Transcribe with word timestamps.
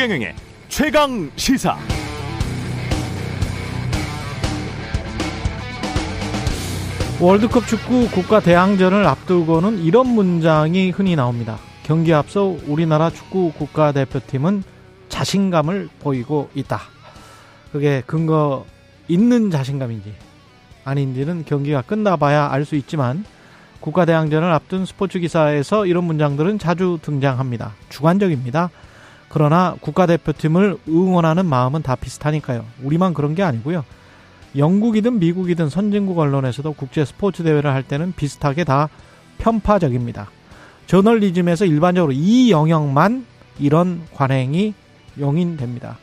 최경영의 0.00 0.34
최강 0.70 1.30
시사. 1.36 1.76
월드컵 7.20 7.66
축구 7.66 8.08
국가 8.08 8.40
대항전을 8.40 9.06
앞두고는 9.06 9.80
이런 9.80 10.06
문장이 10.06 10.88
흔히 10.88 11.16
나옵니다. 11.16 11.58
경기 11.82 12.14
앞서 12.14 12.56
우리나라 12.66 13.10
축구 13.10 13.52
국가대표팀은 13.52 14.62
자신감을 15.10 15.90
보이고 16.00 16.48
있다. 16.54 16.80
그게 17.70 18.02
근거 18.06 18.64
있는 19.06 19.50
자신감인지 19.50 20.14
아닌지는 20.82 21.44
경기가 21.44 21.82
끝나봐야 21.82 22.48
알 22.50 22.64
수 22.64 22.74
있지만 22.76 23.26
국가 23.80 24.06
대항전을 24.06 24.50
앞둔 24.50 24.86
스포츠 24.86 25.18
기사에서 25.18 25.84
이런 25.84 26.04
문장들은 26.04 26.58
자주 26.58 26.98
등장합니다. 27.02 27.74
주관적입니다. 27.90 28.70
그러나 29.30 29.76
국가대표팀을 29.80 30.76
응원하는 30.88 31.46
마음은 31.46 31.82
다 31.82 31.94
비슷하니까요. 31.94 32.66
우리만 32.82 33.14
그런 33.14 33.34
게 33.34 33.42
아니고요. 33.44 33.84
영국이든 34.56 35.20
미국이든 35.20 35.68
선진국 35.68 36.18
언론에서도 36.18 36.72
국제 36.72 37.04
스포츠 37.04 37.44
대회를 37.44 37.72
할 37.72 37.84
때는 37.84 38.12
비슷하게 38.16 38.64
다 38.64 38.88
편파적입니다. 39.38 40.28
저널리즘에서 40.88 41.64
일반적으로 41.64 42.12
이 42.12 42.50
영역만 42.50 43.24
이런 43.60 44.02
관행이 44.14 44.74
용인됩니다. 45.20 45.98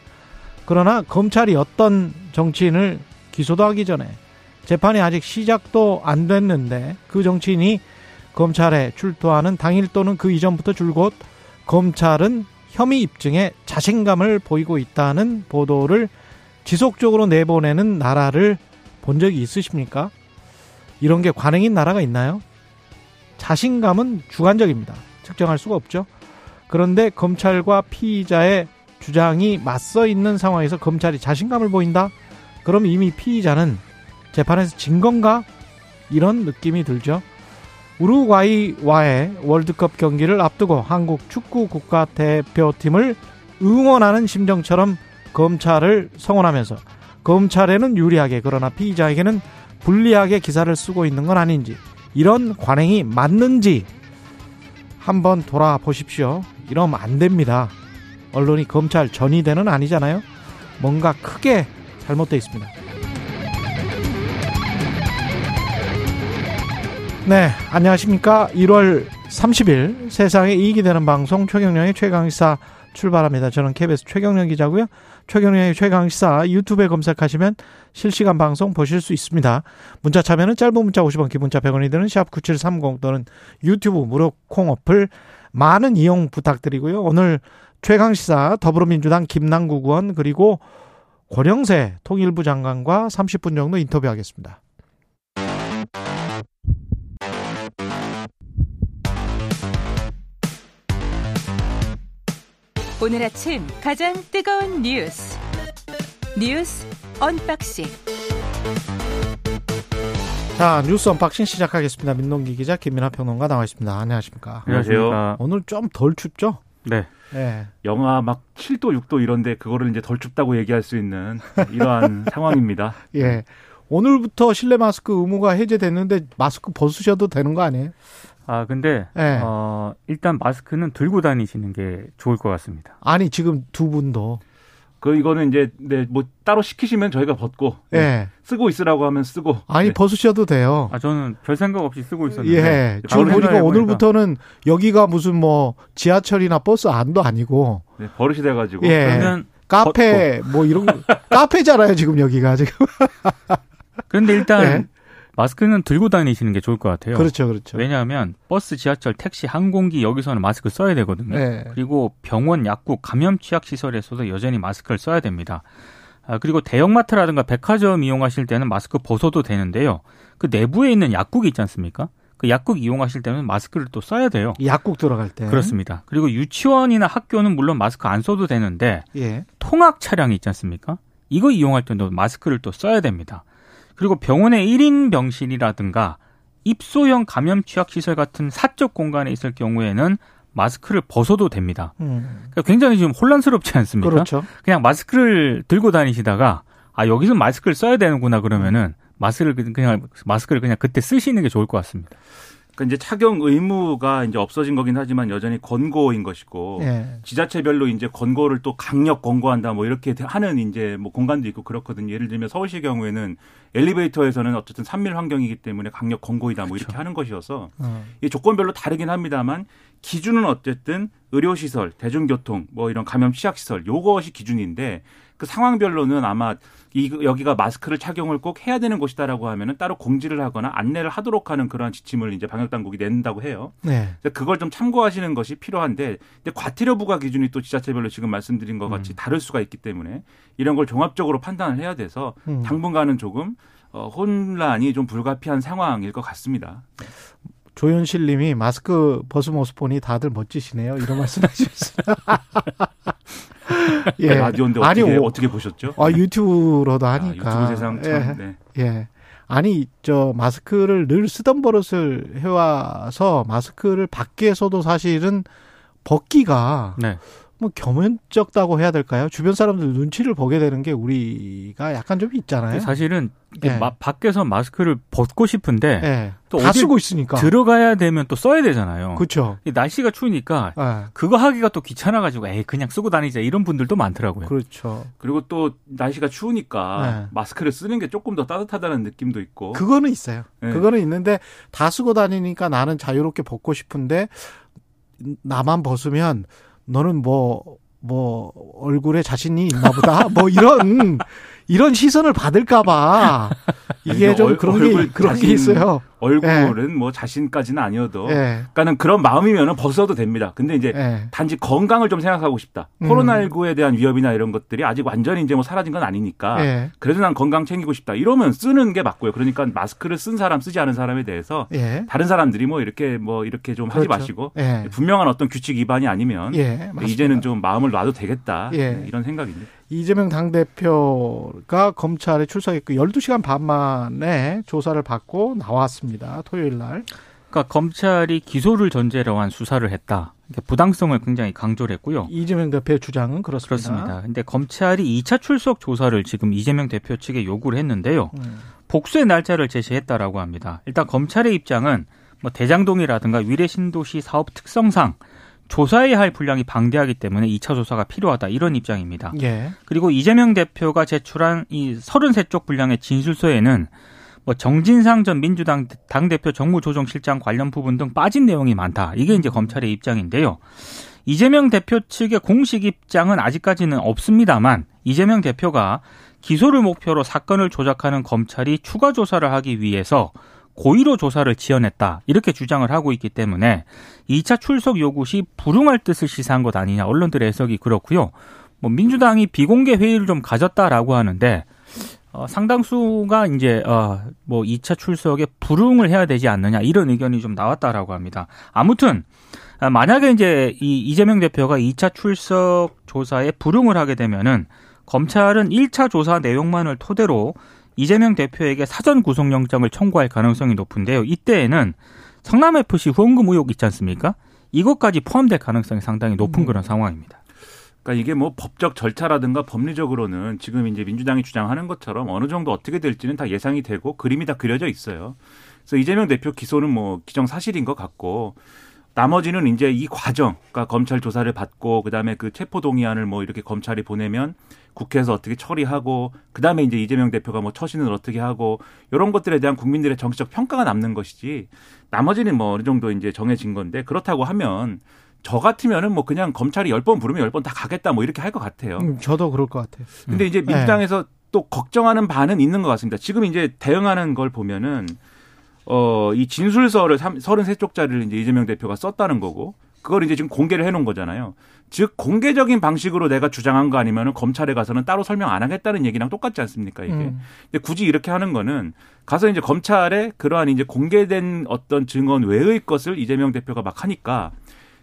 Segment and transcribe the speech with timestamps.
[0.65, 2.99] 그러나 검찰이 어떤 정치인을
[3.33, 4.07] 기소도 하기 전에
[4.63, 7.81] 재판이 아직 시작도 안 됐는데 그 정치인이
[8.33, 11.13] 검찰에 출두하는 당일 또는 그 이전부터 줄곧
[11.65, 12.45] 검찰은
[12.77, 16.09] 혐의 입증에 자신감을 보이고 있다는 보도를
[16.63, 18.59] 지속적으로 내보내는 나라를
[19.01, 20.11] 본 적이 있으십니까?
[21.01, 22.39] 이런 게 관행인 나라가 있나요?
[23.39, 24.93] 자신감은 주관적입니다.
[25.23, 26.05] 측정할 수가 없죠.
[26.67, 28.67] 그런데 검찰과 피의자의
[28.99, 32.09] 주장이 맞서 있는 상황에서 검찰이 자신감을 보인다?
[32.63, 33.75] 그럼 이미 피의자는
[34.33, 35.43] 재판에서 진 건가?
[36.11, 37.23] 이런 느낌이 들죠.
[37.99, 43.15] 우루과이와의 월드컵 경기를 앞두고 한국 축구 국가대표팀을
[43.61, 44.97] 응원하는 심정처럼
[45.33, 46.77] 검찰을 성원하면서
[47.23, 49.41] 검찰에는 유리하게 그러나 피의자에게는
[49.79, 51.75] 불리하게 기사를 쓰고 있는 건 아닌지
[52.13, 53.85] 이런 관행이 맞는지
[54.99, 56.43] 한번 돌아보십시오.
[56.69, 57.69] 이러면 안 됩니다.
[58.33, 60.21] 언론이 검찰 전위대는 아니잖아요.
[60.79, 61.65] 뭔가 크게
[61.99, 62.86] 잘못되어 있습니다.
[67.27, 68.47] 네, 안녕하십니까.
[68.53, 72.57] 1월 30일 세상에 이익이 되는 방송 최경령의 최강시사
[72.93, 73.49] 출발합니다.
[73.49, 74.85] 저는 KBS 최경령 기자고요.
[75.27, 77.55] 최경령의 최강시사 유튜브에 검색하시면
[77.91, 79.61] 실시간 방송 보실 수 있습니다.
[80.03, 83.25] 문자 참여는 짧은 문자 50원, 기본자 100원이 드는 샵 9730 또는
[83.61, 85.09] 유튜브 무료 콩 어플
[85.51, 87.03] 많은 이용 부탁드리고요.
[87.03, 87.41] 오늘
[87.81, 90.61] 최강시사 더불어민주당 김남국 의원 그리고
[91.29, 94.61] 권영세 통일부 장관과 30분 정도 인터뷰하겠습니다.
[103.01, 105.37] 오늘 아침 가장 뜨거운 뉴스
[106.39, 106.85] 뉴스
[107.19, 107.85] unboxing
[110.57, 112.15] 자 뉴스 unboxing 시작하겠습니다.
[112.15, 113.95] 민동기 기자 김민하 평론가 나와 있습니다.
[113.95, 114.63] 안녕하십니까?
[114.65, 115.35] 안녕하세요.
[115.39, 116.57] 오늘 좀 덜 춥죠?
[116.83, 117.05] 네.
[117.31, 117.67] 네.
[117.85, 121.39] 영하 막 7도, 6도 이런데 그거를 이제 덜 춥다고 얘기할 수 있는
[121.71, 122.93] 이러한 상황입니다.
[123.15, 123.43] 예.
[123.89, 127.91] 오늘부터 실내 마스크 의무가 해제됐는데 마스크 벗으셔도 되는 거 아니에요?
[128.47, 129.39] 아 근데 네.
[129.43, 132.97] 어, 일단 마스크는 들고 다니시는 게 좋을 것 같습니다.
[133.01, 134.39] 아니 지금 두 분도
[135.01, 137.99] 그 이거는 이제 네, 뭐 따로 시키시면 저희가 벗고 예.
[137.99, 139.93] 네, 쓰고 있으라고 하면 쓰고 아니 네.
[139.93, 140.89] 벗으셔도 돼요.
[140.93, 143.01] 아 저는 별 생각 없이 쓰고 있었는데 예.
[143.07, 149.17] 지금 바로 보니까 오늘부터는 여기가 무슨 뭐 지하철이나 버스 안도 아니고 네, 버릇이 돼가지고 예.
[149.19, 150.93] 그러면 카페 뭐 이런 거
[151.29, 152.87] 카페잖아요 지금 여기가 지금.
[154.07, 154.85] 그런데 일단 네.
[155.37, 157.15] 마스크는 들고 다니시는 게 좋을 것 같아요.
[157.15, 157.77] 그렇죠, 그렇죠.
[157.77, 161.37] 왜냐하면 버스, 지하철, 택시, 항공기 여기서는 마스크 써야 되거든요.
[161.37, 161.63] 네.
[161.73, 165.61] 그리고 병원, 약국, 감염 취약 시설에서도 여전히 마스크를 써야 됩니다.
[166.25, 170.01] 아, 그리고 대형마트라든가 백화점 이용하실 때는 마스크 벗어도 되는데요.
[170.39, 172.09] 그 내부에 있는 약국이 있지 않습니까?
[172.37, 174.53] 그 약국 이용하실 때는 마스크를 또 써야 돼요.
[174.65, 175.45] 약국 들어갈 때.
[175.45, 176.01] 그렇습니다.
[176.07, 179.45] 그리고 유치원이나 학교는 물론 마스크 안 써도 되는데 예.
[179.59, 180.97] 통학 차량이 있지 않습니까?
[181.29, 183.43] 이거 이용할 때도 마스크를 또 써야 됩니다.
[183.97, 186.17] 그리고 병원의 1인 병실이라든가
[186.63, 190.17] 입소형 감염 취약 시설 같은 사적 공간에 있을 경우에는
[190.53, 191.93] 마스크를 벗어도 됩니다.
[191.99, 192.25] 음.
[192.51, 194.09] 그러니까 굉장히 지금 혼란스럽지 않습니까?
[194.09, 194.43] 그렇죠.
[194.63, 196.63] 그냥 마스크를 들고 다니시다가
[196.93, 201.65] 아 여기서 마스크를 써야 되는구나 그러면은 마스크를 그- 그냥 마스크를 그냥 그때 쓰시는 게 좋을
[201.67, 202.11] 것 같습니다.
[202.77, 207.07] 그러니까 이제 착용 의무가 이제 없어진 거긴 하지만 여전히 권고인 것이고 예.
[207.23, 212.13] 지자체별로 이제 권고를 또 강력 권고한다 뭐 이렇게 하는 이제 뭐 공간도 있고 그렇거든요.
[212.13, 213.35] 예를 들면 서울시 경우에는
[213.73, 218.05] 엘리베이터에서는 어쨌든 산밀 환경이기 때문에 강력 권고이다 뭐 이렇게 하는 것이어서 어.
[218.21, 219.65] 이 조건별로 다르긴 합니다만
[220.03, 225.01] 기준은 어쨌든 의료시설, 대중교통, 뭐 이런 감염 취약시설 요것이 기준인데
[225.37, 226.55] 그 상황별로는 아마
[226.97, 231.69] 이 여기가 마스크를 착용을 꼭 해야 되는 곳이다라고 하면은 따로 공지를 하거나 안내를 하도록 하는
[231.69, 233.71] 그러한 지침을 이제 방역 당국이 낸다고 해요.
[233.83, 234.09] 네.
[234.19, 238.89] 그래서 그걸 좀 참고하시는 것이 필요한데 근데 과태료 부과 기준이 또 지자체별로 지금 말씀드린 것
[238.89, 240.23] 같이 다를 수가 있기 때문에
[240.57, 242.63] 이런 걸 종합적으로 판단을 해야 돼서 음.
[242.63, 243.55] 당분간은 조금
[243.91, 246.81] 어, 혼란이 좀 불가피한 상황일 것 같습니다.
[247.75, 250.97] 조현실 님이 마스크 벗은 모습 보니 다들 멋지시네요.
[250.97, 252.15] 이런 말씀 하셨어요.
[254.19, 254.35] 예.
[254.35, 255.93] 라디오인데 아니, 어떻게, 오- 어떻게 보셨죠?
[255.97, 257.49] 아, 유튜브로도 아, 하니까.
[257.51, 258.13] 유튜브 세상 참.
[258.13, 258.43] 예.
[258.43, 258.55] 네.
[258.79, 259.07] 예.
[259.47, 265.43] 아니, 저, 마스크를 늘 쓰던 버릇을 해와서 마스크를 밖에서도 사실은
[266.03, 267.17] 벗기가 네.
[267.59, 269.29] 뭐 겸연쩍다고 해야 될까요?
[269.31, 272.79] 주변 사람들 눈치를 보게 되는 게 우리가 약간 좀 있잖아요.
[272.79, 273.31] 사실은
[273.63, 273.77] 예.
[273.79, 276.33] 마- 밖에서 마스크를 벗고 싶은데 예.
[276.49, 277.37] 또다 어디 쓰고 있으니까.
[277.37, 279.15] 들어가야 되면 또 써야 되잖아요.
[279.15, 279.57] 그렇죠.
[279.65, 281.05] 이 날씨가 추우니까 예.
[281.13, 284.45] 그거 하기가 또 귀찮아 가지고 에이 그냥 쓰고 다니자 이런 분들도 많더라고요.
[284.47, 285.05] 그렇죠.
[285.17, 287.27] 그리고 또 날씨가 추우니까 네.
[287.31, 289.73] 마스크를 쓰는 게 조금 더 따뜻하다는 느낌도 있고.
[289.73, 290.43] 그거는 있어요.
[290.61, 290.71] 네.
[290.71, 291.39] 그거는 있는데
[291.71, 294.27] 다 쓰고 다니니까 나는 자유롭게 벗고 싶은데
[295.41, 296.45] 나만 벗으면
[296.87, 298.51] 너는 뭐, 뭐,
[298.81, 300.27] 얼굴에 자신이 있나 보다.
[300.29, 301.17] 뭐 이런,
[301.67, 303.49] 이런 시선을 받을까봐.
[304.05, 306.01] 이게 좀 얼- 그런 게, 그런 게 자신- 있어요.
[306.19, 308.27] 얼굴은 뭐 자신까지는 아니어도.
[308.31, 308.33] 예.
[308.73, 310.53] 그러니까는 그런 마음이면은 벗어도 됩니다.
[310.55, 311.27] 근데 이제 예.
[311.29, 312.87] 단지 건강을 좀 생각하고 싶다.
[313.03, 313.09] 음.
[313.09, 316.65] 코로나19에 대한 위협이나 이런 것들이 아직 완전히 이제 뭐 사라진 건 아니니까.
[316.65, 316.91] 예.
[316.99, 318.15] 그래도 난 건강 챙기고 싶다.
[318.15, 319.31] 이러면 쓰는 게 맞고요.
[319.33, 322.05] 그러니까 마스크를 쓴 사람 쓰지 않은 사람에 대해서 예.
[322.09, 324.09] 다른 사람들이 뭐 이렇게 뭐 이렇게 좀 하지 그렇죠.
[324.19, 324.85] 마시고 예.
[324.89, 326.91] 분명한 어떤 규칙 위반이 아니면 예.
[327.05, 328.71] 이제는 좀 마음을 놔도 되겠다.
[328.73, 328.91] 예.
[328.93, 329.67] 네, 이런 생각입니다.
[329.89, 336.41] 이재명 당대표가 검찰에 출석했고 12시간 반 만에 조사를 받고 나왔습니다.
[336.45, 337.05] 토요일 날.
[337.49, 340.33] 그러니까 검찰이 기소를 전제로 한 수사를 했다.
[340.49, 342.27] 이렇게 부당성을 굉장히 강조를 했고요.
[342.29, 343.89] 이재명 대표의 주장은 그렇습니다.
[343.89, 344.21] 그렇습니다.
[344.21, 348.31] 근데 검찰이 2차 출석 조사를 지금 이재명 대표 측에 요구를 했는데요.
[348.37, 348.59] 음.
[348.89, 350.81] 복수의 날짜를 제시했다라고 합니다.
[350.85, 352.05] 일단 검찰의 입장은
[352.41, 355.15] 뭐 대장동이라든가 위례 신도시 사업 특성상
[355.67, 359.33] 조사해야 할 분량이 방대하기 때문에 2차 조사가 필요하다 이런 입장입니다.
[359.41, 359.71] 예.
[359.85, 363.87] 그리고 이재명 대표가 제출한 이 33쪽 분량의 진술서에는
[364.45, 369.13] 뭐 정진상 전 민주당 당대표 정무조정실장 관련 부분 등 빠진 내용이 많다.
[369.17, 370.59] 이게 이제 검찰의 입장인데요.
[371.25, 375.99] 이재명 대표 측의 공식 입장은 아직까지는 없습니다만 이재명 대표가
[376.39, 380.31] 기소를 목표로 사건을 조작하는 검찰이 추가 조사를 하기 위해서
[380.75, 382.21] 고의로 조사를 지연했다.
[382.27, 383.83] 이렇게 주장을 하고 있기 때문에
[384.29, 387.05] 2차 출석 요구 시 불응할 뜻을 시사한 것 아니냐.
[387.05, 388.31] 언론들의 해석이 그렇고요.
[388.79, 391.65] 뭐 민주당이 비공개 회의를 좀 가졌다라고 하는데
[392.31, 398.13] 어, 상당수가 이제 어, 뭐 2차 출석에 불응을 해야 되지 않느냐 이런 의견이 좀 나왔다라고
[398.13, 398.47] 합니다.
[398.71, 399.23] 아무튼
[399.79, 404.65] 아, 만약에 이제 이 이재명 대표가 2차 출석 조사에 불응을 하게 되면은
[405.05, 407.53] 검찰은 1차 조사 내용만을 토대로
[407.95, 411.23] 이재명 대표에게 사전 구속영장을 청구할 가능성이 높은데요.
[411.23, 411.93] 이때에는
[412.47, 414.33] 성남 FC 후원금 의혹 있지 않습니까?
[414.71, 416.65] 이것까지 포함될 가능성이 상당히 높은 음.
[416.65, 417.43] 그런 상황입니다.
[418.01, 423.35] 그러니까 이게 뭐 법적 절차라든가 법리적으로는 지금 이제 민주당이 주장하는 것처럼 어느 정도 어떻게 될지는
[423.35, 425.35] 다 예상이 되고 그림이 다 그려져 있어요.
[425.81, 428.55] 그래서 이재명 대표 기소는 뭐 기정사실인 것 같고
[429.13, 434.03] 나머지는 이제 이 과정, 그러니까 검찰 조사를 받고 그다음에 그 체포 동의안을 뭐 이렇게 검찰이
[434.03, 434.53] 보내면
[434.93, 438.79] 국회에서 어떻게 처리하고 그다음에 이제 이재명 대표가 뭐 처신을 어떻게 하고
[439.11, 441.67] 이런 것들에 대한 국민들의 정치적 평가가 남는 것이지
[442.09, 444.99] 나머지는 뭐 어느 정도 이제 정해진 건데 그렇다고 하면
[445.43, 448.51] 저 같으면은 뭐 그냥 검찰이 열 번 부르면 열 번 다 가겠다 뭐 이렇게 할
[448.51, 448.97] 것 같아요.
[448.99, 450.07] 음, 저도 그럴 것 같아요.
[450.25, 450.73] 근데 이제 네.
[450.73, 453.17] 민주당에서 또 걱정하는 바는 있는 것 같습니다.
[453.17, 455.07] 지금 이제 대응하는 걸 보면은
[455.85, 459.73] 어, 이 진술서를 33쪽짜리를 이제 이재명 대표가 썼다는 거고
[460.07, 461.53] 그걸 이제 지금 공개를 해 놓은 거잖아요.
[461.89, 466.61] 즉 공개적인 방식으로 내가 주장한 거 아니면은 검찰에 가서는 따로 설명 안 하겠다는 얘기랑 똑같지
[466.61, 467.13] 않습니까, 이게.
[467.13, 467.41] 음.
[467.69, 468.93] 근데 굳이 이렇게 하는 거는
[469.25, 474.51] 가서 이제 검찰에 그러한 이제 공개된 어떤 증언 외의 것을 이재명 대표가 막 하니까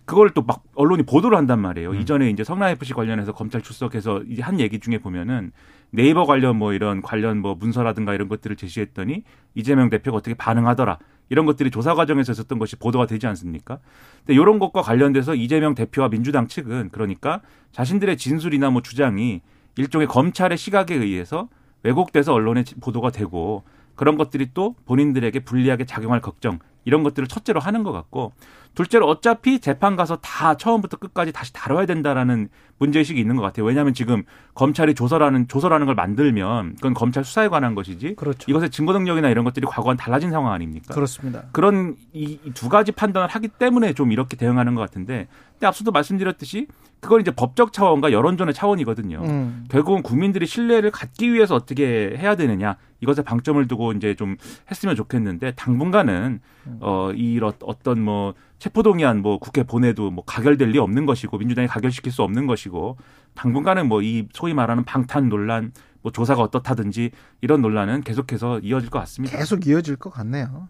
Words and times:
그걸 0.06 0.30
또 0.30 0.40
막 0.46 0.62
언론이 0.74 1.02
보도를 1.02 1.36
한단 1.36 1.60
말이에요. 1.60 1.90
음. 1.90 2.00
이전에 2.00 2.30
이제 2.30 2.42
성남 2.42 2.70
FC 2.70 2.94
관련해서 2.94 3.32
검찰 3.32 3.60
출석해서 3.60 4.22
이제 4.26 4.40
한 4.40 4.58
얘기 4.58 4.80
중에 4.80 4.96
보면은 4.96 5.52
네이버 5.90 6.24
관련 6.24 6.56
뭐 6.56 6.72
이런 6.72 7.02
관련 7.02 7.40
뭐 7.40 7.54
문서라든가 7.54 8.14
이런 8.14 8.28
것들을 8.28 8.56
제시했더니 8.56 9.22
이재명 9.54 9.90
대표가 9.90 10.16
어떻게 10.16 10.32
반응하더라. 10.34 10.98
이런 11.28 11.46
것들이 11.46 11.70
조사 11.70 11.94
과정에서 11.94 12.32
있었던 12.32 12.58
것이 12.58 12.76
보도가 12.76 13.06
되지 13.06 13.26
않습니까? 13.26 13.78
근데 14.18 14.34
이런 14.34 14.58
것과 14.58 14.82
관련돼서 14.82 15.34
이재명 15.34 15.74
대표와 15.74 16.08
민주당 16.08 16.48
측은 16.48 16.90
그러니까 16.92 17.40
자신들의 17.72 18.16
진술이나 18.16 18.70
뭐 18.70 18.82
주장이 18.82 19.40
일종의 19.76 20.06
검찰의 20.06 20.58
시각에 20.58 20.94
의해서 20.94 21.48
왜곡돼서 21.82 22.32
언론에 22.32 22.64
보도가 22.80 23.10
되고 23.10 23.64
그런 23.94 24.16
것들이 24.16 24.50
또 24.54 24.74
본인들에게 24.86 25.40
불리하게 25.40 25.84
작용할 25.84 26.20
걱정 26.20 26.58
이런 26.84 27.02
것들을 27.02 27.28
첫째로 27.28 27.60
하는 27.60 27.82
것 27.82 27.92
같고 27.92 28.32
둘째로 28.74 29.06
어차피 29.08 29.60
재판 29.60 29.96
가서 29.96 30.16
다 30.16 30.56
처음부터 30.56 30.96
끝까지 30.96 31.32
다시 31.32 31.52
다뤄야 31.52 31.86
된다라는 31.86 32.48
문제의식이 32.78 33.20
있는 33.20 33.36
것 33.36 33.42
같아요. 33.42 33.64
왜냐하면 33.66 33.94
지금 33.94 34.24
검찰이 34.54 34.94
조서라는 34.94 35.46
조서라는 35.46 35.86
걸 35.86 35.94
만들면 35.94 36.74
그건 36.76 36.92
검찰 36.94 37.24
수사에 37.24 37.48
관한 37.48 37.74
것이지 37.74 38.16
그렇죠. 38.16 38.50
이것의 38.50 38.70
증거 38.70 38.92
능력이나 38.92 39.28
이런 39.28 39.44
것들이 39.44 39.64
과거와는 39.66 39.96
달라진 39.96 40.30
상황 40.30 40.52
아닙니까? 40.52 40.92
그렇습니다. 40.92 41.44
그런 41.52 41.96
이 42.12 42.38
두 42.54 42.68
가지 42.68 42.92
판단을 42.92 43.28
하기 43.28 43.48
때문에 43.48 43.92
좀 43.94 44.10
이렇게 44.12 44.36
대응하는 44.36 44.74
것 44.74 44.80
같은데 44.80 45.28
근데 45.52 45.66
앞서도 45.66 45.92
말씀드렸듯이 45.92 46.66
그건 47.00 47.20
이제 47.20 47.30
법적 47.30 47.72
차원과 47.72 48.12
여론전의 48.12 48.54
차원이거든요. 48.54 49.20
음. 49.22 49.64
결국은 49.70 50.02
국민들이 50.02 50.46
신뢰를 50.46 50.90
갖기 50.90 51.32
위해서 51.32 51.54
어떻게 51.54 52.16
해야 52.18 52.34
되느냐 52.34 52.76
이것에 53.04 53.22
방점을 53.22 53.66
두고 53.68 53.92
이제 53.92 54.14
좀 54.14 54.36
했으면 54.70 54.96
좋겠는데 54.96 55.52
당분간은 55.56 56.40
어 56.80 57.10
이런 57.14 57.52
어떤 57.62 58.00
뭐 58.00 58.32
체포동의안 58.58 59.20
뭐 59.20 59.38
국회 59.38 59.62
보내도 59.62 60.10
뭐 60.10 60.24
가결될 60.24 60.70
리 60.70 60.78
없는 60.78 61.04
것이고 61.04 61.36
민주당이 61.36 61.68
가결시킬 61.68 62.10
수 62.10 62.22
없는 62.22 62.46
것이고 62.46 62.96
당분간은 63.34 63.88
뭐 63.88 64.00
이 64.02 64.26
소위 64.32 64.54
말하는 64.54 64.84
방탄 64.84 65.28
논란 65.28 65.72
뭐 66.02 66.12
조사가 66.12 66.42
어떻다든지 66.42 67.10
이런 67.40 67.62
논란은 67.62 68.02
계속해서 68.02 68.60
이어질 68.60 68.90
것 68.90 68.98
같습니다. 69.00 69.36
계속 69.38 69.66
이어질 69.66 69.96
것 69.96 70.10
같네요. 70.10 70.68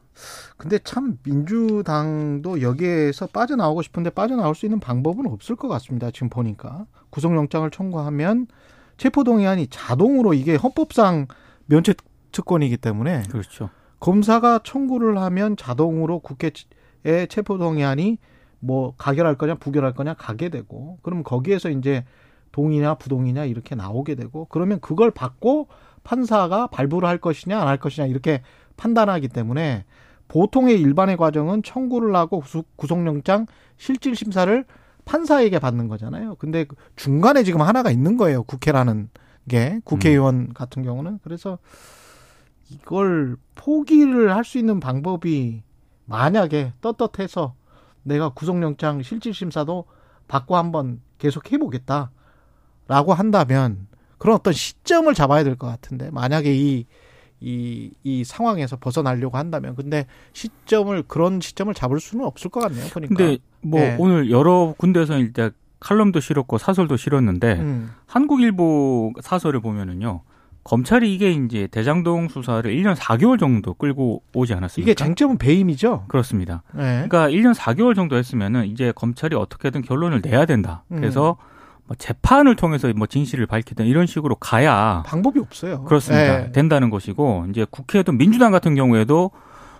근데 0.56 0.78
참 0.78 1.18
민주당도 1.24 2.62
여기에서 2.62 3.26
빠져나오고 3.26 3.82
싶은데 3.82 4.10
빠져나올 4.10 4.54
수 4.54 4.66
있는 4.66 4.78
방법은 4.78 5.26
없을 5.26 5.56
것 5.56 5.66
같습니다. 5.68 6.10
지금 6.12 6.28
보니까 6.28 6.86
구속영장을 7.10 7.68
청구하면 7.70 8.46
체포동의안이 8.96 9.66
자동으로 9.70 10.34
이게 10.34 10.54
헌법상 10.54 11.26
면책 11.66 11.96
특권이기 12.34 12.76
때문에 12.76 13.22
그렇죠. 13.30 13.70
검사가 14.00 14.60
청구를 14.64 15.16
하면 15.18 15.56
자동으로 15.56 16.18
국회에 16.18 17.26
체포동의안이 17.28 18.18
뭐 18.60 18.94
가결할 18.98 19.36
거냐 19.36 19.54
부결할 19.54 19.94
거냐 19.94 20.14
가게 20.14 20.48
되고 20.50 20.98
그럼 21.02 21.22
거기에서 21.22 21.70
이제 21.70 22.04
동의냐 22.52 22.96
부동의냐 22.96 23.44
이렇게 23.44 23.74
나오게 23.74 24.14
되고 24.16 24.46
그러면 24.50 24.80
그걸 24.80 25.10
받고 25.10 25.68
판사가 26.02 26.66
발부를 26.66 27.08
할 27.08 27.18
것이냐 27.18 27.58
안 27.60 27.66
할 27.68 27.78
것이냐 27.78 28.06
이렇게 28.06 28.42
판단하기 28.76 29.28
때문에 29.28 29.84
보통의 30.28 30.80
일반의 30.80 31.16
과정은 31.16 31.62
청구를 31.62 32.14
하고 32.16 32.42
구속영장 32.76 33.46
실질 33.76 34.16
심사를 34.16 34.64
판사에게 35.04 35.58
받는 35.58 35.88
거잖아요. 35.88 36.36
근데 36.36 36.64
중간에 36.96 37.42
지금 37.42 37.60
하나가 37.60 37.90
있는 37.90 38.16
거예요. 38.16 38.42
국회라는 38.44 39.10
게 39.48 39.80
국회의원 39.84 40.34
음. 40.34 40.52
같은 40.54 40.82
경우는 40.82 41.18
그래서 41.22 41.58
이걸 42.71 43.37
포기를 43.54 44.35
할 44.35 44.44
수 44.44 44.59
있는 44.59 44.80
방법이 44.80 45.62
만약에 46.06 46.73
떳떳해서 46.80 47.54
내가 48.02 48.30
구속영장 48.30 49.02
실질심사도 49.02 49.85
받고 50.28 50.56
한번 50.56 51.00
계속 51.18 51.50
해보겠다 51.52 52.11
라고 52.88 53.14
한다면 53.14 53.87
그런 54.18 54.37
어떤 54.37 54.52
시점을 54.52 55.12
잡아야 55.14 55.44
될 55.44 55.56
것 55.56 55.66
같은데 55.66 56.11
만약에 56.11 56.54
이, 56.54 56.87
이, 57.40 57.90
이 58.02 58.25
상황에서 58.25 58.76
벗어나려고 58.76 59.38
한다면 59.38 59.75
근데 59.75 60.06
시점을 60.35 61.04
그런 61.09 61.40
시점을 61.40 61.73
잡을 61.75 62.00
수는 62.00 62.25
없을 62.26 62.50
것 62.50 62.61
같네요. 62.61 62.87
보니까. 62.88 63.14
근데 63.14 63.38
뭐 63.62 63.80
네. 63.80 63.97
오늘 63.99 64.30
여러 64.30 64.75
군데에서 64.76 65.18
일단 65.18 65.52
칼럼도 65.80 66.21
실었고 66.21 66.59
사설도 66.59 66.97
실었는데 66.97 67.61
음. 67.61 67.90
한국일보 68.06 69.14
사설을 69.23 69.61
보면은요. 69.61 70.23
검찰이 70.64 71.14
이게 71.14 71.30
이제 71.30 71.68
대장동 71.71 72.28
수사를 72.28 72.71
1년 72.71 72.97
4개월 72.97 73.38
정도 73.38 73.75
끌고 73.75 74.23
오지 74.33 74.54
않았습니까? 74.54 74.90
이게 74.90 74.94
장점은 74.94 75.37
배임이죠? 75.37 76.06
그렇습니다. 76.09 76.62
네. 76.73 77.06
그러니까 77.06 77.28
1년 77.28 77.54
4개월 77.54 77.94
정도 77.94 78.16
했으면은 78.16 78.66
이제 78.66 78.92
검찰이 78.92 79.37
어떻게든 79.37 79.83
결론을 79.83 80.23
내야 80.23 80.47
된다. 80.47 80.85
그래서 80.88 81.37
음. 81.38 81.54
뭐 81.87 81.97
재판을 81.97 82.56
통해서 82.56 82.90
뭐 82.97 83.06
진실을 83.06 83.47
밝히든 83.47 83.85
이런 83.85 84.06
식으로 84.06 84.37
가야 84.37 85.02
방법이 85.06 85.38
없어요. 85.38 85.85
그렇습니다. 85.85 86.38
네. 86.44 86.52
된다는 86.52 86.88
것이고 86.88 87.47
이제 87.50 87.66
국회도 87.71 88.12
민주당 88.12 88.50
같은 88.50 88.75
경우에도 88.75 89.30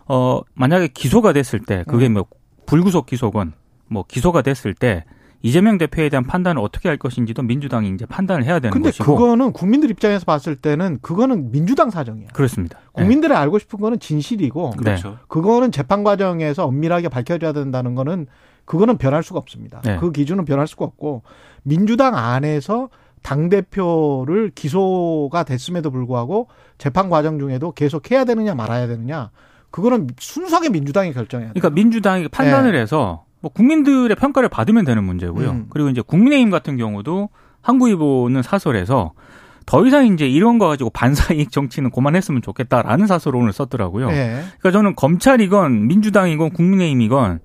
어 0.07 0.41
만약에 0.53 0.89
기소가 0.89 1.33
됐을 1.33 1.61
때 1.61 1.83
그게 1.89 2.07
음. 2.09 2.15
뭐 2.15 2.27
불구속 2.67 3.07
기소건 3.07 3.55
뭐 3.89 4.05
기소가 4.07 4.43
됐을 4.43 4.75
때 4.75 5.05
이재명 5.45 5.77
대표에 5.77 6.09
대한 6.09 6.25
판단을 6.25 6.63
어떻게 6.63 6.89
할 6.89 6.97
것인지도 6.97 7.43
민주당이 7.43 7.91
이제 7.91 8.07
판단을 8.07 8.45
해야 8.45 8.61
되는 8.61 8.73
근데 8.73 8.89
것이고. 8.89 9.05
근데 9.05 9.19
그거는 9.19 9.53
국민들 9.53 9.91
입장에서 9.91 10.25
봤을 10.25 10.57
때는 10.57 11.01
그거는 11.03 11.53
민주당 11.53 11.91
사정이야. 11.91 12.29
그렇습니다. 12.33 12.79
국민들이 12.93 13.31
네. 13.31 13.39
알고 13.39 13.59
싶은 13.59 13.79
거는 13.79 14.01
진실이고. 14.01 14.71
그렇죠. 14.71 15.19
그거는 15.29 15.71
재판 15.71 16.03
과정에서 16.03 16.65
엄밀하게 16.65 17.11
밝혀져야 17.11 17.53
된다는 17.53 17.95
거는 17.95 18.27
그거는 18.65 18.97
변할 18.97 19.23
수가 19.23 19.39
없습니다. 19.39 19.83
네. 19.83 19.99
그 19.99 20.13
기준은 20.13 20.47
변할 20.47 20.67
수가 20.67 20.87
없고 20.87 21.21
민주당 21.63 22.17
안에서 22.17 22.89
당 23.23 23.51
대표를 23.51 24.51
기소가 24.55 25.43
됐음에도 25.45 25.91
불구하고 25.91 26.49
재판 26.79 27.11
과정 27.11 27.39
중에도 27.39 27.73
계속 27.73 28.11
해야 28.11 28.25
되느냐 28.25 28.55
말아야 28.55 28.87
되느냐 28.87 29.31
그거는 29.71 30.07
순수하게 30.19 30.71
민주당이 30.71 31.13
결정해야 31.13 31.49
돼요. 31.49 31.61
그러니까 31.61 31.75
민주당이 31.75 32.29
판단을 32.29 32.73
네. 32.73 32.81
해서 32.81 33.27
뭐 33.45 33.53
국민들의 33.53 34.17
평가를 34.17 34.49
받으면 34.49 34.87
되는 34.87 35.05
문제고요. 35.05 35.51
음. 35.51 35.67
그리고 35.69 35.91
이제 35.91 36.01
국민의힘 36.01 36.49
같은 36.49 36.79
경우도 36.79 37.29
한국일보는 37.61 38.41
사설에서 38.41 39.13
더 39.67 39.85
이상 39.85 40.07
이제 40.07 40.27
이런 40.27 40.59
거 40.59 40.67
가지고 40.67 40.89
반사이익 40.89 41.51
정치는 41.53 41.91
그만했으면 41.91 42.41
좋겠다라는 42.41 43.07
사설을 43.07 43.39
오늘 43.39 43.53
썼더라고요. 43.53 44.09
네. 44.09 44.43
그러니까 44.61 44.71
저는 44.71 44.95
검찰이건 44.95 45.87
민주당이건 45.89 46.53
국민의힘이건 46.53 47.41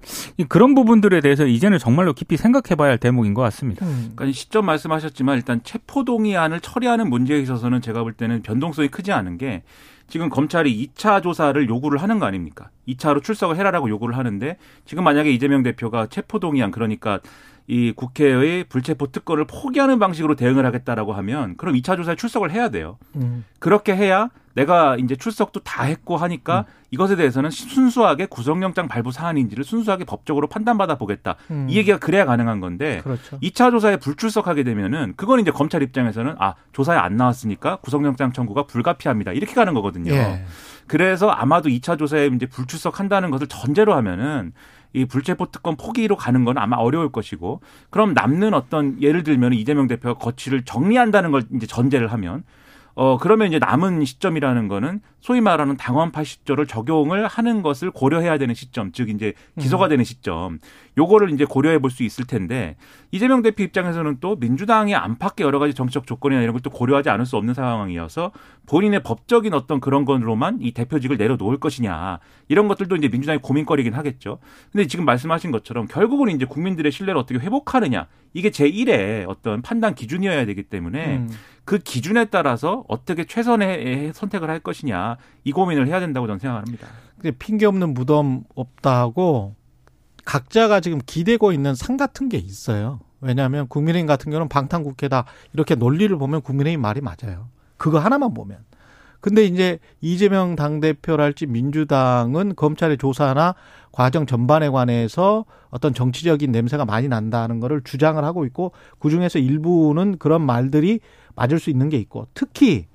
그런 0.48 0.74
부분들에 0.74 1.20
대해서 1.20 1.46
이제는 1.46 1.80
정말로 1.80 2.14
깊이 2.14 2.38
생각해봐야 2.38 2.92
할 2.92 2.98
대목인 2.98 3.34
것 3.34 3.42
같습니다. 3.42 3.86
음. 3.86 4.14
그러니까 4.16 4.34
시점 4.34 4.68
말씀하셨지만 4.68 5.36
일단 5.36 5.60
체포동의안을 5.66 6.62
처리하는 6.62 7.10
문제에 7.10 7.42
있어서는 7.42 7.82
제가 7.82 8.04
볼 8.04 8.14
때는 8.14 8.42
변동성이 8.42 8.88
크지 8.88 9.12
않은 9.12 9.38
게 9.38 9.64
지금 10.10 10.30
검찰이 10.30 10.90
2차 10.96 11.22
조사를 11.22 11.70
요구를 11.70 12.02
하는 12.02 12.20
거 12.20 12.26
아닙니까? 12.26 12.70
2차로 12.88 13.24
출석을 13.24 13.56
해라라고 13.58 13.90
요구를 13.90 14.18
하는데 14.18 14.58
지금 14.86 15.04
만약에 15.04 15.32
이재명 15.32 15.64
대표가 15.64 16.08
체포동의안 16.08 16.72
그러니까 16.72 17.20
이 17.70 17.94
국회의 17.96 18.64
불체포 18.64 19.12
특권을 19.12 19.46
포기하는 19.46 20.00
방식으로 20.00 20.36
대응을 20.36 20.66
하겠다라고 20.66 21.14
하면 21.14 21.56
그럼 21.56 21.76
2차 21.76 21.98
조사에 21.98 22.16
출석을 22.16 22.50
해야 22.50 22.70
돼요. 22.70 22.98
음. 23.16 23.46
그렇게 23.60 23.96
해야 23.96 24.30
내가 24.56 24.98
이제 24.98 25.16
출석도 25.16 25.60
다 25.60 25.84
했고 25.84 26.18
하니까 26.18 26.66
음. 26.68 26.74
이것에 26.90 27.16
대해서는 27.16 27.52
순수하게 27.52 28.26
구속영장 28.26 28.88
발부 28.88 29.12
사안인지를 29.12 29.64
순수하게 29.64 30.06
법적으로 30.06 30.48
판단받아 30.48 30.98
보겠다. 30.98 31.36
음. 31.52 31.68
이 31.70 31.76
얘기가 31.76 32.00
그래야 32.00 32.26
가능한 32.26 32.60
건데 32.60 33.02
그렇죠. 33.04 33.40
2차 33.40 33.70
조사에 33.70 33.98
불출석하게 33.98 34.64
되면은 34.64 35.14
그건 35.16 35.40
이제 35.40 35.52
검찰 35.52 35.84
입장에서는 35.84 36.38
아 36.40 36.56
조사에 36.74 36.98
안 36.98 37.18
나왔으니까 37.18 37.76
구속영장 37.78 38.34
청구가 38.34 38.64
불가피합니다. 38.64 39.34
이렇게 39.34 39.54
가는 39.54 39.76
거거든요. 39.76 40.12
예. 40.12 40.44
그래서 40.88 41.30
아마도 41.30 41.70
2차 41.70 42.00
조사에 42.00 42.32
이제 42.34 42.48
불출석한다는 42.48 43.30
것을 43.30 43.46
전제로 43.46 43.94
하면은 43.94 44.54
이 44.94 45.06
불체포 45.06 45.48
특권 45.52 45.76
포기로 45.76 46.16
가는 46.16 46.44
건 46.44 46.58
아마 46.58 46.78
어려울 46.78 47.12
것이고 47.12 47.62
그럼 47.90 48.14
남는 48.14 48.54
어떤 48.54 49.02
예를 49.02 49.24
들면 49.24 49.54
이재명 49.54 49.88
대표가 49.88 50.18
거취를 50.18 50.64
정리한다는 50.64 51.32
걸 51.32 51.44
이제 51.54 51.68
전제를 51.68 52.12
하면 52.12 52.44
어, 52.96 53.18
그러면 53.18 53.48
이제 53.48 53.60
남은 53.60 54.04
시점이라는 54.04 54.68
거는 54.68 55.00
소위 55.22 55.40
말하는 55.40 55.78
당원파 55.78 56.26
시조를 56.26 56.68
적용을 56.68 57.28
하는 57.28 57.62
것을 57.62 57.92
고려해야 57.92 58.38
되는 58.38 58.54
시점, 58.54 58.92
즉 58.92 59.10
이제 59.10 59.34
기소가 59.58 59.86
음. 59.86 59.90
되는 59.90 60.04
시점, 60.04 60.60
요거를 60.98 61.32
이제 61.32 61.46
고려해 61.46 61.80
볼 61.80 61.90
수 61.90 62.04
있을 62.04 62.26
텐데 62.26 62.76
이재명 63.12 63.42
대표 63.42 63.64
입장에서는 63.64 64.18
또 64.20 64.36
민주당의 64.36 64.96
안팎의 64.96 65.46
여러 65.46 65.60
가지 65.60 65.74
정치적 65.74 66.06
조건이나 66.06 66.42
이런 66.42 66.54
것도 66.54 66.70
고려하지 66.70 67.10
않을 67.10 67.26
수 67.26 67.36
없는 67.38 67.54
상황이어서 67.54 68.32
본인의 68.68 69.02
법적인 69.04 69.54
어떤 69.54 69.80
그런 69.80 70.06
건으로만 70.06 70.60
이 70.62 70.72
대표직을 70.72 71.18
내려놓을 71.18 71.60
것이냐 71.60 72.20
이런 72.48 72.68
것들도 72.68 72.96
이제 72.96 73.08
민주당의 73.08 73.40
고민거리긴 73.42 73.94
하겠죠. 73.94 74.40
근데 74.72 74.86
지금 74.88 75.06
말씀하신 75.06 75.52
것처럼 75.52 75.88
결국은 75.88 76.30
이제 76.30 76.46
국민들의 76.46 76.92
신뢰를 76.92 77.20
어떻게 77.20 77.40
회복하느냐 77.40 78.08
이게 78.34 78.52
제1의 78.52 79.26
어떤 79.28 79.62
판단 79.62 79.96
기준이어야 79.96 80.46
되기 80.46 80.64
때문에 80.64 81.18
음. 81.18 81.30
그 81.66 81.80
기준에 81.80 82.26
따라서 82.26 82.84
어떻게 82.88 83.26
최선의 83.26 84.12
선택을 84.14 84.50
할 84.50 84.60
것이냐 84.60 85.18
이 85.44 85.52
고민을 85.52 85.88
해야 85.88 86.00
된다고 86.00 86.28
저는 86.28 86.40
생각합니다. 86.40 86.88
근데 87.16 87.32
핑계 87.38 87.66
없는 87.66 87.94
무덤 87.94 88.44
없다고 88.56 89.56
각자가 90.30 90.80
지금 90.80 91.00
기대고 91.04 91.54
있는 91.54 91.74
상 91.74 91.98
같은 91.98 92.30
게 92.30 92.38
있어요. 92.38 93.00
왜냐하면 93.20 93.68
국민의힘 93.68 94.06
같은 94.06 94.30
경우는 94.32 94.48
방탄국회다 94.48 95.26
이렇게 95.54 95.74
논리를 95.74 96.16
보면 96.16 96.44
국민의힘 96.44 96.80
말이 96.80 97.02
맞아요. 97.02 97.48
그거 97.78 97.98
하나만 97.98 98.36
보면. 98.36 98.60
근데 99.22 99.44
이제 99.44 99.80
이재명 100.02 100.56
당대표랄지 100.56 101.48
민주당은 101.48 102.54
검찰의 102.56 103.00
조사나 103.00 103.56
과정 103.92 104.28
전반에 104.28 104.70
관해서 104.70 105.46
어떤 105.72 105.96
정치적인 105.96 106.52
냄새가 106.52 106.86
많이 106.86 107.08
난다는 107.08 107.60
거를 107.60 107.82
주장을 107.84 108.24
하고 108.24 108.46
있고 108.46 108.72
그중에서 109.00 109.40
일부는 109.40 110.20
그런 110.20 110.44
말들이 110.44 111.00
맞을 111.36 111.58
수 111.58 111.72
있는 111.72 111.90
게 111.90 111.98
있고 111.98 112.28
특히 112.36 112.86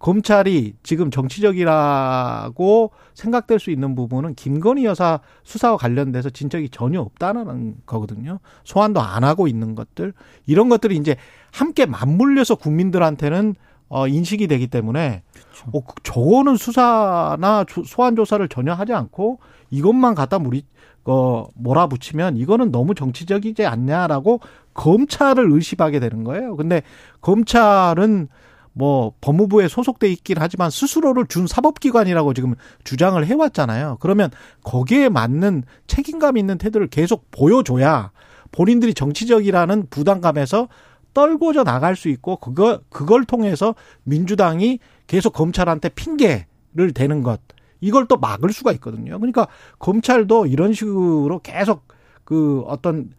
검찰이 0.00 0.72
지금 0.82 1.10
정치적이라고 1.10 2.90
생각될 3.12 3.58
수 3.60 3.70
있는 3.70 3.94
부분은 3.94 4.34
김건희 4.34 4.86
여사 4.86 5.20
수사와 5.44 5.76
관련돼서 5.76 6.30
진척이 6.30 6.70
전혀 6.70 7.00
없다는 7.02 7.76
거거든요. 7.84 8.40
소환도 8.64 9.00
안 9.00 9.24
하고 9.24 9.46
있는 9.46 9.74
것들 9.74 10.14
이런 10.46 10.70
것들이 10.70 10.96
이제 10.96 11.16
함께 11.52 11.84
맞물려서 11.84 12.54
국민들한테는 12.54 13.54
어 13.90 14.08
인식이 14.08 14.46
되기 14.46 14.68
때문에 14.68 15.22
그렇죠. 15.34 15.76
어, 15.76 15.82
저거는 16.02 16.56
수사나 16.56 17.66
소환 17.84 18.16
조사를 18.16 18.48
전혀 18.48 18.72
하지 18.72 18.94
않고 18.94 19.38
이것만 19.68 20.14
갖다 20.14 20.38
무리 20.38 20.64
어 21.04 21.46
몰아붙이면 21.54 22.38
이거는 22.38 22.72
너무 22.72 22.94
정치적이지 22.94 23.66
않냐라고 23.66 24.40
검찰을 24.72 25.52
의심하게 25.52 26.00
되는 26.00 26.24
거예요. 26.24 26.56
근데 26.56 26.82
검찰은 27.20 28.28
뭐 28.72 29.12
법무부에 29.20 29.68
소속돼 29.68 30.10
있긴 30.12 30.36
하지만 30.38 30.70
스스로를 30.70 31.26
준 31.26 31.46
사법기관이라고 31.46 32.34
지금 32.34 32.54
주장을 32.84 33.24
해왔잖아요. 33.24 33.98
그러면 34.00 34.30
거기에 34.62 35.08
맞는 35.08 35.64
책임감 35.86 36.36
있는 36.36 36.58
태도를 36.58 36.88
계속 36.88 37.30
보여줘야 37.30 38.12
본인들이 38.52 38.94
정치적이라는 38.94 39.86
부담감에서 39.90 40.68
떨고져 41.12 41.64
나갈 41.64 41.96
수 41.96 42.08
있고 42.08 42.36
그거 42.36 42.80
그걸 42.88 43.24
통해서 43.24 43.74
민주당이 44.04 44.78
계속 45.06 45.32
검찰한테 45.32 45.88
핑계를 45.90 46.92
대는 46.94 47.22
것 47.22 47.40
이걸 47.80 48.06
또 48.06 48.16
막을 48.16 48.52
수가 48.52 48.72
있거든요. 48.72 49.18
그러니까 49.18 49.48
검찰도 49.78 50.46
이런 50.46 50.72
식으로 50.72 51.40
계속 51.42 51.88
그 52.24 52.62
어떤 52.66 53.10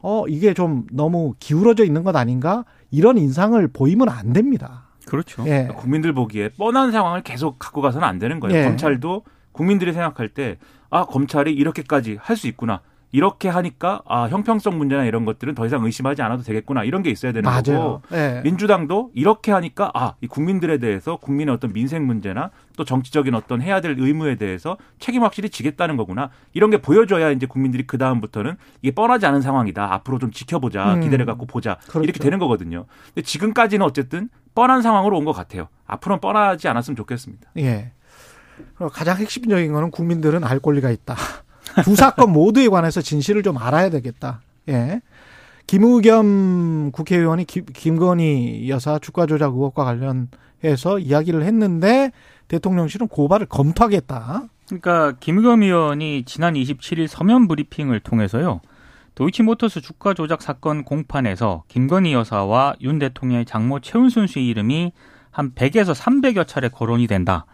어 0.00 0.24
이게 0.28 0.52
좀 0.52 0.86
너무 0.92 1.34
기울어져 1.38 1.84
있는 1.84 2.04
것 2.04 2.14
아닌가 2.14 2.64
이런 2.90 3.16
인상을 3.16 3.66
보이면 3.68 4.08
안 4.08 4.32
됩니다. 4.32 4.87
그렇죠. 5.10 5.44
예. 5.46 5.68
국민들 5.76 6.12
보기에 6.12 6.50
뻔한 6.50 6.92
상황을 6.92 7.22
계속 7.22 7.58
갖고 7.58 7.80
가서는 7.80 8.06
안 8.06 8.18
되는 8.18 8.40
거예요. 8.40 8.58
예. 8.58 8.64
검찰도 8.64 9.24
국민들이 9.52 9.92
생각할 9.92 10.28
때 10.28 10.56
아 10.90 11.04
검찰이 11.04 11.52
이렇게까지 11.52 12.16
할 12.20 12.36
수 12.36 12.46
있구나. 12.48 12.80
이렇게 13.12 13.48
하니까 13.48 14.02
아 14.06 14.24
형평성 14.28 14.76
문제나 14.78 15.04
이런 15.04 15.24
것들은 15.24 15.54
더 15.54 15.64
이상 15.66 15.82
의심하지 15.84 16.20
않아도 16.22 16.42
되겠구나 16.42 16.84
이런 16.84 17.02
게 17.02 17.10
있어야 17.10 17.32
되는 17.32 17.48
맞아요. 17.50 17.62
거고 17.64 18.02
예. 18.12 18.40
민주당도 18.44 19.10
이렇게 19.14 19.50
하니까 19.52 19.90
아 19.94 20.14
이 20.22 20.26
국민들에 20.26 20.78
대해서 20.78 21.16
국민의 21.16 21.54
어떤 21.54 21.72
민생 21.72 22.06
문제나 22.06 22.50
또 22.78 22.84
정치적인 22.84 23.34
어떤 23.34 23.60
해야 23.60 23.80
될 23.80 23.96
의무에 23.98 24.36
대해서 24.36 24.76
책임 25.00 25.24
확실히 25.24 25.50
지겠다는 25.50 25.96
거구나 25.96 26.30
이런 26.52 26.70
게 26.70 26.80
보여줘야 26.80 27.32
이제 27.32 27.44
국민들이 27.44 27.84
그 27.88 27.98
다음부터는 27.98 28.54
이게 28.82 28.94
뻔하지 28.94 29.26
않은 29.26 29.42
상황이다 29.42 29.92
앞으로 29.94 30.20
좀 30.20 30.30
지켜보자 30.30 30.94
음. 30.94 31.00
기대를 31.00 31.26
갖고 31.26 31.44
보자 31.44 31.78
그렇죠. 31.88 32.04
이렇게 32.04 32.20
되는 32.20 32.38
거거든요. 32.38 32.86
근데 33.12 33.22
지금까지는 33.22 33.84
어쨌든 33.84 34.28
뻔한 34.54 34.80
상황으로 34.80 35.18
온 35.18 35.24
것 35.24 35.32
같아요. 35.32 35.66
앞으로는 35.86 36.20
뻔하지 36.20 36.68
않았으면 36.68 36.96
좋겠습니다. 36.96 37.50
예. 37.58 37.90
가장 38.92 39.16
핵심적인 39.16 39.72
거는 39.72 39.90
국민들은 39.90 40.44
알 40.44 40.60
권리가 40.60 40.90
있다. 40.90 41.16
두 41.84 41.96
사건 41.96 42.32
모두에 42.32 42.68
관해서 42.68 43.00
진실을 43.02 43.42
좀 43.42 43.58
알아야 43.58 43.90
되겠다. 43.90 44.40
예. 44.68 45.00
김의겸 45.66 46.92
국회의원이 46.92 47.44
김, 47.44 47.66
김건희 47.66 48.68
여사 48.70 48.98
주가 48.98 49.26
조작 49.26 49.52
의혹과 49.52 49.84
관련해서 49.84 50.98
이야기를 51.00 51.42
했는데 51.42 52.10
대통령실은 52.48 53.08
고발을 53.08 53.46
검토하겠다. 53.46 54.44
그러니까 54.66 55.12
김의겸 55.20 55.62
의원이 55.62 56.24
지난 56.24 56.54
27일 56.54 57.06
서면 57.06 57.48
브리핑을 57.48 58.00
통해서요. 58.00 58.60
도이치모터스 59.14 59.80
주가 59.80 60.14
조작 60.14 60.42
사건 60.42 60.84
공판에서 60.84 61.64
김건희 61.68 62.12
여사와 62.12 62.76
윤 62.82 62.98
대통령의 62.98 63.46
장모 63.46 63.80
최은순 63.80 64.26
씨 64.26 64.40
이름이 64.46 64.92
한 65.30 65.52
100에서 65.54 65.94
300여 65.94 66.46
차례 66.46 66.68
거론이 66.68 67.06
된다. 67.06 67.46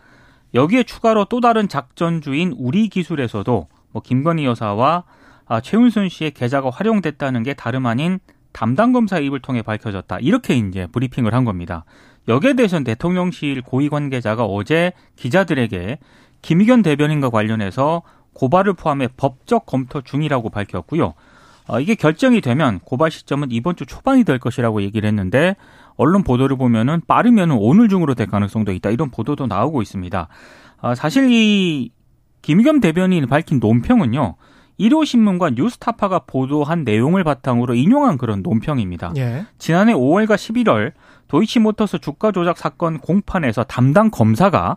여기에 0.52 0.84
추가로 0.84 1.24
또 1.26 1.40
다른 1.40 1.68
작전주인 1.68 2.54
우리 2.58 2.88
기술에서도 2.88 3.68
뭐 3.92 4.02
김건희 4.02 4.44
여사와 4.44 5.04
아, 5.46 5.60
최은순 5.60 6.08
씨의 6.08 6.32
계좌가 6.32 6.70
활용됐다는 6.70 7.42
게 7.42 7.54
다름 7.54 7.86
아닌 7.86 8.18
담당 8.52 8.92
검사 8.92 9.18
입을 9.18 9.40
통해 9.40 9.62
밝혀졌다. 9.62 10.18
이렇게 10.20 10.54
이제 10.54 10.86
브리핑을 10.86 11.34
한 11.34 11.44
겁니다. 11.44 11.84
여기에 12.28 12.54
대해서는 12.54 12.85
대통령실 12.85 13.62
고위 13.62 13.88
관계자가 13.88 14.45
어제 14.45 14.93
기자들에게 15.16 15.99
김의견 16.43 16.83
대변인과 16.83 17.31
관련해서 17.31 18.02
고발을 18.35 18.75
포함해 18.75 19.09
법적 19.16 19.66
검토 19.66 20.02
중이라고 20.02 20.50
밝혔고요. 20.50 21.14
어, 21.66 21.81
이게 21.81 21.95
결정이 21.95 22.40
되면 22.40 22.78
고발 22.81 23.11
시점은 23.11 23.50
이번 23.50 23.76
주 23.76 23.87
초반이 23.87 24.25
될 24.25 24.38
것이라고 24.38 24.83
얘기를 24.83 25.07
했는데 25.07 25.57
언론 25.97 26.23
보도를 26.23 26.57
보면은 26.57 27.00
빠르면 27.07 27.52
오늘 27.52 27.88
중으로 27.88 28.14
될 28.14 28.26
가능성도 28.26 28.73
있다 28.73 28.90
이런 28.90 29.11
보도도 29.11 29.47
나오고 29.47 29.81
있습니다. 29.81 30.28
아, 30.81 30.95
사실 30.95 31.31
이 31.31 31.90
김의겸 32.43 32.81
대변인이 32.81 33.26
밝힌 33.26 33.59
논평은요. 33.61 34.37
1호 34.78 35.07
신문과 35.07 35.50
뉴스타파가 35.50 36.21
보도한 36.26 36.85
내용을 36.85 37.25
바탕으로 37.25 37.75
인용한 37.75 38.19
그런 38.19 38.43
논평입니다. 38.43 39.12
예. 39.16 39.47
지난해 39.57 39.95
5월과 39.95 40.35
11월 40.35 40.93
도이치모터스 41.35 41.99
주가 41.99 42.31
조작 42.31 42.57
사건 42.57 42.99
공판에서 42.99 43.64
담당 43.64 44.11
검사가 44.11 44.76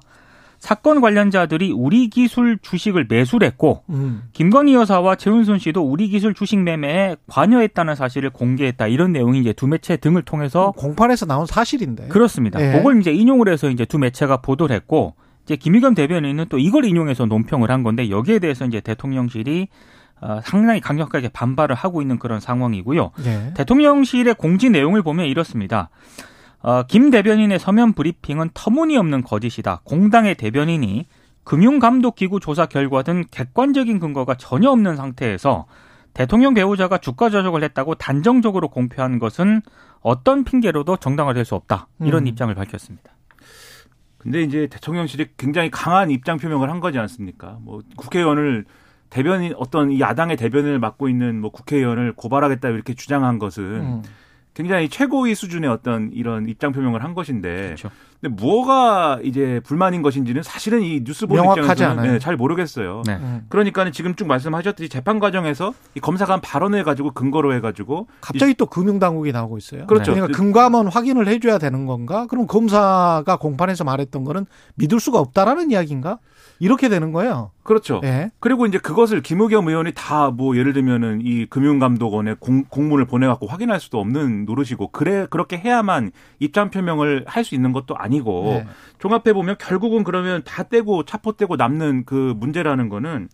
사건 0.58 1.02
관련자들이 1.02 1.72
우리 1.72 2.10
기술 2.10 2.58
주식을 2.60 3.06
매수했고 3.08 3.84
음. 3.92 4.24
김건희 4.34 4.74
여사와 4.74 5.18
최은순 5.18 5.60
씨도 5.60 5.84
우리 5.84 6.08
기술 6.08 6.34
주식 6.34 6.58
매매에 6.58 7.17
관여했다는 7.28 7.93
사실을 7.93 8.32
공개했다. 8.32 8.88
이런 8.88 9.12
내용이 9.12 9.39
이제 9.39 9.54
두 9.54 9.67
매체 9.67 9.98
등을 9.98 10.24
통해서 10.24 10.72
공판에서 10.72 11.28
나온 11.28 11.46
사실인데. 11.46 12.08
그렇습니다. 12.08 12.60
예. 12.60 12.72
그걸 12.72 13.00
이제 13.00 13.13
인용을 13.13 13.50
해서 13.50 13.70
이제 13.70 13.86
두 13.86 14.00
매체가 14.00 14.38
보도를 14.38 14.76
했고 14.76 15.13
이제 15.43 15.56
김의겸 15.58 15.93
대변인은 15.93 16.48
또 16.50 16.58
이걸 16.58 16.86
인용해서 16.86 17.28
논평을 17.28 17.70
한 17.70 17.84
건데 17.84 18.10
여기에 18.10 18.39
대해서 18.39 18.65
이제 18.65 18.80
대통령실이 18.80 19.67
어, 20.22 20.39
상당히 20.43 20.82
강력하게 20.82 21.30
반발을 21.30 21.76
하고 21.76 22.02
있는 22.02 22.17
그런 22.17 22.39
상황이고요. 22.39 23.12
예. 23.26 23.54
대통령실의 23.54 24.34
공지 24.34 24.72
내용을 24.72 25.04
보면 25.04 25.28
이렇습니다. 25.28 25.91
어, 26.62 26.84
김 26.84 27.12
대변인의 27.12 27.60
서면 27.60 27.93
브리핑은 27.93 28.50
터무니없는 28.54 29.24
거짓이다. 29.24 29.82
공당의 29.84 30.36
대변인이 30.36 31.06
금융감독기구 31.43 32.39
조사 32.39 32.65
결과 32.65 33.04
등 33.04 33.24
객관적인 33.32 34.00
근거가 34.00 34.36
전혀 34.36 34.70
없는 34.70 34.96
상태에서 34.96 35.65
대통령 36.13 36.54
배우자가 36.54 36.98
주가 36.98 37.30
조작을 37.30 37.63
했다고 37.63 37.96
단정적으로 37.96 38.70
공표한 38.70 39.20
것은 39.20 39.62
어떤 40.02 40.43
핑계로도 40.43 40.98
정당화될 40.98 41.46
수 41.46 41.56
없다. 41.56 41.88
이런 42.02 42.24
음. 42.24 42.28
입장을 42.28 42.54
밝혔습니다. 42.54 43.12
근데 44.17 44.41
이제 44.41 44.67
대통령실이 44.67 45.28
굉장히 45.38 45.70
강한 45.70 46.12
입장 46.12 46.38
표명을 46.38 46.70
한 46.70 46.80
거지 46.80 46.98
않습니까? 47.00 47.60
뭐 47.62 47.82
국회의원을 47.96 48.65
대변인 49.10 49.54
어떤 49.58 49.91
이 49.91 50.02
야당의 50.02 50.36
대변인을 50.38 50.80
맡고 50.80 51.08
있는 51.08 51.39
뭐 51.39 51.52
국회의원을 51.52 52.13
고발하겠다 52.13 52.67
이렇게 52.70 52.93
주장한 52.93 53.39
것은 53.39 53.63
음. 53.63 54.02
굉장히 54.58 54.89
최고의 54.89 55.36
수준의 55.36 55.70
어떤 55.70 56.10
이런 56.12 56.50
입장 56.50 56.72
표명을 56.72 57.04
한 57.04 57.13
것인데 57.13 57.65
그렇죠. 57.67 57.91
근데 58.20 58.36
뭐가 58.41 59.20
이제 59.24 59.62
불만인 59.63 60.02
것인지는 60.02 60.41
사실은 60.41 60.82
이 60.82 61.04
뉴스 61.04 61.28
보는 61.28 61.43
입장에서는. 61.43 62.13
네, 62.13 62.17
잘 62.17 62.36
모르겠어요. 62.36 63.04
네. 63.06 63.17
음. 63.17 63.46
그러니까는 63.50 63.91
지금 63.91 64.15
쭉 64.15 64.26
말씀하셨듯이 64.26 64.89
재판 64.89 65.20
과정에서 65.20 65.76
이 65.93 66.00
검사가 66.00 66.34
한 66.34 66.41
발언을 66.41 66.84
가지고 66.84 67.12
근거로 67.12 67.54
해가지고 67.54 68.08
갑자기 68.20 68.56
또 68.56 68.65
금융당국이 68.65 69.32
나오고 69.32 69.60
있어요. 69.60 69.86
그렇죠. 69.86 70.15
그러니까 70.15 70.36
금감원 70.36 70.88
확인을 70.88 71.28
해줘야 71.28 71.60
되는 71.60 71.86
건가? 71.86 72.26
그럼 72.28 72.48
검사가 72.48 73.38
공판에서 73.38 73.84
말했던 73.84 74.24
거는 74.24 74.48
믿을 74.74 75.00
수가 75.00 75.20
없다라는 75.20 75.70
이야기인가? 75.70 76.17
이렇게 76.60 76.89
되는 76.89 77.12
거예요. 77.12 77.52
그렇죠. 77.63 78.02
예. 78.04 78.32
그리고 78.39 78.65
이제 78.65 78.78
그것을 78.78 79.22
김의겸 79.22 79.67
의원이 79.67 79.91
다 79.93 80.32
뭐 80.32 80.56
예를 80.58 80.74
들면은 80.74 81.22
이 81.24 81.46
금융감독원에 81.46 82.36
공, 82.39 82.63
공문을 82.65 83.06
보내갖고 83.06 83.48
확인할 83.48 83.80
수도 83.80 84.00
없는 84.00 84.46
노릇이고 84.46 84.89
그래 84.91 85.28
그렇게 85.30 85.58
해야만 85.58 86.12
입장 86.39 86.70
표명을 86.70 87.26
할 87.28 87.43
수 87.43 87.56
있는 87.56 87.72
것도 87.72 87.96
아니고 87.98 88.63
네. 88.65 88.67
종합해 89.00 89.34
보면 89.34 89.56
결국은 89.60 90.04
그러면 90.04 90.41
다 90.46 90.63
떼고 90.63 91.04
차포 91.06 91.34
떼고 91.34 91.56
남는 91.56 92.06
그 92.06 92.34
문제라는 92.38 92.89
거는 92.89 93.30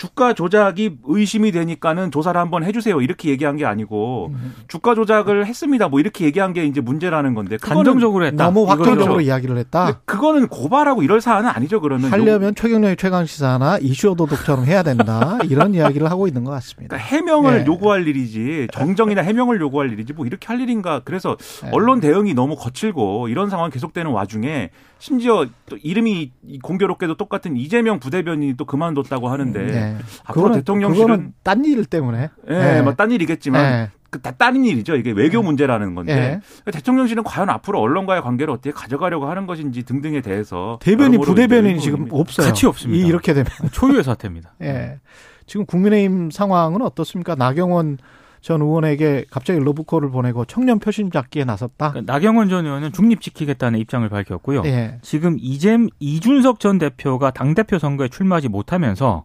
주가 0.00 0.32
조작이 0.32 0.96
의심이 1.04 1.52
되니까는 1.52 2.10
조사를 2.10 2.40
한번 2.40 2.64
해주세요 2.64 3.02
이렇게 3.02 3.28
얘기한 3.28 3.58
게 3.58 3.66
아니고 3.66 4.30
음. 4.32 4.54
주가 4.66 4.94
조작을 4.94 5.44
했습니다 5.44 5.88
뭐 5.88 6.00
이렇게 6.00 6.24
얘기한 6.24 6.54
게 6.54 6.64
이제 6.64 6.80
문제라는 6.80 7.34
건데 7.34 7.58
단정적으로 7.58 8.24
했다. 8.24 8.44
너무 8.44 8.66
확정적으로. 8.66 9.20
이야기를 9.20 9.58
했다. 9.58 9.84
근데 9.84 9.98
그거는 10.06 10.48
고발하고 10.48 11.02
이럴 11.02 11.20
사안은 11.20 11.50
아니죠 11.50 11.82
그러면 11.82 12.10
하려면 12.10 12.54
최경련의 12.54 12.96
최강 12.96 13.26
시사나 13.26 13.76
이슈 13.76 14.14
도독처럼 14.16 14.64
해야 14.64 14.82
된다. 14.82 15.38
이런 15.44 15.74
이야기를 15.74 16.10
하고 16.10 16.26
있는 16.26 16.44
것 16.44 16.50
같습니다. 16.52 16.96
그러니까 16.96 17.16
해명을 17.16 17.60
예. 17.60 17.66
요구할 17.66 18.08
일이지 18.08 18.68
정정이나 18.72 19.20
해명을 19.20 19.60
요구할 19.60 19.92
일이지 19.92 20.14
뭐 20.14 20.24
이렇게 20.24 20.46
할 20.46 20.62
일인가 20.62 21.02
그래서 21.04 21.36
예. 21.66 21.68
언론 21.72 22.00
대응이 22.00 22.32
너무 22.32 22.56
거칠고 22.56 23.28
이런 23.28 23.50
상황 23.50 23.68
계속되는 23.68 24.10
와중에 24.10 24.70
심지어 25.00 25.46
또 25.66 25.76
이름이 25.82 26.30
공교롭게도 26.62 27.16
똑같은 27.16 27.56
이재명 27.56 27.98
부대변인이 27.98 28.54
또 28.56 28.64
그만뒀다고 28.66 29.28
하는데 29.28 29.58
네. 29.66 29.96
앞으로 30.24 30.34
그거는, 30.44 30.56
대통령실은 30.58 31.32
딴 31.42 31.64
일 31.64 31.84
때문에. 31.86 32.28
예, 32.48 32.52
네. 32.52 32.82
뭐딴 32.82 33.10
일이겠지만 33.10 33.64
예. 33.72 33.90
그다 34.10 34.32
다른 34.32 34.64
일이죠 34.64 34.96
이게 34.96 35.12
외교 35.12 35.42
문제라는 35.42 35.94
건데 35.94 36.40
예. 36.66 36.70
대통령실은 36.72 37.22
과연 37.22 37.48
앞으로 37.48 37.80
언론과의 37.80 38.22
관계를 38.22 38.52
어떻게 38.52 38.72
가져가려고 38.72 39.26
하는 39.26 39.46
것인지 39.46 39.84
등등에 39.84 40.20
대해서 40.20 40.78
대변인 40.82 41.20
이제 41.22 41.80
지금. 41.80 42.08
없어요. 42.10 42.46
같이 42.46 42.66
없습니다. 42.66 43.02
이- 43.04 43.08
이렇게 43.08 43.32
되면. 43.34 43.46
초유의 43.72 44.04
사태입니다. 44.04 44.54
예. 44.62 44.98
지금 45.46 45.64
국민의힘 45.66 46.30
상황은 46.30 46.82
어떻습니까? 46.82 47.34
나경원 47.34 47.98
전 48.40 48.62
의원에게 48.62 49.26
갑자기 49.30 49.60
러브콜을 49.60 50.10
보내고 50.10 50.44
청년 50.44 50.78
표심 50.78 51.10
잡기에 51.10 51.44
나섰다. 51.44 51.92
그러니까 51.92 52.12
나경원 52.12 52.48
전 52.48 52.64
의원은 52.64 52.92
중립 52.92 53.20
지키겠다는 53.20 53.78
입장을 53.80 54.08
밝혔고요. 54.08 54.62
예. 54.64 54.98
지금 55.02 55.36
이잼 55.38 55.88
이준석 55.98 56.60
전 56.60 56.78
대표가 56.78 57.30
당 57.30 57.54
대표 57.54 57.78
선거에 57.78 58.08
출마하지 58.08 58.48
못하면서 58.48 59.24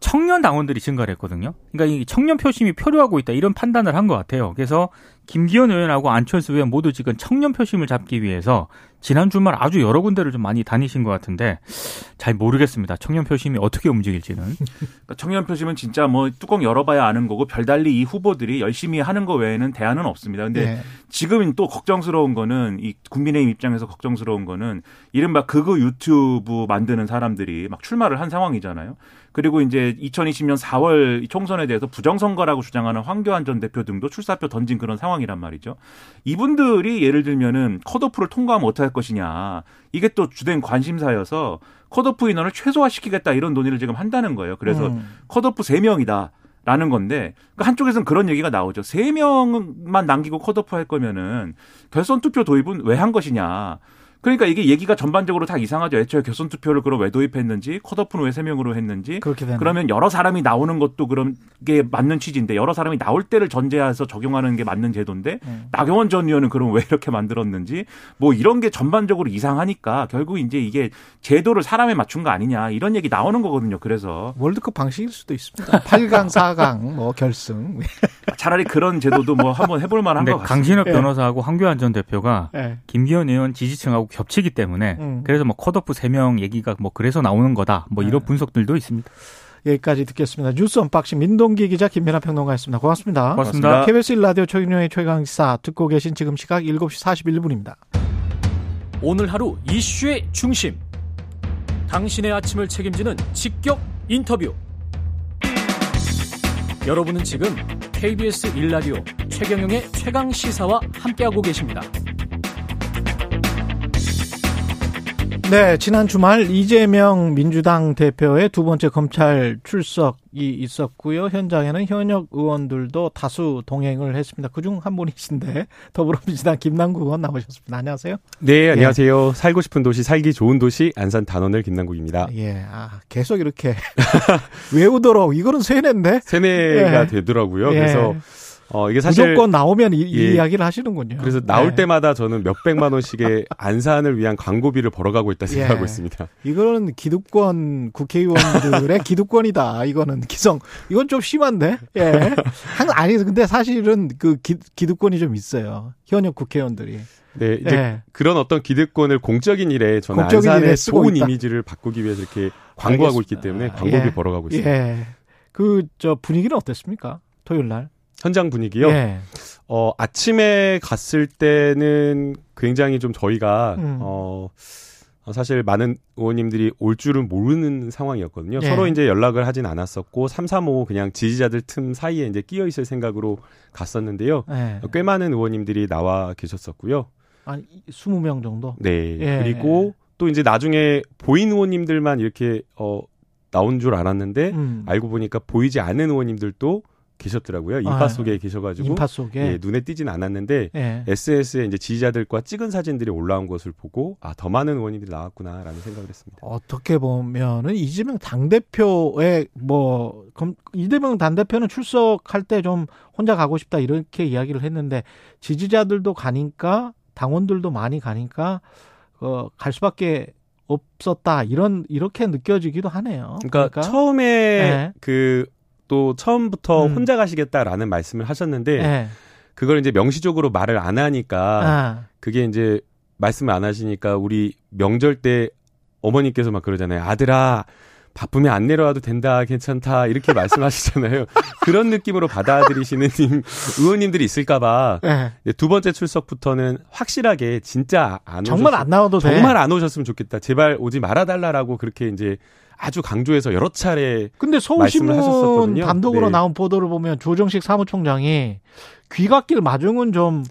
청년 0.00 0.42
당원들이 0.42 0.80
증가를 0.80 1.12
했거든요. 1.12 1.54
그러니까 1.72 1.96
이 1.96 2.04
청년 2.06 2.36
표심이 2.36 2.72
표류하고 2.72 3.18
있다 3.18 3.32
이런 3.32 3.54
판단을 3.54 3.94
한 3.94 4.06
것 4.06 4.14
같아요. 4.14 4.52
그래서 4.54 4.88
김기현 5.26 5.72
의원하고 5.72 6.10
안철수 6.10 6.52
의원 6.52 6.70
모두 6.70 6.92
지금 6.92 7.16
청년 7.16 7.52
표심을 7.52 7.88
잡기 7.88 8.22
위해서 8.22 8.68
지난 9.00 9.28
주말 9.30 9.54
아주 9.58 9.80
여러 9.82 10.00
군데를 10.00 10.30
좀 10.32 10.42
많이 10.42 10.62
다니신 10.62 11.02
것 11.02 11.10
같은데 11.10 11.58
잘 12.18 12.34
모르겠습니다. 12.34 12.96
청년 12.98 13.24
표심이 13.24 13.58
어떻게 13.60 13.88
움직일지는. 13.88 14.42
그러니까 14.56 15.14
청년 15.16 15.44
표심은 15.46 15.74
진짜 15.76 16.06
뭐 16.06 16.30
뚜껑 16.30 16.62
열어봐야 16.62 17.04
아는 17.04 17.26
거고 17.26 17.46
별달리 17.46 17.98
이 17.98 18.04
후보들이 18.04 18.60
열심히 18.60 19.00
하는 19.00 19.24
거 19.24 19.34
외에는 19.34 19.72
대안은 19.72 20.06
없습니다. 20.06 20.44
근데 20.44 20.64
네. 20.64 20.80
지금 21.08 21.54
또 21.54 21.66
걱정스러운 21.66 22.34
거는 22.34 22.78
이 22.80 22.94
국민의힘 23.10 23.50
입장에서 23.50 23.86
걱정스러운 23.86 24.44
거는 24.44 24.82
이른바 25.12 25.46
그거 25.46 25.78
유튜브 25.78 26.66
만드는 26.68 27.06
사람들이 27.06 27.66
막 27.68 27.82
출마를 27.82 28.20
한 28.20 28.30
상황이잖아요. 28.30 28.96
그리고 29.36 29.60
이제 29.60 29.94
2020년 30.00 30.56
4월 30.56 31.28
총선에 31.28 31.66
대해서 31.66 31.86
부정선거라고 31.86 32.62
주장하는 32.62 33.02
황교안 33.02 33.44
전 33.44 33.60
대표 33.60 33.82
등도 33.82 34.08
출사표 34.08 34.48
던진 34.48 34.78
그런 34.78 34.96
상황이란 34.96 35.38
말이죠. 35.38 35.76
이분들이 36.24 37.02
예를 37.02 37.22
들면은 37.22 37.80
컷오프를 37.84 38.30
통과하면 38.30 38.66
어떻게 38.66 38.84
할 38.84 38.94
것이냐. 38.94 39.62
이게 39.92 40.08
또 40.08 40.30
주된 40.30 40.62
관심사여서 40.62 41.58
컷오프 41.90 42.30
인원을 42.30 42.50
최소화시키겠다 42.50 43.32
이런 43.34 43.52
논의를 43.52 43.78
지금 43.78 43.94
한다는 43.94 44.36
거예요. 44.36 44.56
그래서 44.56 44.86
음. 44.86 45.06
컷오프 45.28 45.62
3명이다. 45.62 46.30
라는 46.64 46.88
건데 46.88 47.34
그러니까 47.54 47.68
한쪽에서는 47.68 48.04
그런 48.06 48.30
얘기가 48.30 48.48
나오죠. 48.48 48.82
세 48.82 49.12
명만 49.12 50.06
남기고 50.06 50.38
컷오프 50.38 50.74
할 50.74 50.86
거면은 50.86 51.54
결선 51.90 52.22
투표 52.22 52.42
도입은 52.42 52.86
왜 52.86 52.96
한 52.96 53.12
것이냐. 53.12 53.80
그러니까 54.26 54.44
이게 54.46 54.66
얘기가 54.66 54.96
전반적으로 54.96 55.46
다 55.46 55.56
이상하죠. 55.56 55.98
애초에 55.98 56.20
결선 56.22 56.48
투표를 56.48 56.82
그럼 56.82 57.00
왜 57.00 57.10
도입했는지, 57.10 57.78
컷오프는 57.84 58.24
왜세 58.24 58.42
명으로 58.42 58.74
했는지. 58.74 59.20
그렇게 59.20 59.46
되는. 59.46 59.56
그러면 59.56 59.88
여러 59.88 60.10
사람이 60.10 60.42
나오는 60.42 60.80
것도 60.80 61.06
그런 61.06 61.36
게 61.64 61.84
맞는 61.88 62.18
취지인데 62.18 62.56
여러 62.56 62.72
사람이 62.72 62.98
나올 62.98 63.22
때를 63.22 63.48
전제해서 63.48 64.04
적용하는 64.08 64.56
게 64.56 64.64
맞는 64.64 64.92
제도인데 64.92 65.38
음. 65.46 65.68
나경원 65.70 66.08
전 66.08 66.26
의원은 66.26 66.48
그럼 66.48 66.72
왜 66.72 66.82
이렇게 66.84 67.12
만들었는지 67.12 67.84
뭐 68.16 68.34
이런 68.34 68.58
게 68.58 68.68
전반적으로 68.68 69.30
이상하니까 69.30 70.08
결국 70.10 70.40
이제 70.40 70.58
이게 70.58 70.90
제도를 71.20 71.62
사람에 71.62 71.94
맞춘 71.94 72.24
거 72.24 72.30
아니냐 72.30 72.70
이런 72.70 72.96
얘기 72.96 73.08
나오는 73.08 73.40
거거든요. 73.42 73.78
그래서 73.78 74.34
월드컵 74.38 74.74
방식일 74.74 75.10
수도 75.10 75.34
있습니다. 75.34 75.78
8강, 75.86 76.26
4강, 76.26 76.94
뭐 76.96 77.12
결승. 77.12 77.78
차라리 78.36 78.64
그런 78.64 78.98
제도도 78.98 79.36
뭐 79.36 79.52
한번 79.52 79.80
해볼 79.80 80.02
만한 80.02 80.24
것 80.24 80.32
같습니다. 80.38 80.48
강신업 80.54 80.88
예. 80.88 80.92
변호사하고 80.92 81.42
황교안 81.42 81.78
전 81.78 81.92
대표가 81.92 82.50
예. 82.56 82.78
김기현 82.88 83.28
의원 83.28 83.54
지지층하고 83.54 84.08
겹치기 84.16 84.50
때문에 84.50 84.96
음. 84.98 85.22
그래서 85.24 85.44
뭐 85.44 85.54
컷오프 85.54 85.92
3명 85.92 86.40
얘기가 86.40 86.74
뭐 86.78 86.90
그래서 86.92 87.20
나오는 87.20 87.52
거다. 87.54 87.86
뭐 87.90 88.02
이런 88.02 88.20
네. 88.20 88.26
분석들도 88.26 88.74
있습니다. 88.76 89.10
여기까지 89.66 90.04
듣겠습니다. 90.06 90.54
뉴스 90.54 90.78
unboxing 90.78 91.18
민동기 91.18 91.68
기자 91.68 91.88
김민하 91.88 92.20
평론가였습니다. 92.20 92.78
고맙습니다. 92.78 93.30
고맙습니다. 93.30 93.84
KBS 93.84 94.14
1라디오 94.14 94.48
최경영의 94.48 94.88
최강시사 94.88 95.58
듣고 95.62 95.88
계신 95.88 96.14
지금 96.14 96.36
시각 96.36 96.62
7시 96.62 97.04
41분입니다. 97.04 97.74
오늘 99.02 99.26
하루 99.26 99.56
이슈의 99.70 100.28
중심. 100.32 100.78
당신의 101.88 102.32
아침을 102.32 102.68
책임지는 102.68 103.16
직격 103.32 103.80
인터뷰. 104.08 104.54
여러분은 106.86 107.24
지금 107.24 107.54
KBS 107.92 108.54
1라디오 108.54 109.04
최경영의 109.30 109.90
최강 109.92 110.30
시사와 110.30 110.80
함께하고 110.94 111.42
계십니다. 111.42 111.82
네, 115.48 115.76
지난 115.78 116.08
주말 116.08 116.50
이재명 116.50 117.34
민주당 117.36 117.94
대표의 117.94 118.48
두 118.48 118.64
번째 118.64 118.88
검찰 118.88 119.58
출석이 119.62 120.34
있었고요. 120.34 121.28
현장에는 121.28 121.86
현역 121.86 122.26
의원들도 122.32 123.12
다수 123.14 123.62
동행을 123.64 124.16
했습니다. 124.16 124.48
그중 124.48 124.80
한 124.82 124.96
분이신데 124.96 125.68
더불어민주당 125.92 126.56
김남국 126.58 127.02
의원 127.02 127.20
나오셨습니다. 127.20 127.76
안녕하세요. 127.76 128.16
네, 128.40 128.70
안녕하세요. 128.72 129.34
살고 129.34 129.60
싶은 129.60 129.84
도시, 129.84 130.02
살기 130.02 130.32
좋은 130.32 130.58
도시, 130.58 130.92
안산 130.96 131.24
단원을 131.24 131.62
김남국입니다. 131.62 132.26
예, 132.34 132.64
아, 132.68 133.00
계속 133.08 133.38
이렇게 133.38 133.76
외우도록 134.74 135.36
이거는 135.36 135.60
세뇌인데. 135.60 136.22
세뇌가 136.24 137.02
예. 137.02 137.06
되더라고요. 137.06 137.70
예. 137.70 137.74
그래서 137.78 138.16
어 138.70 138.90
이게 138.90 139.00
사실 139.00 139.28
무조건 139.28 139.50
나오면 139.50 139.92
이, 139.94 140.00
이 140.02 140.18
예. 140.18 140.34
이야기를 140.34 140.64
하시는군요. 140.64 141.18
그래서 141.18 141.40
나올 141.40 141.70
네. 141.70 141.74
때마다 141.76 142.14
저는 142.14 142.42
몇 142.42 142.56
백만 142.64 142.92
원씩의 142.94 143.46
안산을 143.56 144.18
위한 144.18 144.36
광고비를 144.36 144.90
벌어가고 144.90 145.30
있다 145.32 145.46
생각하고 145.46 145.80
예. 145.80 145.84
있습니다. 145.84 146.28
이거는 146.44 146.94
기득권 146.94 147.92
국회의원들의 147.92 149.00
기득권이다. 149.04 149.84
이거는 149.84 150.20
기성. 150.22 150.58
이건 150.90 151.08
좀 151.08 151.20
심한데. 151.20 151.78
예. 151.96 152.02
한 152.76 152.90
아니 152.90 153.16
근데 153.18 153.46
사실은 153.46 154.08
그 154.18 154.36
기, 154.42 154.56
기득권이 154.74 155.18
좀 155.18 155.34
있어요. 155.36 155.94
현역 156.06 156.34
국회의원들이. 156.34 156.98
네, 157.38 157.54
이제 157.60 157.76
예. 157.76 158.02
그런 158.12 158.36
어떤 158.38 158.62
기득권을 158.62 159.18
공적인 159.18 159.70
일에 159.70 160.00
저는 160.00 160.22
공적인 160.22 160.44
일에 160.50 160.54
안산의 160.56 160.76
쓰고 160.76 161.02
좋은 161.04 161.16
있다. 161.16 161.26
이미지를 161.26 161.62
바꾸기 161.62 162.02
위해서 162.02 162.22
이렇게 162.22 162.50
광고하고 162.76 163.20
있기 163.20 163.40
때문에 163.42 163.68
광고비 163.68 163.94
예. 163.94 164.10
벌어가고 164.14 164.48
있습니다. 164.48 164.70
예. 164.70 165.06
그 165.52 165.82
저 165.98 166.16
분위기는 166.20 166.56
어땠습니까? 166.56 167.20
토요일 167.44 167.68
날. 167.68 167.88
현장 168.20 168.50
분위기요. 168.50 168.88
예. 168.88 169.18
어, 169.68 169.92
아침에 169.98 170.78
갔을 170.82 171.26
때는 171.26 172.36
굉장히 172.56 172.98
좀 172.98 173.12
저희가, 173.12 173.76
음. 173.78 173.98
어, 174.00 174.48
어, 175.24 175.32
사실 175.32 175.62
많은 175.64 175.96
의원님들이 176.16 176.70
올 176.78 176.96
줄은 176.96 177.28
모르는 177.28 177.90
상황이었거든요. 177.90 178.60
예. 178.62 178.66
서로 178.66 178.86
이제 178.86 179.08
연락을 179.08 179.46
하진 179.46 179.66
않았었고, 179.66 180.28
3, 180.28 180.46
3, 180.46 180.68
5 180.68 180.84
그냥 180.84 181.10
지지자들 181.12 181.62
틈 181.62 181.94
사이에 181.94 182.26
이제 182.26 182.42
끼어 182.42 182.66
있을 182.66 182.84
생각으로 182.84 183.38
갔었는데요. 183.72 184.44
예. 184.50 184.80
꽤 184.92 185.02
많은 185.02 185.32
의원님들이 185.32 185.88
나와 185.88 186.32
계셨었고요. 186.34 187.06
한 187.44 187.64
20명 187.88 188.42
정도. 188.42 188.76
네. 188.78 189.18
예. 189.20 189.40
그리고 189.42 189.94
또 190.16 190.28
이제 190.28 190.42
나중에 190.42 191.02
보인 191.18 191.50
의원님들만 191.50 192.20
이렇게, 192.20 192.62
어, 192.76 193.02
나온 193.50 193.80
줄 193.80 193.94
알았는데, 193.96 194.50
음. 194.50 194.84
알고 194.86 195.08
보니까 195.08 195.40
보이지 195.40 195.80
않는 195.80 196.10
의원님들도 196.10 196.82
계셨더라고요. 197.18 197.78
인파 197.80 198.04
아, 198.04 198.08
속에 198.08 198.36
계셔가지고. 198.38 198.88
인파 198.88 199.06
속에. 199.06 199.40
예, 199.52 199.58
눈에 199.60 199.80
띄진 199.80 200.08
않았는데, 200.08 200.70
예. 200.74 201.04
SNS에 201.06 201.64
이제 201.64 201.78
지지자들과 201.78 202.42
찍은 202.42 202.70
사진들이 202.70 203.10
올라온 203.10 203.46
것을 203.46 203.72
보고 203.72 204.16
아 204.20 204.34
더 204.36 204.48
많은 204.48 204.74
의원님들이 204.76 205.10
나왔구나라는 205.10 205.80
생각을 205.80 206.08
했습니다. 206.08 206.38
어떻게 206.42 206.98
보면은 206.98 207.74
이재명 207.74 208.18
당 208.18 208.48
대표의 208.48 209.48
뭐, 209.54 210.24
검- 210.34 210.54
이재명 210.74 211.16
당 211.18 211.34
대표는 211.34 211.68
출석할 211.68 212.42
때 212.42 212.60
좀 212.62 212.86
혼자 213.16 213.34
가고 213.36 213.56
싶다 213.58 213.78
이렇게 213.78 214.24
이야기를 214.26 214.62
했는데 214.62 215.02
지지자들도 215.40 216.12
가니까 216.14 216.92
당원들도 217.14 217.70
많이 217.70 217.98
가니까 218.00 218.60
어, 219.20 219.48
갈 219.56 219.72
수밖에 219.72 220.34
없었다 220.66 221.44
이런 221.44 221.84
이렇게 221.88 222.26
느껴지기도 222.26 222.88
하네요. 222.88 223.38
그러니까, 223.48 223.80
처음에 223.80 224.24
네. 224.24 224.92
그 225.00 225.46
또 225.88 226.14
처음부터 226.16 226.86
음. 226.86 226.94
혼자 226.94 227.16
가시겠다라는 227.16 227.88
말씀을 227.88 228.28
하셨는데 228.28 228.72
예. 228.78 229.08
그걸 229.54 229.78
이제 229.78 229.90
명시적으로 229.90 230.50
말을 230.50 230.78
안 230.78 230.98
하니까 230.98 231.60
아, 231.64 232.04
그게 232.20 232.44
이제 232.44 232.80
말씀을 233.18 233.52
안 233.54 233.64
하시니까 233.64 234.16
우리 234.16 234.52
명절 234.70 235.16
때 235.16 235.48
어머니께서 236.02 236.50
막 236.50 236.62
그러잖아요. 236.62 237.02
아들아 237.02 237.64
바쁘면 238.12 238.50
안 238.50 238.66
내려와도 238.66 239.00
된다, 239.00 239.44
괜찮다 239.44 240.06
이렇게 240.06 240.32
말씀하시잖아요. 240.34 241.26
그런 241.62 241.90
느낌으로 241.90 242.28
받아들이시는 242.28 243.08
님, 243.10 243.42
의원님들이 243.78 244.24
있을까봐 244.24 245.00
예. 245.04 245.32
이제 245.44 245.52
두 245.52 245.68
번째 245.68 245.92
출석부터는 245.92 246.78
확실하게 246.90 247.60
진짜 247.60 248.20
안 248.24 248.44
정말 248.44 248.72
오셨- 248.72 248.76
안 248.80 248.88
나와도 248.88 249.18
돼. 249.18 249.30
정말 249.34 249.56
안 249.58 249.70
오셨으면 249.72 250.04
좋겠다. 250.04 250.38
제발 250.38 250.76
오지 250.78 251.00
말아달라라고 251.00 251.76
그렇게 251.76 252.08
이제 252.08 252.36
아주 252.78 253.02
강조해서 253.02 253.52
여러 253.54 253.68
차례 253.68 254.28
근데 254.38 254.60
서울신문 254.60 255.16
하셨었거든요. 255.16 255.86
단독으로 255.86 256.26
네. 256.26 256.32
나온 256.32 256.54
보도를 256.54 256.88
보면 256.88 257.18
조정식 257.18 257.62
사무총장이 257.62 258.58
귀갓길 259.12 259.60
마중은 259.60 260.12
좀 260.12 260.44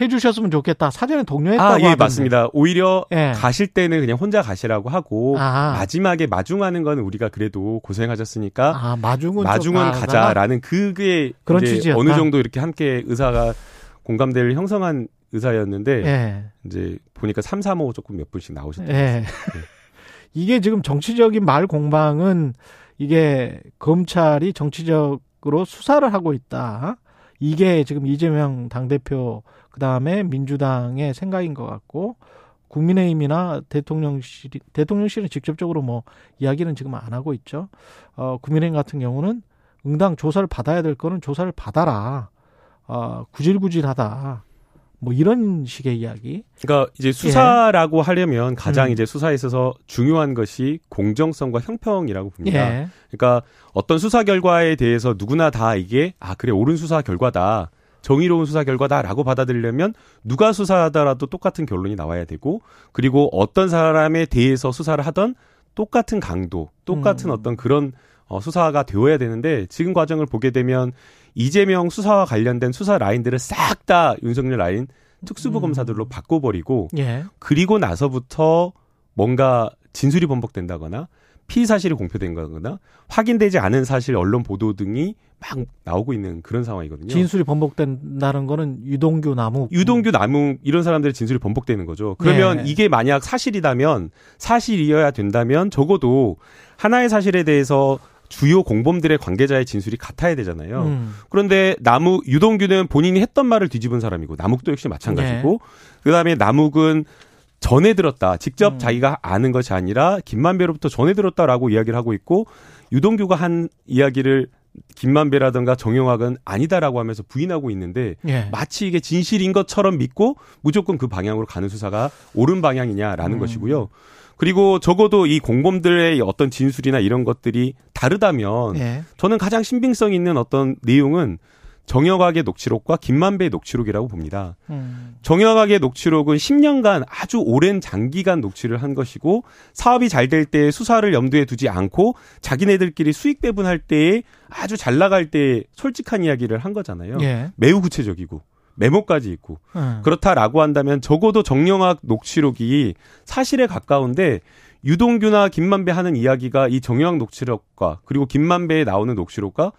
해주셨으면 0.00 0.50
좋겠다. 0.50 0.90
사전에 0.90 1.22
독려했다고 1.22 1.68
아, 1.68 1.78
예, 1.80 1.84
하던데. 1.84 1.96
맞습니다. 1.96 2.48
오히려 2.52 3.06
예. 3.12 3.32
가실 3.34 3.66
때는 3.66 4.00
그냥 4.00 4.18
혼자 4.18 4.42
가시라고 4.42 4.90
하고 4.90 5.36
아. 5.38 5.72
마지막에 5.78 6.26
마중하는 6.26 6.82
거는 6.82 7.02
우리가 7.02 7.30
그래도 7.30 7.80
고생하셨으니까 7.80 8.76
아, 8.76 8.96
마중은 9.00 9.34
좀 9.36 9.44
마중은 9.44 9.80
나아가라. 9.80 10.00
가자라는 10.00 10.60
그게 10.60 11.32
그런 11.44 11.62
이제 11.62 11.74
취지였다. 11.76 11.98
어느 11.98 12.14
정도 12.14 12.38
이렇게 12.38 12.60
함께 12.60 13.02
의사가 13.06 13.54
공감대를 14.02 14.54
형성한 14.54 15.08
의사였는데 15.32 15.92
예. 16.04 16.44
이제 16.66 16.98
보니까 17.14 17.40
3, 17.40 17.62
3, 17.62 17.80
5 17.80 17.92
조금 17.94 18.16
몇 18.18 18.30
분씩 18.30 18.54
나오셨더라고요. 18.54 19.02
예. 19.02 19.24
이게 20.36 20.60
지금 20.60 20.82
정치적인 20.82 21.46
말 21.46 21.66
공방은 21.66 22.52
이게 22.98 23.58
검찰이 23.78 24.52
정치적으로 24.52 25.64
수사를 25.64 26.12
하고 26.12 26.34
있다. 26.34 26.98
이게 27.40 27.84
지금 27.84 28.06
이재명 28.06 28.68
당대표 28.68 29.42
그다음에 29.70 30.24
민주당의 30.24 31.14
생각인 31.14 31.54
것 31.54 31.64
같고 31.64 32.16
국민의힘이나 32.68 33.62
대통령실 33.70 34.50
대통령실은 34.74 35.30
직접적으로 35.30 35.80
뭐 35.80 36.02
이야기는 36.38 36.74
지금 36.74 36.94
안 36.94 37.14
하고 37.14 37.32
있죠. 37.32 37.70
어, 38.14 38.36
국민의힘 38.36 38.74
같은 38.74 39.00
경우는 39.00 39.40
응당 39.86 40.16
조사를 40.16 40.46
받아야 40.48 40.82
될 40.82 40.94
거는 40.96 41.22
조사를 41.22 41.50
받아라. 41.52 42.28
어, 42.86 43.24
구질구질하다. 43.30 44.44
뭐 44.98 45.12
이런 45.12 45.64
식의 45.66 45.98
이야기. 45.98 46.42
그러니까 46.60 46.90
이제 46.98 47.12
수사라고 47.12 48.02
하려면 48.02 48.54
가장 48.54 48.88
음. 48.88 48.92
이제 48.92 49.04
수사에 49.06 49.34
있어서 49.34 49.74
중요한 49.86 50.34
것이 50.34 50.78
공정성과 50.88 51.60
형평이라고 51.60 52.30
봅니다. 52.30 52.58
예. 52.58 52.88
그러니까 53.10 53.46
어떤 53.72 53.98
수사 53.98 54.22
결과에 54.22 54.76
대해서 54.76 55.14
누구나 55.16 55.50
다 55.50 55.74
이게 55.76 56.14
아 56.18 56.34
그래 56.34 56.52
옳은 56.52 56.76
수사 56.76 57.02
결과다. 57.02 57.70
정의로운 58.02 58.46
수사 58.46 58.62
결과다라고 58.62 59.24
받아들이려면 59.24 59.92
누가 60.22 60.52
수사하더라도 60.52 61.26
똑같은 61.26 61.66
결론이 61.66 61.96
나와야 61.96 62.24
되고 62.24 62.60
그리고 62.92 63.28
어떤 63.32 63.68
사람에 63.68 64.26
대해서 64.26 64.70
수사를 64.70 65.04
하던 65.04 65.34
똑같은 65.74 66.20
강도, 66.20 66.70
똑같은 66.84 67.30
음. 67.30 67.34
어떤 67.34 67.56
그런 67.56 67.92
어, 68.28 68.40
수사가 68.40 68.84
되어야 68.84 69.18
되는데 69.18 69.66
지금 69.66 69.92
과정을 69.92 70.26
보게 70.26 70.50
되면 70.50 70.92
이재명 71.36 71.90
수사와 71.90 72.24
관련된 72.24 72.72
수사 72.72 72.98
라인들을 72.98 73.38
싹 73.38 73.86
다 73.86 74.16
윤석열 74.24 74.58
라인 74.58 74.88
특수부 75.24 75.58
음. 75.58 75.60
검사들로 75.60 76.06
바꿔버리고 76.08 76.88
예. 76.98 77.24
그리고 77.38 77.78
나서부터 77.78 78.72
뭔가 79.14 79.70
진술이 79.92 80.26
번복된다거나 80.26 81.06
피의 81.46 81.66
사실이 81.66 81.94
공표된 81.94 82.34
거거나 82.34 82.80
확인되지 83.06 83.60
않은 83.60 83.84
사실 83.84 84.16
언론 84.16 84.42
보도 84.42 84.72
등이 84.72 85.14
막 85.38 85.64
나오고 85.84 86.12
있는 86.12 86.42
그런 86.42 86.64
상황이거든요. 86.64 87.08
진술이 87.08 87.44
번복된다는 87.44 88.46
거는 88.46 88.84
유동규 88.84 89.34
나무 89.36 89.68
유동규 89.70 90.10
남욱 90.10 90.58
이런 90.64 90.82
사람들의 90.82 91.12
진술이 91.12 91.38
번복되는 91.38 91.86
거죠. 91.86 92.16
그러면 92.18 92.60
예. 92.60 92.64
이게 92.64 92.88
만약 92.88 93.22
사실이다면 93.22 94.10
사실이어야 94.38 95.12
된다면 95.12 95.70
적어도 95.70 96.38
하나의 96.76 97.08
사실에 97.08 97.44
대해서 97.44 97.98
주요 98.28 98.62
공범들의 98.62 99.18
관계자의 99.18 99.66
진술이 99.66 99.96
같아야 99.96 100.34
되잖아요. 100.34 100.82
음. 100.82 101.14
그런데 101.28 101.76
남욱 101.80 102.26
유동규는 102.28 102.88
본인이 102.88 103.20
했던 103.20 103.46
말을 103.46 103.68
뒤집은 103.68 104.00
사람이고 104.00 104.36
남욱도 104.38 104.72
역시 104.72 104.88
마찬가지고 104.88 105.60
그다음에 106.02 106.34
남욱은 106.34 107.04
전해 107.60 107.94
들었다. 107.94 108.36
직접 108.36 108.74
음. 108.74 108.78
자기가 108.78 109.18
아는 109.22 109.52
것이 109.52 109.72
아니라 109.72 110.18
김만배로부터 110.24 110.88
전해 110.88 111.14
들었다라고 111.14 111.70
이야기를 111.70 111.96
하고 111.96 112.12
있고 112.12 112.46
유동규가 112.92 113.34
한 113.34 113.68
이야기를 113.86 114.48
김만배라든가 114.94 115.74
정영학은 115.74 116.36
아니다라고 116.44 117.00
하면서 117.00 117.22
부인하고 117.26 117.70
있는데 117.70 118.14
예. 118.28 118.48
마치 118.52 118.86
이게 118.86 119.00
진실인 119.00 119.52
것처럼 119.52 119.98
믿고 119.98 120.36
무조건 120.60 120.98
그 120.98 121.06
방향으로 121.08 121.46
가는 121.46 121.68
수사가 121.68 122.10
옳은 122.34 122.60
방향이냐라는 122.60 123.36
음. 123.36 123.40
것이고요. 123.40 123.88
그리고 124.36 124.78
적어도 124.78 125.26
이 125.26 125.38
공범들의 125.40 126.20
어떤 126.20 126.50
진술이나 126.50 126.98
이런 126.98 127.24
것들이 127.24 127.74
다르다면 127.94 128.76
예. 128.76 129.02
저는 129.16 129.38
가장 129.38 129.62
신빙성 129.62 130.12
있는 130.12 130.36
어떤 130.36 130.76
내용은 130.82 131.38
정영학의 131.86 132.42
녹취록과 132.42 132.96
김만배의 132.96 133.48
녹취록이라고 133.50 134.08
봅니다. 134.08 134.56
음. 134.70 135.14
정영학의 135.22 135.78
녹취록은 135.78 136.34
10년간 136.36 137.04
아주 137.08 137.38
오랜 137.38 137.80
장기간 137.80 138.40
녹취를 138.40 138.82
한 138.82 138.94
것이고 138.94 139.44
사업이 139.72 140.08
잘 140.08 140.28
될 140.28 140.46
때 140.46 140.72
수사를 140.72 141.14
염두에 141.14 141.44
두지 141.44 141.68
않고 141.68 142.16
자기네들끼리 142.40 143.12
수익 143.12 143.40
배분할 143.40 143.78
때에 143.78 144.22
아주 144.50 144.76
잘 144.76 144.98
나갈 144.98 145.30
때 145.30 145.62
솔직한 145.72 146.24
이야기를 146.24 146.58
한 146.58 146.72
거잖아요. 146.72 147.18
예. 147.20 147.52
매우 147.54 147.80
구체적이고 147.80 148.42
메모까지 148.76 149.30
있고 149.32 149.58
음. 149.74 150.00
그렇다라고 150.04 150.62
한다면 150.62 151.00
적어도 151.00 151.42
정영학 151.42 151.98
녹취록이 152.02 152.94
사실에 153.24 153.66
가까운데 153.66 154.40
유동규나 154.84 155.48
김만배 155.48 155.90
하는 155.92 156.14
이야기가 156.16 156.68
이 156.68 156.80
정영학 156.80 157.16
녹취록과 157.18 158.00
그리고 158.04 158.26
김만배에 158.26 158.84
나오는 158.84 159.14
녹취록과 159.14 159.72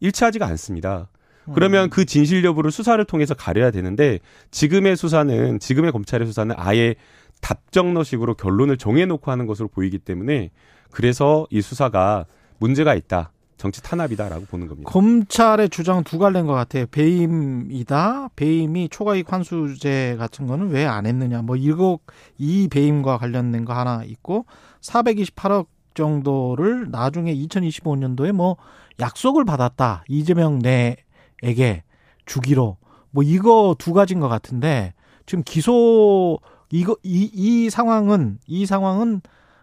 일치하지가 0.00 0.46
않습니다. 0.46 1.08
그러면 1.54 1.90
그 1.90 2.04
진실 2.04 2.44
여부를 2.44 2.70
수사를 2.70 3.02
통해서 3.04 3.34
가려야 3.34 3.70
되는데 3.70 4.20
지금의 4.50 4.96
수사는 4.96 5.58
지금의 5.58 5.92
검찰의 5.92 6.26
수사는 6.26 6.54
아예 6.56 6.94
답정너식으로 7.40 8.34
결론을 8.34 8.76
정해놓고 8.76 9.30
하는 9.30 9.46
것으로 9.46 9.68
보이기 9.68 9.98
때문에 9.98 10.50
그래서 10.90 11.46
이 11.50 11.60
수사가 11.60 12.26
문제가 12.58 12.94
있다. 12.94 13.32
정치 13.60 13.82
탄압이다라고 13.82 14.46
보는 14.46 14.68
겁니다. 14.68 14.90
검찰의 14.90 15.68
주장 15.68 16.02
두 16.02 16.18
갈래인 16.18 16.46
것 16.46 16.54
같아요. 16.54 16.86
배임이다. 16.86 18.30
배임이 18.34 18.88
초과이익 18.88 19.30
환수제 19.30 20.16
같은 20.18 20.46
거는 20.46 20.70
왜 20.70 20.86
안 20.86 21.04
했느냐. 21.04 21.42
뭐 21.42 21.56
이거 21.56 21.98
이 22.38 22.68
배임과 22.68 23.18
관련된 23.18 23.66
거 23.66 23.74
하나 23.74 24.02
있고 24.04 24.46
428억 24.80 25.66
정도를 25.92 26.90
나중에 26.90 27.34
2025년도에 27.34 28.32
뭐 28.32 28.56
약속을 28.98 29.44
받았다. 29.44 30.04
이재명 30.08 30.60
내에게 30.60 31.82
주기로. 32.24 32.78
뭐 33.10 33.22
이거 33.22 33.76
두 33.78 33.92
가지인 33.92 34.20
것 34.20 34.28
같은데 34.28 34.94
지금 35.26 35.44
기소 35.44 36.38
이거 36.70 36.96
이, 37.02 37.30
이 37.34 37.68
상황은 37.68 38.38
이 38.46 38.64
상황은 38.64 39.20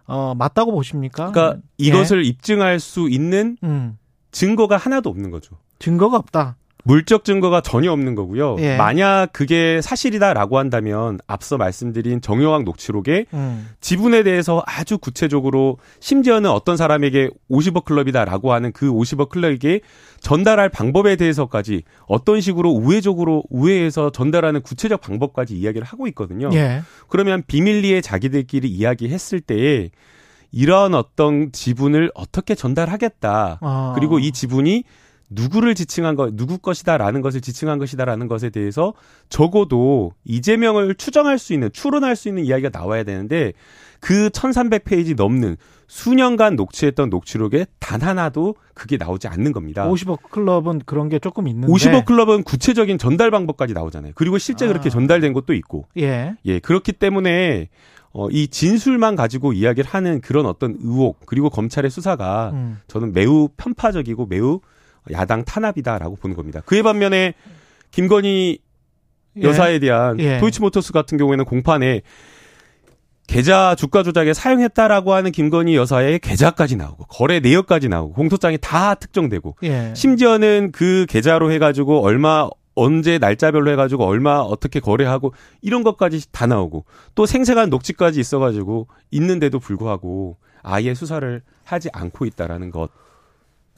어 0.07 0.33
맞다고 0.35 0.71
보십니까? 0.71 1.31
그러니까 1.31 1.61
예. 1.79 1.85
이것을 1.85 2.25
입증할 2.25 2.79
수 2.79 3.09
있는 3.09 3.57
음, 3.63 3.97
증거가 4.31 4.77
하나도 4.77 5.09
없는 5.09 5.31
거죠. 5.31 5.57
증거가 5.79 6.17
없다. 6.17 6.55
물적 6.87 7.25
증거가 7.25 7.59
전혀 7.59 7.91
없는 7.91 8.15
거고요. 8.15 8.55
예. 8.59 8.77
만약 8.77 9.27
그게 9.33 9.81
사실이다라고 9.81 10.57
한다면 10.57 11.19
앞서 11.27 11.57
말씀드린 11.57 12.21
정영학 12.21 12.63
녹취록에 12.63 13.25
음. 13.33 13.67
지분에 13.81 14.23
대해서 14.23 14.63
아주 14.65 14.97
구체적으로 14.97 15.79
심지어는 15.99 16.49
어떤 16.49 16.77
사람에게 16.77 17.29
50억 17.51 17.83
클럽이다라고 17.83 18.53
하는 18.53 18.71
그 18.71 18.89
50억 18.89 19.27
클럽에게 19.27 19.81
전달할 20.21 20.69
방법에 20.69 21.17
대해서까지 21.17 21.83
어떤 22.07 22.39
식으로 22.39 22.71
우회적으로 22.71 23.43
우회해서 23.49 24.09
전달하는 24.11 24.61
구체적 24.61 25.01
방법까지 25.01 25.57
이야기를 25.57 25.85
하고 25.85 26.07
있거든요. 26.07 26.49
예. 26.53 26.83
그러면 27.09 27.43
비밀리에 27.45 27.99
자기들끼리 27.99 28.69
이야기했을 28.69 29.41
때에 29.41 29.89
이러한 30.53 30.95
어떤 30.95 31.51
지분을 31.51 32.11
어떻게 32.15 32.55
전달하겠다. 32.55 33.57
아. 33.59 33.91
그리고 33.95 34.19
이 34.19 34.31
지분이 34.31 34.85
누구를 35.29 35.75
지칭한 35.75 36.15
것, 36.15 36.35
누구 36.35 36.57
것이다라는 36.57 37.21
것을 37.21 37.41
지칭한 37.41 37.79
것이다라는 37.79 38.27
것에 38.27 38.49
대해서 38.49 38.93
적어도 39.29 40.13
이재명을 40.25 40.95
추정할 40.95 41.37
수 41.37 41.53
있는, 41.53 41.69
추론할 41.71 42.15
수 42.15 42.29
있는 42.29 42.45
이야기가 42.45 42.69
나와야 42.71 43.03
되는데 43.03 43.53
그 43.99 44.29
1300페이지 44.29 45.15
넘는 45.15 45.57
수년간 45.87 46.55
녹취했던 46.55 47.09
녹취록에 47.09 47.65
단 47.79 48.01
하나도 48.01 48.55
그게 48.73 48.97
나오지 48.97 49.27
않는 49.27 49.53
겁니다. 49.53 49.87
50억 49.87 50.29
클럽은 50.29 50.81
그런 50.85 51.09
게 51.09 51.17
조금 51.19 51.47
있는데. 51.47 51.71
50억 51.71 52.05
클럽은 52.05 52.43
구체적인 52.43 52.97
전달 52.97 53.31
방법까지 53.31 53.73
나오잖아요. 53.73 54.13
그리고 54.15 54.37
실제 54.37 54.65
아. 54.65 54.67
그렇게 54.67 54.89
전달된 54.89 55.33
것도 55.33 55.53
있고. 55.53 55.87
예. 55.97 56.35
예, 56.45 56.59
그렇기 56.59 56.93
때문에 56.93 57.69
어, 58.11 58.29
이 58.29 58.47
진술만 58.47 59.15
가지고 59.15 59.53
이야기를 59.53 59.89
하는 59.89 60.21
그런 60.21 60.45
어떤 60.45 60.77
의혹 60.81 61.25
그리고 61.25 61.49
검찰의 61.49 61.91
수사가 61.91 62.51
음. 62.53 62.79
저는 62.87 63.13
매우 63.13 63.49
편파적이고 63.57 64.25
매우 64.25 64.59
야당 65.11 65.45
탄압이다라고 65.45 66.15
보는 66.15 66.35
겁니다. 66.35 66.61
그에 66.65 66.81
반면에 66.81 67.33
김건희 67.91 68.59
예. 69.37 69.41
여사에 69.41 69.79
대한 69.79 70.19
예. 70.19 70.39
도이치모터스 70.39 70.93
같은 70.93 71.17
경우에는 71.17 71.45
공판에 71.45 72.01
계좌 73.27 73.75
주가 73.75 74.03
조작에 74.03 74.33
사용했다라고 74.33 75.13
하는 75.13 75.31
김건희 75.31 75.75
여사의 75.75 76.19
계좌까지 76.19 76.77
나오고 76.77 77.05
거래 77.05 77.39
내역까지 77.39 77.89
나오고 77.89 78.13
공소장이 78.13 78.57
다 78.59 78.95
특정되고 78.95 79.57
예. 79.63 79.93
심지어는 79.95 80.71
그 80.71 81.05
계좌로 81.09 81.51
해가지고 81.51 82.03
얼마 82.03 82.49
언제 82.73 83.17
날짜별로 83.17 83.71
해가지고 83.71 84.05
얼마 84.05 84.37
어떻게 84.37 84.79
거래하고 84.79 85.33
이런 85.61 85.83
것까지 85.83 86.31
다 86.31 86.45
나오고 86.45 86.85
또 87.15 87.25
생생한 87.25 87.69
녹취까지 87.69 88.19
있어가지고 88.19 88.87
있는데도 89.11 89.59
불구하고 89.59 90.37
아예 90.61 90.93
수사를 90.93 91.41
하지 91.63 91.89
않고 91.91 92.25
있다라는 92.25 92.71
것. 92.71 92.89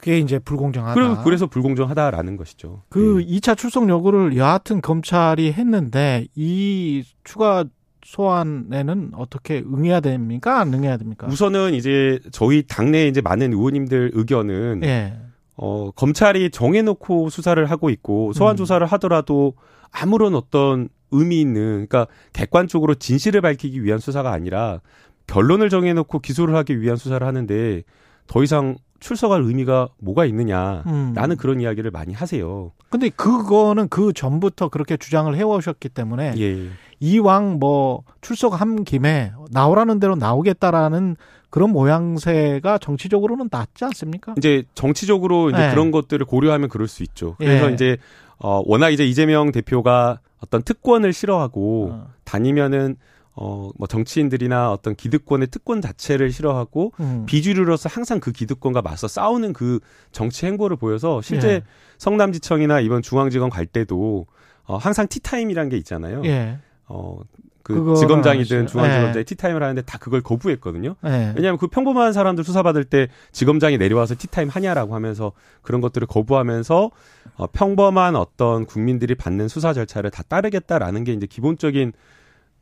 그게 0.00 0.18
이제 0.18 0.38
불공정하다. 0.38 0.94
그래서, 0.94 1.22
그래서 1.22 1.46
불공정하다라는 1.46 2.36
것이죠. 2.36 2.82
그 2.88 3.22
네. 3.24 3.38
2차 3.38 3.56
출석 3.56 3.88
요구를 3.88 4.36
여하튼 4.36 4.80
검찰이 4.80 5.52
했는데 5.52 6.26
이 6.34 7.04
추가 7.24 7.64
소환에는 8.04 9.12
어떻게 9.14 9.58
응해야 9.58 10.00
됩니까? 10.00 10.60
안 10.60 10.72
응해야 10.74 10.96
됩니까? 10.96 11.26
우선은 11.26 11.74
이제 11.74 12.18
저희 12.32 12.62
당내 12.66 13.06
이제 13.06 13.20
많은 13.20 13.52
의원님들 13.52 14.12
의견은 14.14 14.80
예. 14.84 15.16
어, 15.56 15.90
검찰이 15.90 16.50
정해놓고 16.50 17.28
수사를 17.28 17.64
하고 17.66 17.90
있고 17.90 18.32
소환 18.32 18.54
음. 18.54 18.56
조사를 18.56 18.84
하더라도 18.86 19.54
아무런 19.92 20.34
어떤 20.34 20.88
의미 21.10 21.40
있는 21.40 21.86
그러니까 21.86 22.06
객관적으로 22.32 22.94
진실을 22.94 23.40
밝히기 23.42 23.84
위한 23.84 23.98
수사가 23.98 24.32
아니라 24.32 24.80
결론을 25.26 25.68
정해놓고 25.68 26.20
기소를 26.20 26.56
하기 26.56 26.80
위한 26.80 26.96
수사를 26.96 27.24
하는데 27.24 27.82
더 28.26 28.42
이상 28.42 28.76
출석할 29.00 29.42
의미가 29.42 29.88
뭐가 29.98 30.24
있느냐. 30.26 30.84
음. 30.86 31.12
라는 31.14 31.36
그런 31.36 31.60
이야기를 31.60 31.90
많이 31.90 32.12
하세요. 32.12 32.72
근데 32.90 33.08
그거는 33.08 33.88
그 33.88 34.12
전부터 34.12 34.68
그렇게 34.68 34.96
주장을 34.96 35.34
해오셨기 35.34 35.88
때문에 35.88 36.34
예. 36.38 36.68
이왕 37.00 37.58
뭐 37.58 38.02
출석한 38.20 38.84
김에 38.84 39.32
나오라는 39.50 39.98
대로 40.00 40.14
나오겠다라는 40.16 41.16
그런 41.48 41.70
모양새가 41.70 42.78
정치적으로는 42.78 43.48
낫지 43.50 43.84
않습니까? 43.84 44.34
이제 44.38 44.62
정치적으로 44.74 45.50
이제 45.50 45.58
네. 45.58 45.70
그런 45.70 45.90
것들을 45.90 46.24
고려하면 46.26 46.68
그럴 46.68 46.86
수 46.86 47.02
있죠. 47.02 47.34
그래서 47.38 47.70
예. 47.70 47.74
이제 47.74 47.96
어 48.38 48.62
워낙 48.64 48.90
이제 48.90 49.04
이재명 49.04 49.50
대표가 49.50 50.20
어떤 50.38 50.62
특권을 50.62 51.12
싫어하고 51.12 51.90
어. 51.92 52.06
다니면은 52.24 52.96
어 53.34 53.70
뭐 53.78 53.86
정치인들이나 53.86 54.72
어떤 54.72 54.94
기득권의 54.94 55.48
특권 55.48 55.80
자체를 55.80 56.32
싫어하고 56.32 56.92
음. 57.00 57.24
비주류로서 57.26 57.88
항상 57.88 58.20
그 58.20 58.32
기득권과 58.32 58.82
맞서 58.82 59.08
싸우는 59.08 59.52
그 59.52 59.80
정치 60.12 60.46
행보를 60.46 60.76
보여서 60.76 61.22
실제 61.22 61.48
예. 61.48 61.62
성남지청이나 61.98 62.80
이번 62.80 63.02
중앙지검 63.02 63.48
갈 63.50 63.66
때도 63.66 64.26
어 64.64 64.76
항상 64.76 65.06
티타임이라는 65.08 65.70
게 65.70 65.76
있잖아요. 65.78 66.22
예. 66.24 66.58
어, 66.86 67.18
그 67.62 67.94
지검장이든. 67.96 68.66
중앙지검장이 68.66 69.18
예. 69.18 69.24
티타임을 69.24 69.62
하는데 69.62 69.82
다 69.82 69.98
그걸 69.98 70.20
거부했거든요. 70.22 70.96
예. 71.04 71.32
왜냐하면 71.36 71.56
그 71.58 71.68
평범한 71.68 72.12
사람들 72.12 72.42
수사받을 72.44 72.84
때 72.84 73.08
지검장이 73.32 73.78
내려와서 73.78 74.16
티타임 74.18 74.48
하냐라고 74.48 74.94
하면서 74.94 75.32
그런 75.62 75.80
것들을 75.80 76.06
거부하면서 76.08 76.90
어, 77.36 77.46
평범한 77.52 78.16
어떤 78.16 78.66
국민들이 78.66 79.14
받는 79.14 79.48
수사 79.48 79.72
절차를 79.72 80.10
다 80.10 80.22
따르겠다라는 80.26 81.04
게 81.04 81.12
이제 81.12 81.26
기본적인 81.26 81.92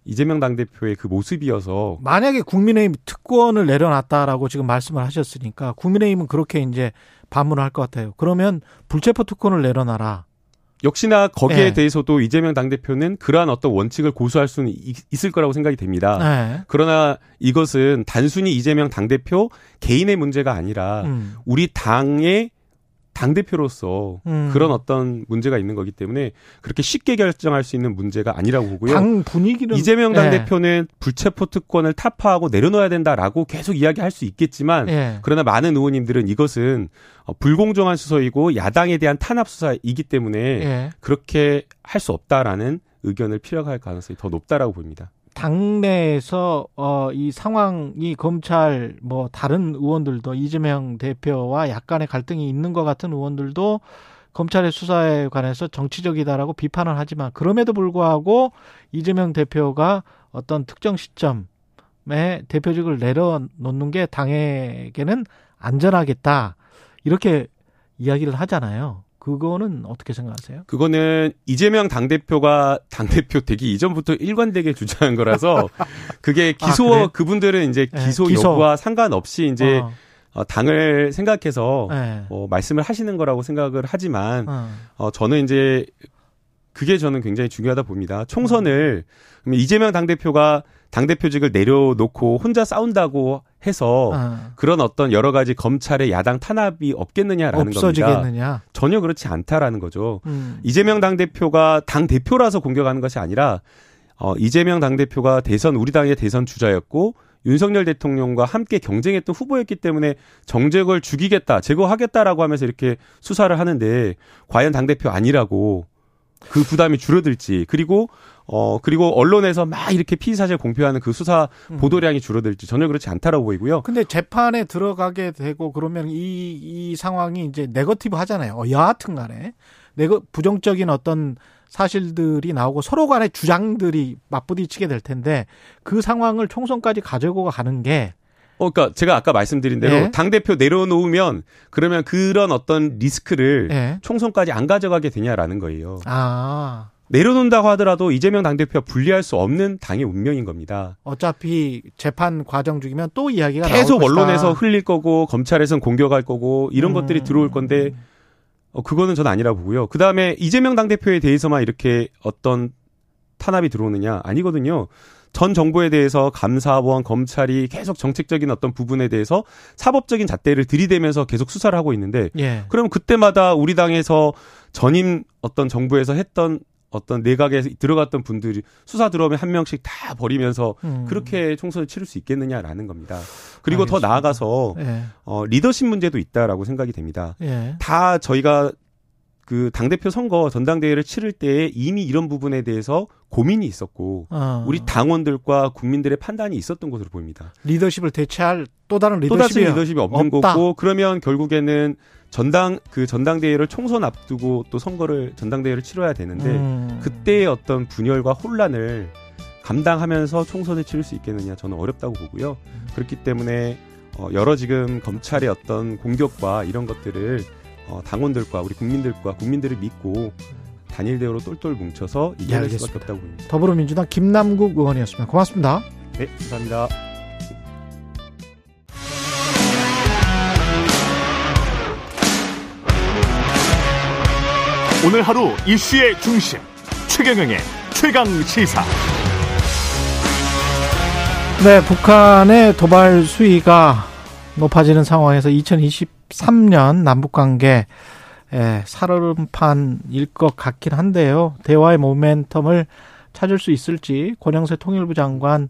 이재명 0.08 0.40
당대표의 0.40 0.96
그 0.96 1.06
모습이어서 1.06 1.98
만약에 2.00 2.40
국민의힘 2.40 2.94
특권을 3.04 3.66
내려놨다라고 3.66 4.48
지금 4.48 4.66
말씀을 4.66 5.04
하셨으니까 5.04 5.72
국민의힘은 5.76 6.26
그렇게 6.28 6.60
이제 6.60 6.92
반문을 7.30 7.62
할 7.62 7.68
것 7.70 7.82
같아요. 7.82 8.14
그러면 8.16 8.62
불체포 8.88 9.24
특권을 9.24 9.60
내려놔라. 9.60 10.24
역시나 10.84 11.28
거기에 11.28 11.58
예. 11.66 11.72
대해서도 11.74 12.20
이재명 12.20 12.54
당대표는 12.54 13.16
그러한 13.18 13.50
어떤 13.50 13.72
원칙을 13.72 14.12
고수할 14.12 14.48
수는 14.48 14.70
있- 14.70 15.04
있을 15.12 15.30
거라고 15.32 15.52
생각이 15.52 15.76
됩니다. 15.76 16.18
네. 16.18 16.62
그러나 16.68 17.18
이것은 17.40 18.04
단순히 18.06 18.54
이재명 18.54 18.88
당대표 18.88 19.50
개인의 19.80 20.16
문제가 20.16 20.54
아니라 20.54 21.02
음. 21.02 21.34
우리 21.44 21.68
당의 21.74 22.50
당 23.18 23.34
대표로서 23.34 24.20
음. 24.28 24.50
그런 24.52 24.70
어떤 24.70 25.24
문제가 25.26 25.58
있는 25.58 25.74
거기 25.74 25.90
때문에 25.90 26.30
그렇게 26.60 26.82
쉽게 26.82 27.16
결정할 27.16 27.64
수 27.64 27.74
있는 27.74 27.96
문제가 27.96 28.38
아니라고 28.38 28.68
보고요. 28.68 28.94
당 28.94 29.24
분위기는 29.24 29.74
이재명 29.74 30.12
예. 30.12 30.14
당대표는 30.14 30.86
불체포 31.00 31.46
특권을 31.46 31.94
타파하고 31.94 32.48
내려놓아야 32.48 32.88
된다라고 32.88 33.44
계속 33.44 33.72
이야기할 33.76 34.12
수 34.12 34.24
있겠지만 34.24 34.88
예. 34.88 35.18
그러나 35.22 35.42
많은 35.42 35.76
의원님들은 35.76 36.28
이것은 36.28 36.90
어, 37.24 37.32
불공정한 37.32 37.96
수사이고 37.96 38.54
야당에 38.54 38.98
대한 38.98 39.18
탄압 39.18 39.48
수사이기 39.48 40.04
때문에 40.04 40.38
예. 40.38 40.90
그렇게 41.00 41.64
할 41.82 42.00
수 42.00 42.12
없다라는 42.12 42.78
의견을 43.02 43.40
피력할 43.40 43.78
가능성이 43.80 44.16
더 44.16 44.28
높다라고 44.28 44.72
봅니다. 44.72 45.10
당내에서 45.38 46.66
어, 46.74 47.10
이 47.12 47.30
상황이 47.30 48.16
검찰 48.16 48.96
뭐 49.00 49.28
다른 49.30 49.72
의원들도 49.76 50.34
이재명 50.34 50.98
대표와 50.98 51.68
약간의 51.68 52.08
갈등이 52.08 52.48
있는 52.48 52.72
것 52.72 52.82
같은 52.82 53.12
의원들도 53.12 53.80
검찰의 54.32 54.72
수사에 54.72 55.28
관해서 55.28 55.68
정치적이다라고 55.68 56.54
비판을 56.54 56.98
하지만 56.98 57.30
그럼에도 57.34 57.72
불구하고 57.72 58.50
이재명 58.90 59.32
대표가 59.32 60.02
어떤 60.32 60.64
특정 60.64 60.96
시점에 60.96 62.42
대표직을 62.48 62.98
내려놓는 62.98 63.92
게 63.92 64.06
당에게는 64.06 65.24
안전하겠다 65.56 66.56
이렇게 67.04 67.46
이야기를 67.98 68.34
하잖아요. 68.34 69.04
그거는 69.32 69.84
어떻게 69.84 70.12
생각하세요? 70.12 70.62
그거는 70.66 71.32
이재명 71.46 71.88
당대표가 71.88 72.78
당대표 72.90 73.40
되기 73.40 73.72
이전부터 73.74 74.14
일관되게 74.14 74.72
주장한 74.72 75.16
거라서 75.16 75.68
그게 76.22 76.52
기소 76.52 76.94
아? 76.94 77.06
그분들은 77.08 77.68
이제 77.68 77.88
네, 77.92 78.06
기소, 78.06 78.24
기소. 78.24 78.48
여부와 78.48 78.76
상관없이 78.76 79.50
이제 79.52 79.78
어, 79.78 79.92
어, 80.32 80.44
당을 80.44 81.12
생각해서 81.12 81.88
네. 81.90 82.24
어, 82.30 82.46
말씀을 82.48 82.82
하시는 82.82 83.16
거라고 83.16 83.42
생각을 83.42 83.82
하지만 83.84 84.48
어. 84.48 84.70
어, 84.96 85.10
저는 85.10 85.44
이제 85.44 85.84
그게 86.72 86.96
저는 86.96 87.20
굉장히 87.20 87.48
중요하다 87.48 87.82
봅니다. 87.82 88.24
총선을 88.24 89.04
그러면 89.42 89.60
이재명 89.60 89.92
당대표가 89.92 90.62
당대표직을 90.90 91.50
내려놓고 91.52 92.38
혼자 92.38 92.64
싸운다고 92.64 93.42
해서 93.66 94.10
어. 94.14 94.38
그런 94.54 94.80
어떤 94.80 95.12
여러 95.12 95.32
가지 95.32 95.54
검찰의 95.54 96.10
야당 96.12 96.38
탄압이 96.38 96.94
없겠느냐라는 96.96 97.58
겁니다. 97.58 97.78
없어지겠느냐? 97.78 98.62
전혀 98.72 99.00
그렇지 99.00 99.28
않다라는 99.28 99.80
거죠. 99.80 100.20
음. 100.26 100.60
이재명 100.62 101.00
당 101.00 101.16
대표가 101.16 101.80
당 101.86 102.06
대표라서 102.06 102.60
공격하는 102.60 103.00
것이 103.00 103.18
아니라 103.18 103.60
어, 104.16 104.34
이재명 104.36 104.80
당 104.80 104.96
대표가 104.96 105.40
대선 105.40 105.76
우리 105.76 105.92
당의 105.92 106.14
대선 106.16 106.46
주자였고 106.46 107.14
윤석열 107.46 107.84
대통령과 107.84 108.44
함께 108.44 108.78
경쟁했던 108.78 109.34
후보였기 109.34 109.76
때문에 109.76 110.14
정적을 110.46 111.00
죽이겠다, 111.00 111.60
제거하겠다라고 111.60 112.42
하면서 112.42 112.64
이렇게 112.64 112.96
수사를 113.20 113.56
하는데 113.58 114.14
과연 114.48 114.72
당 114.72 114.86
대표 114.86 115.08
아니라고 115.08 115.86
그 116.40 116.62
부담이 116.62 116.98
줄어들지 116.98 117.64
그리고 117.68 118.08
어 118.50 118.78
그리고 118.78 119.18
언론에서 119.18 119.66
막 119.66 119.92
이렇게 119.92 120.16
피의 120.16 120.34
사실 120.34 120.56
공표하는 120.56 121.00
그 121.00 121.12
수사 121.12 121.48
음. 121.70 121.76
보도량이 121.76 122.20
줄어들지 122.20 122.66
전혀 122.66 122.86
그렇지 122.86 123.10
않다라고 123.10 123.44
보이고요. 123.44 123.82
근데 123.82 124.04
재판에 124.04 124.64
들어가게 124.64 125.32
되고 125.32 125.70
그러면 125.72 126.08
이, 126.08 126.52
이 126.52 126.96
상황이 126.96 127.44
이제 127.44 127.68
네거티브 127.70 128.16
하잖아요. 128.16 128.54
어, 128.54 128.70
여하튼 128.70 129.14
간에. 129.14 129.52
네거, 129.94 130.22
부정적인 130.32 130.88
어떤 130.90 131.36
사실들이 131.68 132.52
나오고 132.52 132.82
서로 132.82 133.06
간의 133.08 133.30
주장들이 133.30 134.16
맞부딪히게 134.28 134.88
될 134.88 135.00
텐데 135.00 135.46
그 135.82 136.00
상황을 136.00 136.48
총선까지 136.48 137.00
가지고 137.02 137.44
가는 137.44 137.82
게 137.82 138.14
어, 138.58 138.70
그러니까 138.70 138.94
제가 138.94 139.14
아까 139.14 139.32
말씀드린 139.32 139.78
대로 139.80 139.94
예. 139.94 140.10
당 140.10 140.30
대표 140.30 140.54
내려놓으면 140.54 141.42
그러면 141.70 142.02
그런 142.04 142.52
어떤 142.52 142.98
리스크를 142.98 143.68
예. 143.70 143.98
총선까지 144.02 144.52
안 144.52 144.66
가져가게 144.66 145.10
되냐라는 145.10 145.58
거예요. 145.58 146.00
아, 146.06 146.90
내려놓는다고 147.10 147.68
하더라도 147.70 148.10
이재명 148.12 148.42
당대표가 148.42 148.84
분리할 148.84 149.22
수 149.22 149.36
없는 149.36 149.78
당의 149.80 150.04
운명인 150.04 150.44
겁니다. 150.44 150.98
어차피 151.02 151.82
재판 151.96 152.44
과정 152.44 152.80
중이면 152.80 153.10
또 153.14 153.30
이야기가 153.30 153.68
계속. 153.68 154.02
언론에서 154.02 154.52
흘릴 154.52 154.82
거고 154.82 155.26
검찰에선 155.26 155.80
공격할 155.80 156.22
거고 156.22 156.70
이런 156.72 156.92
음. 156.92 156.94
것들이 156.94 157.24
들어올 157.24 157.50
건데 157.50 157.92
어, 158.72 158.82
그거는 158.82 159.14
전 159.14 159.26
아니라 159.26 159.54
보고요. 159.54 159.86
그 159.88 159.98
다음에 159.98 160.36
이재명 160.38 160.76
당대표에 160.76 161.20
대해서만 161.20 161.62
이렇게 161.62 162.08
어떤 162.22 162.72
탄압이 163.38 163.68
들어오느냐 163.68 164.20
아니거든요. 164.24 164.88
전 165.32 165.54
정부에 165.54 165.90
대해서 165.90 166.30
감사원, 166.30 167.04
검찰이 167.04 167.68
계속 167.68 167.98
정책적인 167.98 168.50
어떤 168.50 168.72
부분에 168.72 169.08
대해서 169.08 169.44
사법적인 169.76 170.26
잣대를 170.26 170.64
들이대면서 170.64 171.26
계속 171.26 171.50
수사를 171.50 171.76
하고 171.76 171.92
있는데 171.92 172.30
예. 172.38 172.64
그럼 172.68 172.88
그때마다 172.88 173.54
우리 173.54 173.74
당에서 173.74 174.32
전임 174.72 175.24
어떤 175.40 175.68
정부에서 175.68 176.14
했던 176.14 176.60
어떤 176.90 177.22
내각에 177.22 177.60
들어갔던 177.78 178.22
분들이 178.22 178.62
수사 178.86 179.10
들어오면 179.10 179.38
한 179.38 179.50
명씩 179.50 179.80
다 179.82 180.14
버리면서 180.14 180.74
음. 180.84 181.04
그렇게 181.06 181.54
총선을 181.56 181.86
치를 181.86 182.06
수 182.06 182.18
있겠느냐라는 182.18 182.86
겁니다. 182.86 183.20
그리고 183.62 183.84
더 183.84 183.96
알겠습니다. 183.96 184.08
나아가서 184.08 184.74
예. 184.78 185.02
어, 185.24 185.44
리더십 185.44 185.86
문제도 185.86 186.16
있다라고 186.16 186.64
생각이 186.64 186.92
됩니다. 186.92 187.36
예. 187.42 187.76
다 187.78 188.18
저희가 188.18 188.72
그 189.44 189.70
당대표 189.72 190.10
선거 190.10 190.50
전당대회를 190.50 191.04
치를 191.04 191.32
때 191.32 191.70
이미 191.74 192.04
이런 192.04 192.28
부분에 192.28 192.60
대해서 192.60 193.06
고민이 193.30 193.66
있었고 193.66 194.26
어. 194.28 194.64
우리 194.66 194.80
당원들과 194.84 195.70
국민들의 195.70 196.18
판단이 196.18 196.54
있었던 196.54 196.90
것으로 196.90 197.08
보입니다. 197.08 197.54
리더십을 197.64 198.10
대체할 198.10 198.66
또 198.88 198.98
다른 198.98 199.20
리더십이 199.20 199.64
리더십이 199.64 199.98
없는 200.00 200.30
없다. 200.32 200.52
거고 200.52 200.74
그러면 200.74 201.20
결국에는 201.20 201.96
전당 202.30 202.78
그 202.90 203.06
전당대회를 203.06 203.66
총선 203.68 204.04
앞두고 204.04 204.64
또 204.70 204.78
선거를 204.78 205.32
전당대회를 205.36 205.82
치러야 205.82 206.12
되는데 206.12 206.50
음. 206.50 206.98
그때의 207.02 207.46
어떤 207.46 207.86
분열과 207.86 208.32
혼란을 208.32 209.10
감당하면서 209.62 210.44
총선을 210.44 210.84
치를 210.84 211.02
수 211.04 211.14
있겠느냐 211.14 211.56
저는 211.56 211.76
어렵다고 211.78 212.14
보고요. 212.14 212.56
그렇기 212.94 213.16
때문에 213.16 213.78
어, 214.18 214.28
여러 214.32 214.56
지금 214.56 215.00
검찰의 215.00 215.48
어떤 215.48 215.96
공격과 215.98 216.64
이런 216.64 216.86
것들을 216.86 217.40
어, 217.88 218.00
당원들과 218.04 218.62
우리 218.62 218.74
국민들과 218.74 219.34
국민들을 219.36 219.78
믿고 219.78 220.32
단일 220.90 221.18
대우로 221.18 221.38
똘똘 221.38 221.74
뭉쳐서 221.74 222.34
이겨낼 222.38 222.64
알겠습니다. 222.64 222.86
수밖에 222.86 222.98
없다고 222.98 223.20
봅니다. 223.20 223.44
더불어민주당 223.48 224.06
김남국 224.10 224.76
의원이었습니다. 224.76 225.26
고맙습니다. 225.26 225.82
네, 226.18 226.26
감사합니다. 226.26 227.07
오늘 235.06 235.22
하루 235.22 235.50
이슈의 235.64 236.20
중심 236.20 236.58
최경영의 237.06 237.58
최강 237.94 238.26
시사. 238.42 238.82
네, 241.62 241.80
북한의 241.84 242.76
도발 242.76 243.22
수위가 243.22 244.04
높아지는 244.56 245.04
상황에서 245.04 245.50
2023년 245.50 247.02
남북 247.04 247.30
관계 247.30 247.86
에, 248.52 248.82
살얼음판일 248.84 250.26
것 250.34 250.56
같긴 250.56 250.92
한데요. 250.92 251.54
대화의 251.62 251.98
모멘텀을 251.98 252.86
찾을 253.32 253.60
수 253.60 253.70
있을지 253.70 254.34
권영세 254.40 254.76
통일부 254.76 255.14
장관 255.14 255.68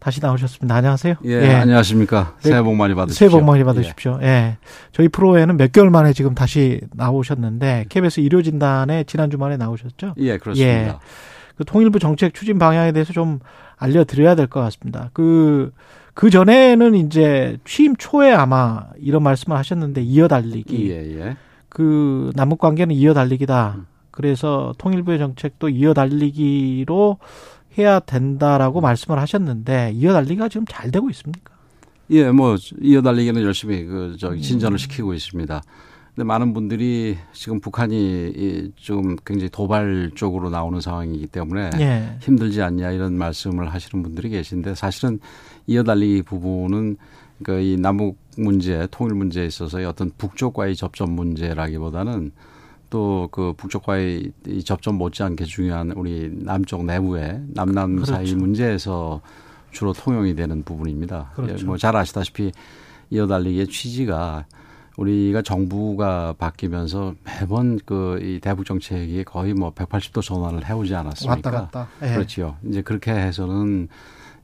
다시 0.00 0.18
나오셨습니다. 0.20 0.74
안녕하세요. 0.74 1.16
예, 1.24 1.54
안녕하십니까. 1.54 2.34
네. 2.42 2.48
새해 2.48 2.62
복 2.62 2.74
많이 2.74 2.94
받으십시오. 2.94 3.28
새해 3.28 3.38
복 3.38 3.44
많이 3.46 3.62
받으십시오. 3.64 4.18
예. 4.22 4.56
저희 4.92 5.08
프로에는 5.08 5.56
몇 5.58 5.70
개월 5.72 5.90
만에 5.90 6.14
지금 6.14 6.34
다시 6.34 6.80
나오셨는데 6.94 7.84
KBS 7.90 8.20
의료 8.20 8.42
진단에 8.42 9.04
지난 9.04 9.30
주말에 9.30 9.58
나오셨죠? 9.58 10.14
예, 10.18 10.24
예 10.24 10.38
그렇습니다. 10.38 10.72
예. 10.72 10.94
그 11.56 11.64
통일부 11.66 11.98
정책 11.98 12.32
추진 12.32 12.58
방향에 12.58 12.92
대해서 12.92 13.12
좀 13.12 13.40
알려 13.76 14.04
드려야 14.04 14.34
될 14.34 14.46
것 14.46 14.60
같습니다. 14.60 15.10
그, 15.12 15.70
그 16.14 16.30
전에는 16.30 16.94
이제 16.94 17.58
취임 17.66 17.94
초에 17.96 18.32
아마 18.32 18.86
이런 18.98 19.22
말씀을 19.22 19.56
하셨는데 19.58 20.00
이어달리기. 20.02 20.90
예, 20.90 21.20
예. 21.20 21.36
그 21.68 22.32
남북 22.34 22.58
관계는 22.58 22.94
이어달리기다. 22.94 23.76
그래서 24.10 24.72
통일부의 24.78 25.18
정책도 25.18 25.68
이어달리기로 25.68 27.18
해야 27.78 28.00
된다라고 28.00 28.80
말씀을 28.80 29.18
하셨는데 29.18 29.92
이어달리기가 29.94 30.48
지금 30.48 30.66
잘 30.68 30.90
되고 30.90 31.08
있습니까? 31.10 31.54
예, 32.10 32.30
뭐 32.30 32.56
이어달리기는 32.80 33.42
열심히 33.42 33.84
그 33.84 34.16
저기 34.18 34.38
음. 34.38 34.42
진전을 34.42 34.78
시키고 34.78 35.14
있습니다. 35.14 35.62
근데 36.14 36.24
많은 36.24 36.52
분들이 36.52 37.16
지금 37.32 37.60
북한이 37.60 38.74
이좀 38.76 39.16
굉장히 39.24 39.48
도발적으로 39.48 40.50
나오는 40.50 40.80
상황이기 40.80 41.28
때문에 41.28 41.70
예. 41.78 42.16
힘들지 42.20 42.62
않냐 42.62 42.90
이런 42.90 43.16
말씀을 43.16 43.72
하시는 43.72 44.02
분들이 44.02 44.28
계신데 44.28 44.74
사실은 44.74 45.20
이어달리기 45.68 46.22
부분은 46.22 46.96
그이 47.44 47.76
남북 47.78 48.18
문제, 48.36 48.86
통일 48.90 49.14
문제에 49.14 49.46
있어서의 49.46 49.86
어떤 49.86 50.10
북쪽과의 50.18 50.76
접점 50.76 51.12
문제라기보다는 51.12 52.32
또 52.90 53.28
그 53.30 53.52
북쪽과의 53.56 54.32
이 54.48 54.64
접점 54.64 54.96
못지않게 54.96 55.44
중요한 55.44 55.92
우리 55.92 56.28
남쪽 56.32 56.84
내부의 56.84 57.42
남남 57.54 58.04
사이 58.04 58.24
그렇죠. 58.24 58.36
문제에서 58.36 59.20
주로 59.70 59.92
통용이 59.92 60.34
되는 60.34 60.62
부분입니다. 60.64 61.32
그렇죠. 61.36 61.66
뭐잘 61.66 61.94
아시다시피 61.96 62.50
이어달리기의 63.10 63.68
취지가 63.68 64.46
우리가 64.96 65.42
정부가 65.42 66.34
바뀌면서 66.38 67.14
매번 67.24 67.78
그 67.86 68.18
이 68.20 68.40
대북 68.40 68.66
정책이 68.66 69.24
거의 69.24 69.54
뭐 69.54 69.72
180도 69.72 70.22
전환을 70.22 70.66
해오지 70.68 70.94
않았습니까? 70.94 71.50
왔다 71.50 71.50
갔다. 71.50 71.88
예. 72.02 72.14
그렇지요. 72.14 72.56
이제 72.68 72.82
그렇게 72.82 73.12
해서는 73.12 73.88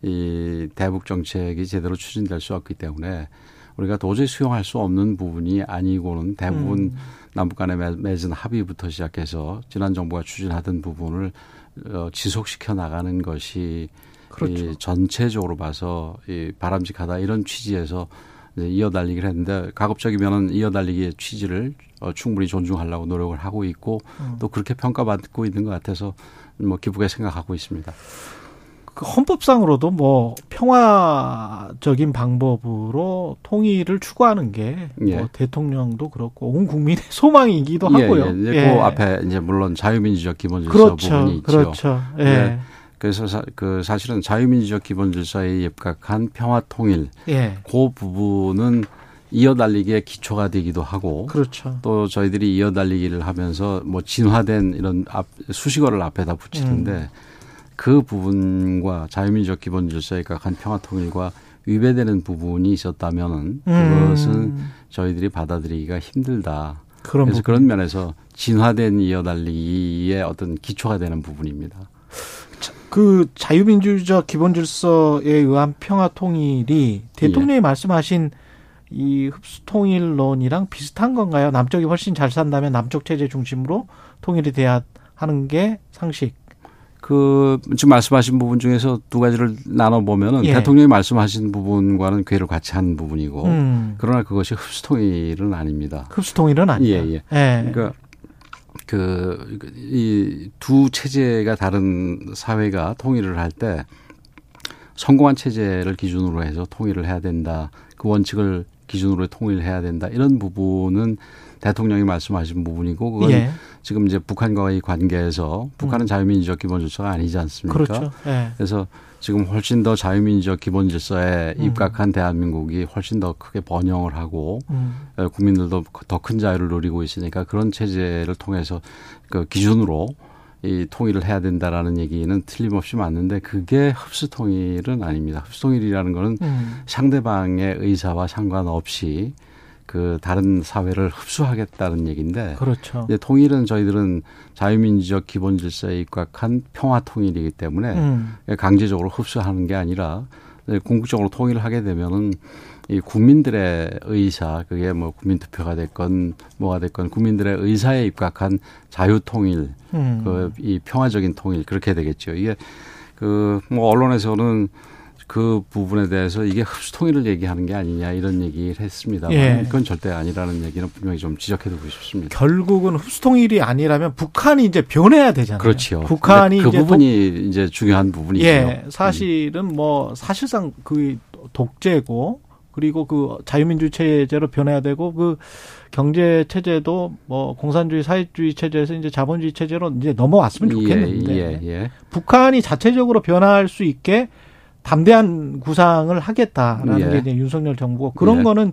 이 0.03 0.69
대북 0.75 1.05
정책이 1.07 1.67
제대로 1.67 1.97
추진될 1.97 2.41
수 2.41 2.55
없기 2.55 2.75
때문에 2.75 3.29
우리가 3.77 3.97
도저히 3.97 4.27
수용할 4.27 4.65
수 4.65 4.79
없는 4.79 5.17
부분이 5.17 5.63
아니고는 5.65 6.37
대부분 6.37 6.79
음. 6.79 6.97
남북 7.37 7.57
간에 7.57 7.77
맺- 7.77 8.01
맺은 8.01 8.33
합의부터 8.33 8.89
시작해서 8.89 9.61
지난 9.69 9.93
정부가 9.93 10.23
추진하던 10.23 10.81
부분을 10.81 11.33
어, 11.91 12.09
지속시켜 12.13 12.73
나가는 12.73 13.21
것이 13.21 13.89
그렇죠. 14.31 14.55
이 14.71 14.77
전체적으로 14.79 15.55
봐서 15.57 16.17
이 16.29 16.51
바람직하다 16.59 17.19
이런 17.19 17.45
취지에서 17.45 18.09
이제 18.57 18.67
이어달리기를 18.69 19.29
했는데 19.29 19.71
가급적이면은 19.75 20.51
이어달리기의 20.55 21.15
취지를 21.19 21.75
어, 22.01 22.13
충분히 22.15 22.47
존중하려고 22.49 23.05
노력을 23.05 23.37
하고 23.37 23.65
있고 23.65 24.01
음. 24.21 24.37
또 24.41 24.49
그렇게 24.49 24.73
평가받고 24.73 25.45
있는 25.45 25.65
것 25.65 25.71
같아서 25.71 26.15
뭐 26.57 26.79
기쁘게 26.79 27.09
생각하고 27.09 27.55
있습니다. 27.55 27.93
그 28.97 29.05
헌법상으로도 29.05 29.91
뭐 29.91 30.35
평화적인 30.49 32.15
방법으로 32.15 33.37
통일을 33.43 34.01
추구하는 34.01 34.53
게뭐 34.53 35.09
예. 35.09 35.29
대통령도 35.33 36.09
그렇고 36.09 36.49
온 36.49 36.67
국민의 36.67 37.05
소망이기도 37.11 37.89
하고요. 37.89 38.25
예, 38.25 38.45
예. 38.47 38.55
예. 38.55 38.75
그 38.75 38.81
앞에 38.81 39.21
이제 39.27 39.39
물론 39.39 39.75
자유민주적 39.75 40.39
기본질서 40.39 40.73
그렇죠. 40.73 41.11
부분이 41.11 41.37
있죠. 41.37 41.47
그렇죠. 41.47 42.03
예. 42.21 42.25
네. 42.25 42.59
그래서 42.97 43.27
사, 43.27 43.43
그 43.55 43.83
사실은 43.83 44.23
자유민주적 44.23 44.83
기본질서에 44.83 45.61
입각한 45.65 46.31
평화 46.33 46.63
통일 46.67 47.11
예. 47.29 47.59
그 47.71 47.91
부분은 47.95 48.85
이어달리기의 49.31 50.07
기초가 50.07 50.49
되기도 50.49 50.83
하고 50.83 51.27
그렇죠. 51.27 51.79
또 51.83 52.09
저희들이 52.09 52.57
이어달리기를 52.57 53.27
하면서 53.27 53.83
뭐 53.85 54.01
진화된 54.01 54.73
이런 54.79 55.05
앞, 55.11 55.27
수식어를 55.51 56.01
앞에다 56.01 56.37
붙이는데 56.37 56.93
음. 56.93 57.09
그 57.77 58.03
부분과 58.03 59.07
자유민주적 59.11 59.61
기본질서에 59.61 60.21
입각한 60.21 60.57
평화통일과 60.57 61.33
위배되는 61.67 62.23
부분이 62.23 62.73
있었다면은 62.73 63.63
그것은 63.65 64.33
음. 64.33 64.71
저희들이 64.89 65.29
받아들이기가 65.29 65.99
힘들다. 65.99 66.83
그런 67.03 67.27
그래서 67.27 67.41
부분. 67.41 67.43
그런 67.43 67.67
면에서 67.67 68.15
진화된 68.35 69.01
이어달리기의 69.01 70.23
어떤 70.23 70.55
기초가 70.55 70.99
되는 70.99 71.23
부분입니다. 71.23 71.89
그 72.89 73.27
자유민주적 73.35 74.27
기본질서에 74.27 75.29
의한 75.31 75.75
평화 75.79 76.09
통일이 76.09 77.03
예. 77.05 77.09
대통령이 77.15 77.61
말씀하신 77.61 78.31
이 78.91 79.27
흡수 79.27 79.63
통일론이랑 79.67 80.69
비슷한 80.71 81.15
건가요? 81.15 81.51
남쪽이 81.51 81.85
훨씬 81.85 82.15
잘 82.15 82.31
산다면 82.31 82.73
남쪽 82.73 83.05
체제 83.05 83.29
중심으로 83.29 83.89
통일이 84.21 84.53
돼야 84.53 84.83
하는 85.15 85.49
게 85.49 85.79
상식. 85.91 86.35
그 87.07 87.61
지금 87.77 87.91
말씀하신 87.91 88.41
부분 88.41 88.59
중에서 88.59 88.99
두 89.09 89.21
가지를 89.21 89.55
나눠 89.65 90.01
보면은 90.01 90.45
예. 90.45 90.55
대통령이 90.55 90.89
말씀하신 90.89 91.53
부분과는 91.53 92.25
괴를 92.25 92.49
같이 92.49 92.73
한 92.73 92.97
부분이고 92.97 93.45
음. 93.45 93.95
그러나 93.99 94.25
그것이 94.25 94.55
흡수 94.55 94.83
통일은 94.83 95.55
아닙니다. 95.55 96.07
흡수 96.11 96.35
통일은 96.35 96.69
아니다. 96.69 96.91
예, 96.91 97.13
예. 97.15 97.23
그러니까 97.73 97.93
그 98.87 99.47
이 99.77 100.51
두 100.59 100.91
체제가 100.91 101.55
다른 101.55 102.19
사회가 102.35 102.97
통일을 102.99 103.39
할 103.39 103.53
때 103.53 103.85
성공한 104.97 105.37
체제를 105.37 105.95
기준으로 105.95 106.43
해서 106.43 106.67
통일을 106.69 107.05
해야 107.07 107.21
된다. 107.21 107.71
그 107.97 108.09
원칙을 108.09 108.65
기준으로 108.89 109.29
통일해야 109.29 109.81
된다. 109.81 110.09
이런 110.09 110.41
부분은 110.41 111.19
대통령이 111.67 112.05
말씀하신 112.05 112.63
부분이고 112.63 113.11
그건 113.11 113.31
예. 113.33 113.51
지금 113.83 114.07
이제 114.07 114.19
북한과의 114.19 114.81
관계에서 114.81 115.69
북한은 115.79 116.07
자유민주적 116.07 116.61
기본질서가 116.61 117.11
아니지 117.11 117.37
않습니까? 117.39 117.73
그렇죠. 117.85 118.11
예. 118.27 118.53
그래서 118.57 118.87
지금 119.19 119.45
훨씬 119.47 119.83
더 119.83 119.97
자유민주적 119.97 120.61
기본질서에 120.61 121.55
음. 121.59 121.65
입각한 121.65 122.13
대한민국이 122.13 122.85
훨씬 122.85 123.19
더 123.19 123.35
크게 123.37 123.61
번영을 123.61 124.15
하고 124.15 124.61
음. 124.71 124.95
어, 125.17 125.29
국민들도 125.29 125.85
더 126.07 126.19
큰 126.19 126.39
자유를 126.39 126.69
누리고 126.69 127.03
있으니까 127.03 127.45
그런 127.45 127.71
체제를 127.73 128.35
통해서 128.37 128.81
그 129.29 129.45
기준으로 129.47 130.09
이 130.63 130.87
통일을 130.91 131.25
해야 131.25 131.39
된다라는 131.41 131.99
얘기는 131.99 132.43
틀림없이 132.47 132.97
맞는데 132.97 133.41
그게 133.41 133.91
흡수 133.91 134.29
통일은 134.31 135.03
아닙니다. 135.03 135.43
흡수 135.45 135.63
통일이라는 135.63 136.13
거는 136.13 136.39
음. 136.43 136.83
상대방의 136.87 137.77
의사와 137.79 138.27
상관없이 138.27 139.35
그 139.97 140.19
다른 140.21 140.61
사회를 140.63 141.09
흡수하겠다는 141.09 142.07
얘기인데 142.09 142.57
그렇죠. 142.59 143.09
통일은 143.19 143.65
저희들은 143.65 144.21
자유민주적 144.53 145.27
기본 145.27 145.57
질서에 145.57 145.99
입각한 146.01 146.65
평화 146.75 147.01
통일이기 147.01 147.53
때문에 147.53 147.95
음. 147.95 148.35
강제적으로 148.59 149.09
흡수하는 149.09 149.67
게 149.67 149.75
아니라 149.75 150.27
궁극적으로 150.85 151.31
통일을 151.31 151.65
하게 151.65 151.83
되면은 151.83 152.35
이 152.89 153.01
국민들의 153.01 154.01
의사 154.05 154.65
그게 154.69 154.93
뭐 154.93 155.13
국민 155.13 155.39
투표가 155.39 155.75
됐건 155.77 156.35
뭐가 156.59 156.79
됐건 156.79 157.09
국민들의 157.09 157.57
의사에 157.59 158.05
입각한 158.05 158.59
자유 158.91 159.19
통일 159.25 159.71
음. 159.95 160.51
그이 160.59 160.81
평화적인 160.85 161.33
통일 161.37 161.65
그렇게 161.65 161.95
되겠죠. 161.95 162.35
이게 162.35 162.55
그 163.15 163.63
뭐 163.71 163.89
언론에서는 163.89 164.69
그 165.27 165.63
부분에 165.71 166.09
대해서 166.09 166.45
이게 166.45 166.61
흡수 166.61 166.93
통일을 166.93 167.27
얘기하는 167.27 167.67
게 167.67 167.75
아니냐 167.75 168.13
이런 168.13 168.43
얘기를 168.43 168.79
했습니다만 168.79 169.37
예. 169.37 169.63
그건 169.65 169.85
절대 169.85 170.11
아니라는 170.11 170.65
얘기는 170.65 170.89
분명히 170.89 171.19
좀 171.19 171.37
지적해 171.37 171.69
두고 171.69 171.89
싶습니다. 171.89 172.39
결국은 172.39 172.95
흡수 172.95 173.21
통일이 173.21 173.61
아니라면 173.61 174.15
북한이 174.15 174.65
이제 174.65 174.83
변해야 174.83 175.33
되잖아요. 175.33 175.59
그렇죠. 175.59 176.01
북한이 176.01 176.63
그 176.63 176.69
이제 176.69 176.79
부분이 176.79 177.49
이제 177.49 177.69
중요한 177.69 178.13
부분이죠. 178.13 178.47
예, 178.47 178.85
사실은 178.89 179.67
뭐 179.67 180.15
사실상 180.15 180.73
그 180.85 181.19
독재고 181.53 182.41
그리고 182.71 183.07
그 183.07 183.39
자유민주 183.47 183.91
체제로 183.91 184.49
변해야 184.49 184.81
되고 184.81 185.13
그 185.13 185.39
경제 185.91 186.45
체제도 186.47 187.15
뭐 187.25 187.57
공산주의 187.57 188.03
사회주의 188.03 188.55
체제에서 188.55 188.95
이제 188.95 189.11
자본주의 189.11 189.53
체제로 189.53 189.91
이제 189.99 190.13
넘어왔으면 190.13 190.71
좋겠는데 190.71 191.35
예, 191.35 191.61
예, 191.63 191.67
예. 191.67 191.91
북한이 192.11 192.63
자체적으로 192.63 193.23
변화할 193.23 193.69
수 193.69 193.83
있게 193.83 194.29
담대한 194.87 195.59
구상을 195.59 196.17
하겠다라는 196.19 197.01
예. 197.01 197.11
게 197.11 197.19
이제 197.19 197.37
윤석열 197.37 197.75
정부고 197.75 198.13
그런 198.13 198.39
예. 198.39 198.43
거는 198.45 198.73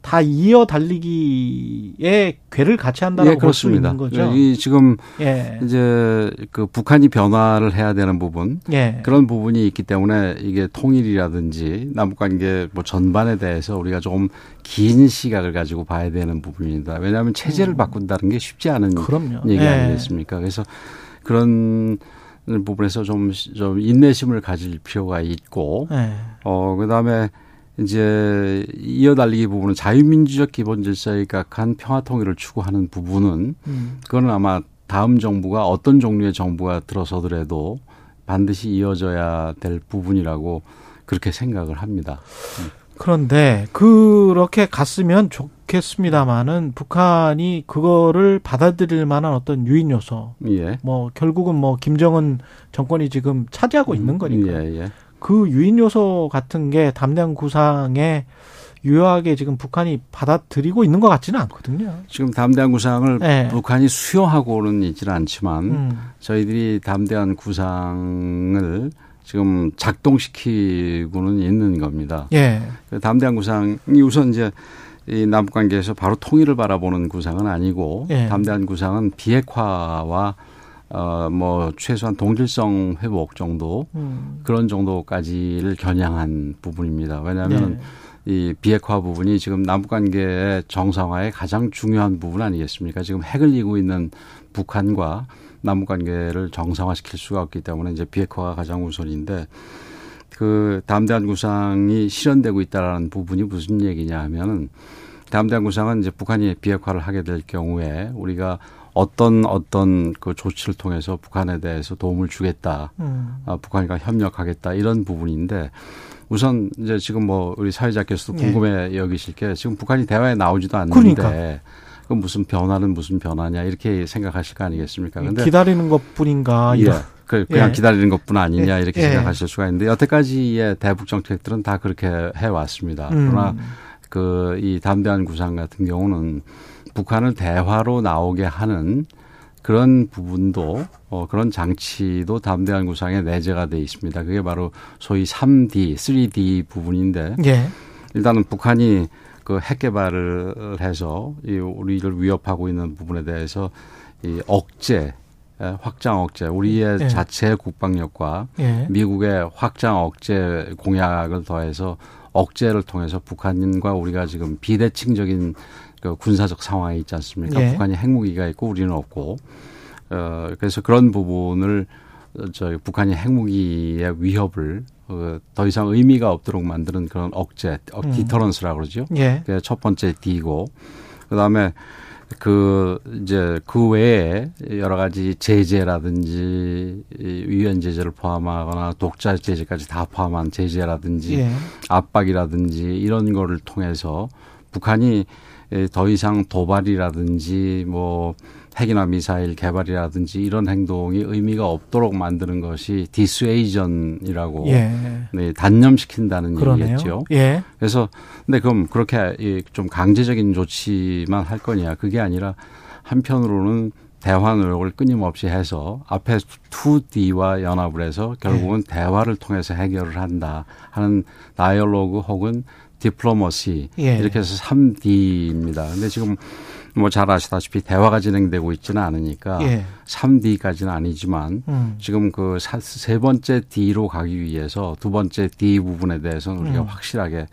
다 0.00 0.20
이어 0.20 0.66
달리기에 0.66 2.38
괴를 2.50 2.76
같이 2.76 3.04
한다고 3.04 3.30
예, 3.30 3.36
볼수 3.36 3.68
그렇습니다. 3.68 3.90
있는 3.90 3.96
거죠. 3.96 4.32
이 4.34 4.56
지금 4.56 4.96
예. 5.20 5.60
이제 5.62 6.28
그 6.50 6.66
북한이 6.66 7.08
변화를 7.10 7.76
해야 7.76 7.92
되는 7.92 8.18
부분 8.18 8.58
예. 8.72 8.98
그런 9.04 9.28
부분이 9.28 9.64
있기 9.68 9.84
때문에 9.84 10.38
이게 10.40 10.66
통일이라든지 10.72 11.92
남북 11.94 12.18
관계 12.18 12.66
뭐 12.72 12.82
전반에 12.82 13.36
대해서 13.36 13.78
우리가 13.78 14.00
조금 14.00 14.28
긴 14.64 15.06
시각을 15.06 15.52
가지고 15.52 15.84
봐야 15.84 16.10
되는 16.10 16.42
부분입니다. 16.42 16.94
왜냐하면 16.94 17.34
체제를 17.34 17.76
바꾼다는 17.76 18.30
게 18.30 18.40
쉽지 18.40 18.68
않은 18.68 18.98
음. 18.98 19.04
그럼요. 19.04 19.42
얘기 19.46 19.62
예. 19.62 19.68
아니겠습니까? 19.68 20.40
그래서 20.40 20.64
그런 21.22 21.98
부분에서 22.46 23.04
좀, 23.04 23.32
좀 23.32 23.80
인내심을 23.80 24.40
가질 24.40 24.78
필요가 24.82 25.20
있고, 25.20 25.86
네. 25.90 26.14
어, 26.44 26.76
그 26.76 26.86
다음에 26.86 27.30
이제 27.78 28.66
이어달리기 28.78 29.46
부분은 29.46 29.74
자유민주적 29.74 30.52
기본 30.52 30.82
질서에 30.82 31.24
각한 31.24 31.76
평화 31.76 32.02
통일을 32.02 32.36
추구하는 32.36 32.88
부분은 32.88 33.54
음. 33.66 34.00
그거는 34.04 34.30
아마 34.30 34.60
다음 34.86 35.18
정부가 35.18 35.66
어떤 35.66 36.00
종류의 36.00 36.34
정부가 36.34 36.80
들어서더라도 36.80 37.78
반드시 38.26 38.70
이어져야 38.70 39.54
될 39.58 39.80
부분이라고 39.80 40.62
그렇게 41.06 41.32
생각을 41.32 41.76
합니다. 41.76 42.20
그런데 43.02 43.66
그렇게 43.72 44.66
갔으면 44.66 45.28
좋겠습니다만은 45.28 46.70
북한이 46.76 47.64
그거를 47.66 48.38
받아들일 48.38 49.06
만한 49.06 49.34
어떤 49.34 49.66
유인 49.66 49.90
요소 49.90 50.36
예. 50.50 50.78
뭐 50.84 51.10
결국은 51.12 51.56
뭐 51.56 51.74
김정은 51.74 52.38
정권이 52.70 53.08
지금 53.08 53.46
차지하고 53.50 53.96
있는 53.96 54.18
거니까 54.18 54.64
예, 54.64 54.82
예. 54.82 54.92
그 55.18 55.50
유인 55.50 55.80
요소 55.80 56.28
같은 56.30 56.70
게 56.70 56.92
담량 56.92 57.34
구상에 57.34 58.24
유효하게 58.84 59.34
지금 59.34 59.56
북한이 59.56 60.02
받아들이고 60.12 60.84
있는 60.84 61.00
것 61.00 61.08
같지는 61.08 61.40
않거든요. 61.40 61.92
지금 62.06 62.30
담대한 62.30 62.70
구상을 62.70 63.18
네. 63.18 63.48
북한이 63.48 63.88
수용하고는 63.88 64.84
있지는 64.84 65.12
않지만 65.12 65.64
음. 65.64 65.98
저희들이 66.20 66.80
담대한 66.84 67.34
구상을 67.34 68.90
지금 69.32 69.72
작동시키고는 69.76 71.38
있는 71.38 71.78
겁니다. 71.78 72.28
예. 72.34 72.60
그 72.90 73.00
담대한 73.00 73.34
구상이 73.34 73.78
우선 74.04 74.28
이제 74.28 74.50
이 75.06 75.24
남북 75.24 75.54
관계에서 75.54 75.94
바로 75.94 76.16
통일을 76.16 76.54
바라보는 76.54 77.08
구상은 77.08 77.46
아니고 77.46 78.08
예. 78.10 78.26
담대한 78.26 78.66
구상은 78.66 79.10
비핵화와 79.16 80.34
어뭐 80.90 81.72
최소한 81.78 82.14
동질성 82.16 82.96
회복 83.00 83.34
정도 83.34 83.86
음. 83.94 84.40
그런 84.42 84.68
정도까지를 84.68 85.76
겨냥한 85.76 86.56
부분입니다. 86.60 87.22
왜냐하면 87.22 87.80
네. 88.26 88.32
이 88.32 88.54
비핵화 88.60 89.00
부분이 89.00 89.38
지금 89.38 89.62
남북 89.62 89.88
관계의 89.88 90.64
정상화의 90.68 91.30
가장 91.30 91.70
중요한 91.70 92.20
부분 92.20 92.42
아니겠습니까? 92.42 93.02
지금 93.02 93.22
핵을 93.22 93.54
이고 93.54 93.78
있는 93.78 94.10
북한과 94.52 95.26
남북 95.62 95.86
관계를 95.86 96.50
정상화시킬 96.50 97.18
수가 97.18 97.42
없기 97.42 97.62
때문에 97.62 97.92
이제 97.92 98.04
비핵화가 98.04 98.54
가장 98.54 98.84
우선인데 98.84 99.46
그 100.36 100.82
담대한 100.86 101.26
구상이 101.26 102.08
실현되고 102.08 102.60
있다라는 102.60 103.10
부분이 103.10 103.44
무슨 103.44 103.80
얘기냐 103.82 104.20
하면은 104.20 104.68
담대한 105.30 105.64
구상은 105.64 106.00
이제 106.00 106.10
북한이 106.10 106.56
비핵화를 106.56 107.00
하게 107.00 107.22
될 107.22 107.42
경우에 107.46 108.10
우리가 108.14 108.58
어떤 108.94 109.46
어떤 109.46 110.12
그 110.14 110.34
조치를 110.34 110.74
통해서 110.74 111.16
북한에 111.16 111.60
대해서 111.60 111.94
도움을 111.94 112.28
주겠다. 112.28 112.92
음. 113.00 113.36
아, 113.46 113.56
북한과 113.56 113.98
협력하겠다 113.98 114.74
이런 114.74 115.04
부분인데 115.04 115.70
우선 116.28 116.70
이제 116.78 116.98
지금 116.98 117.26
뭐 117.26 117.54
우리 117.56 117.72
사회자께서도 117.72 118.38
예. 118.38 118.44
궁금해 118.44 118.96
여기실 118.96 119.34
게 119.34 119.54
지금 119.54 119.76
북한이 119.76 120.06
대화에 120.06 120.34
나오지도 120.34 120.76
않는데 120.76 121.14
그러니까. 121.14 121.60
그 122.14 122.18
무슨 122.18 122.44
변화는 122.44 122.94
무슨 122.94 123.18
변화냐 123.18 123.62
이렇게 123.62 124.06
생각하실 124.06 124.54
거 124.54 124.64
아니겠습니까? 124.64 125.20
근데 125.20 125.44
기다리는 125.44 125.88
것뿐인가 125.88 126.74
예. 126.78 126.92
그 127.26 127.46
그냥 127.46 127.68
예. 127.68 127.72
기다리는 127.72 128.08
것뿐 128.08 128.36
아니냐 128.36 128.78
예. 128.78 128.82
이렇게 128.82 129.02
예. 129.02 129.08
생각하실 129.08 129.48
수가 129.48 129.66
있는데 129.66 129.86
여태까지의 129.86 130.76
대북 130.76 131.06
정책들은 131.06 131.62
다 131.62 131.78
그렇게 131.78 132.06
해 132.06 132.46
왔습니다. 132.46 133.08
음. 133.12 133.30
그러나 133.30 133.54
그 134.08 134.58
이 134.60 134.78
담대한 134.78 135.24
구상 135.24 135.56
같은 135.56 135.86
경우는 135.86 136.42
북한을 136.94 137.34
대화로 137.34 138.02
나오게 138.02 138.44
하는 138.44 139.06
그런 139.62 140.08
부분도 140.08 140.84
어 141.08 141.26
그런 141.30 141.50
장치도 141.50 142.40
담대한 142.40 142.84
구상에 142.84 143.22
내재가 143.22 143.66
돼 143.66 143.78
있습니다. 143.78 144.22
그게 144.24 144.42
바로 144.42 144.72
소위 144.98 145.22
3D, 145.24 145.94
3D 145.94 146.68
부분인데 146.68 147.36
예. 147.46 147.68
일단은 148.14 148.44
북한이 148.44 149.06
그 149.52 149.60
핵 149.60 149.78
개발을 149.80 150.78
해서 150.80 151.34
이 151.44 151.58
우리를 151.58 152.20
위협하고 152.20 152.68
있는 152.68 152.94
부분에 152.94 153.24
대해서 153.24 153.70
이 154.22 154.40
억제, 154.46 155.12
에, 155.60 155.76
확장 155.80 156.20
억제, 156.20 156.46
우리의 156.46 156.98
예. 157.00 157.08
자체 157.08 157.54
국방력과 157.54 158.48
예. 158.60 158.86
미국의 158.88 159.50
확장 159.54 159.98
억제 159.98 160.72
공약을 160.78 161.44
더해서 161.44 161.96
억제를 162.32 162.82
통해서 162.82 163.18
북한과 163.18 163.92
우리가 163.92 164.26
지금 164.26 164.56
비대칭적인 164.60 165.54
그 166.00 166.16
군사적 166.16 166.62
상황에 166.62 166.96
있지 166.98 167.14
않습니까? 167.14 167.60
예. 167.60 167.72
북한이 167.72 167.94
핵무기가 167.94 168.46
있고 168.48 168.68
우리는 168.68 168.90
없고, 168.90 169.36
어, 170.10 170.48
그래서 170.58 170.80
그런 170.80 171.10
부분을 171.10 171.86
어, 172.38 172.44
저희 172.52 172.78
북한이 172.78 173.14
핵무기의 173.14 174.22
위협을 174.22 174.84
어, 175.01 175.01
더 175.54 175.66
이상 175.66 175.88
의미가 175.88 176.30
없도록 176.30 176.64
만드는 176.64 177.08
그런 177.08 177.30
억제, 177.34 177.78
어, 177.92 178.00
음. 178.04 178.12
디터런스라고 178.12 178.80
그러죠. 178.80 179.06
예. 179.16 179.42
그게 179.44 179.60
첫 179.60 179.80
번째 179.80 180.14
D고 180.20 180.66
그다음에 181.28 181.72
그 182.38 182.98
이제 183.22 183.60
그 183.66 183.88
외에 183.88 184.50
여러 184.70 184.96
가지 184.96 185.34
제재라든지 185.34 187.04
이 187.18 187.44
유엔 187.46 187.80
제재를 187.80 188.10
포함하거나 188.12 188.94
독자 188.98 189.36
제재까지 189.36 189.88
다 189.88 190.06
포함한 190.10 190.50
제재라든지 190.50 191.40
예. 191.40 191.50
압박이라든지 191.88 192.82
이런 192.82 193.32
거를 193.32 193.58
통해서 193.58 194.28
북한이 194.70 195.24
에, 195.72 195.86
더 195.88 196.08
이상 196.08 196.44
도발이라든지 196.44 197.84
뭐 197.88 198.34
핵이나 198.78 199.06
미사일 199.06 199.54
개발이라든지 199.54 200.40
이런 200.42 200.68
행동이 200.68 201.18
의미가 201.18 201.66
없도록 201.66 202.14
만드는 202.14 202.60
것이 202.60 203.06
dissuasion이라고 203.12 204.68
예. 204.68 204.90
네, 205.32 205.52
단념시킨다는 205.52 206.54
그러네요. 206.54 206.84
얘기겠죠. 206.84 207.24
예. 207.32 207.62
그래서 207.78 208.08
근데 208.46 208.60
그럼 208.60 208.86
그렇게 208.86 209.36
이좀 209.38 209.88
강제적인 209.88 210.54
조치만 210.54 211.44
할 211.44 211.58
거냐 211.58 211.96
그게 211.96 212.18
아니라 212.20 212.54
한편으로는 213.02 213.92
대화 214.20 214.54
노력을 214.54 214.88
끊임없이 214.92 215.48
해서 215.48 216.02
앞에 216.06 216.36
2D와 216.70 217.62
연합을 217.62 218.02
해서 218.02 218.36
결국은 218.40 218.84
네. 218.84 218.94
대화를 218.94 219.36
통해서 219.36 219.74
해결을 219.74 220.16
한다 220.16 220.64
하는 220.90 221.24
다이얼로그 221.56 222.20
혹은 222.20 222.62
디플로머시 223.00 223.90
예. 223.98 224.18
이렇게 224.18 224.38
해서 224.38 224.54
3D입니다. 224.62 225.92
근데 225.92 226.08
지금 226.08 226.36
뭐 226.94 227.08
잘 227.10 227.30
아시다시피 227.30 227.80
대화가 227.80 228.20
진행되고 228.20 228.72
있지는 228.72 229.00
않으니까 229.02 229.58
예. 229.62 229.84
3D까지는 230.06 230.88
아니지만 230.88 231.62
음. 231.68 231.96
지금 231.98 232.30
그 232.30 232.58
세 232.58 233.18
번째 233.18 233.62
D로 233.68 234.08
가기 234.08 234.40
위해서 234.40 234.96
두 235.00 235.10
번째 235.10 235.48
D 235.48 235.80
부분에 235.80 236.20
대해서는 236.20 236.60
우리가 236.62 236.82
음. 236.82 236.86
확실하게 236.86 237.46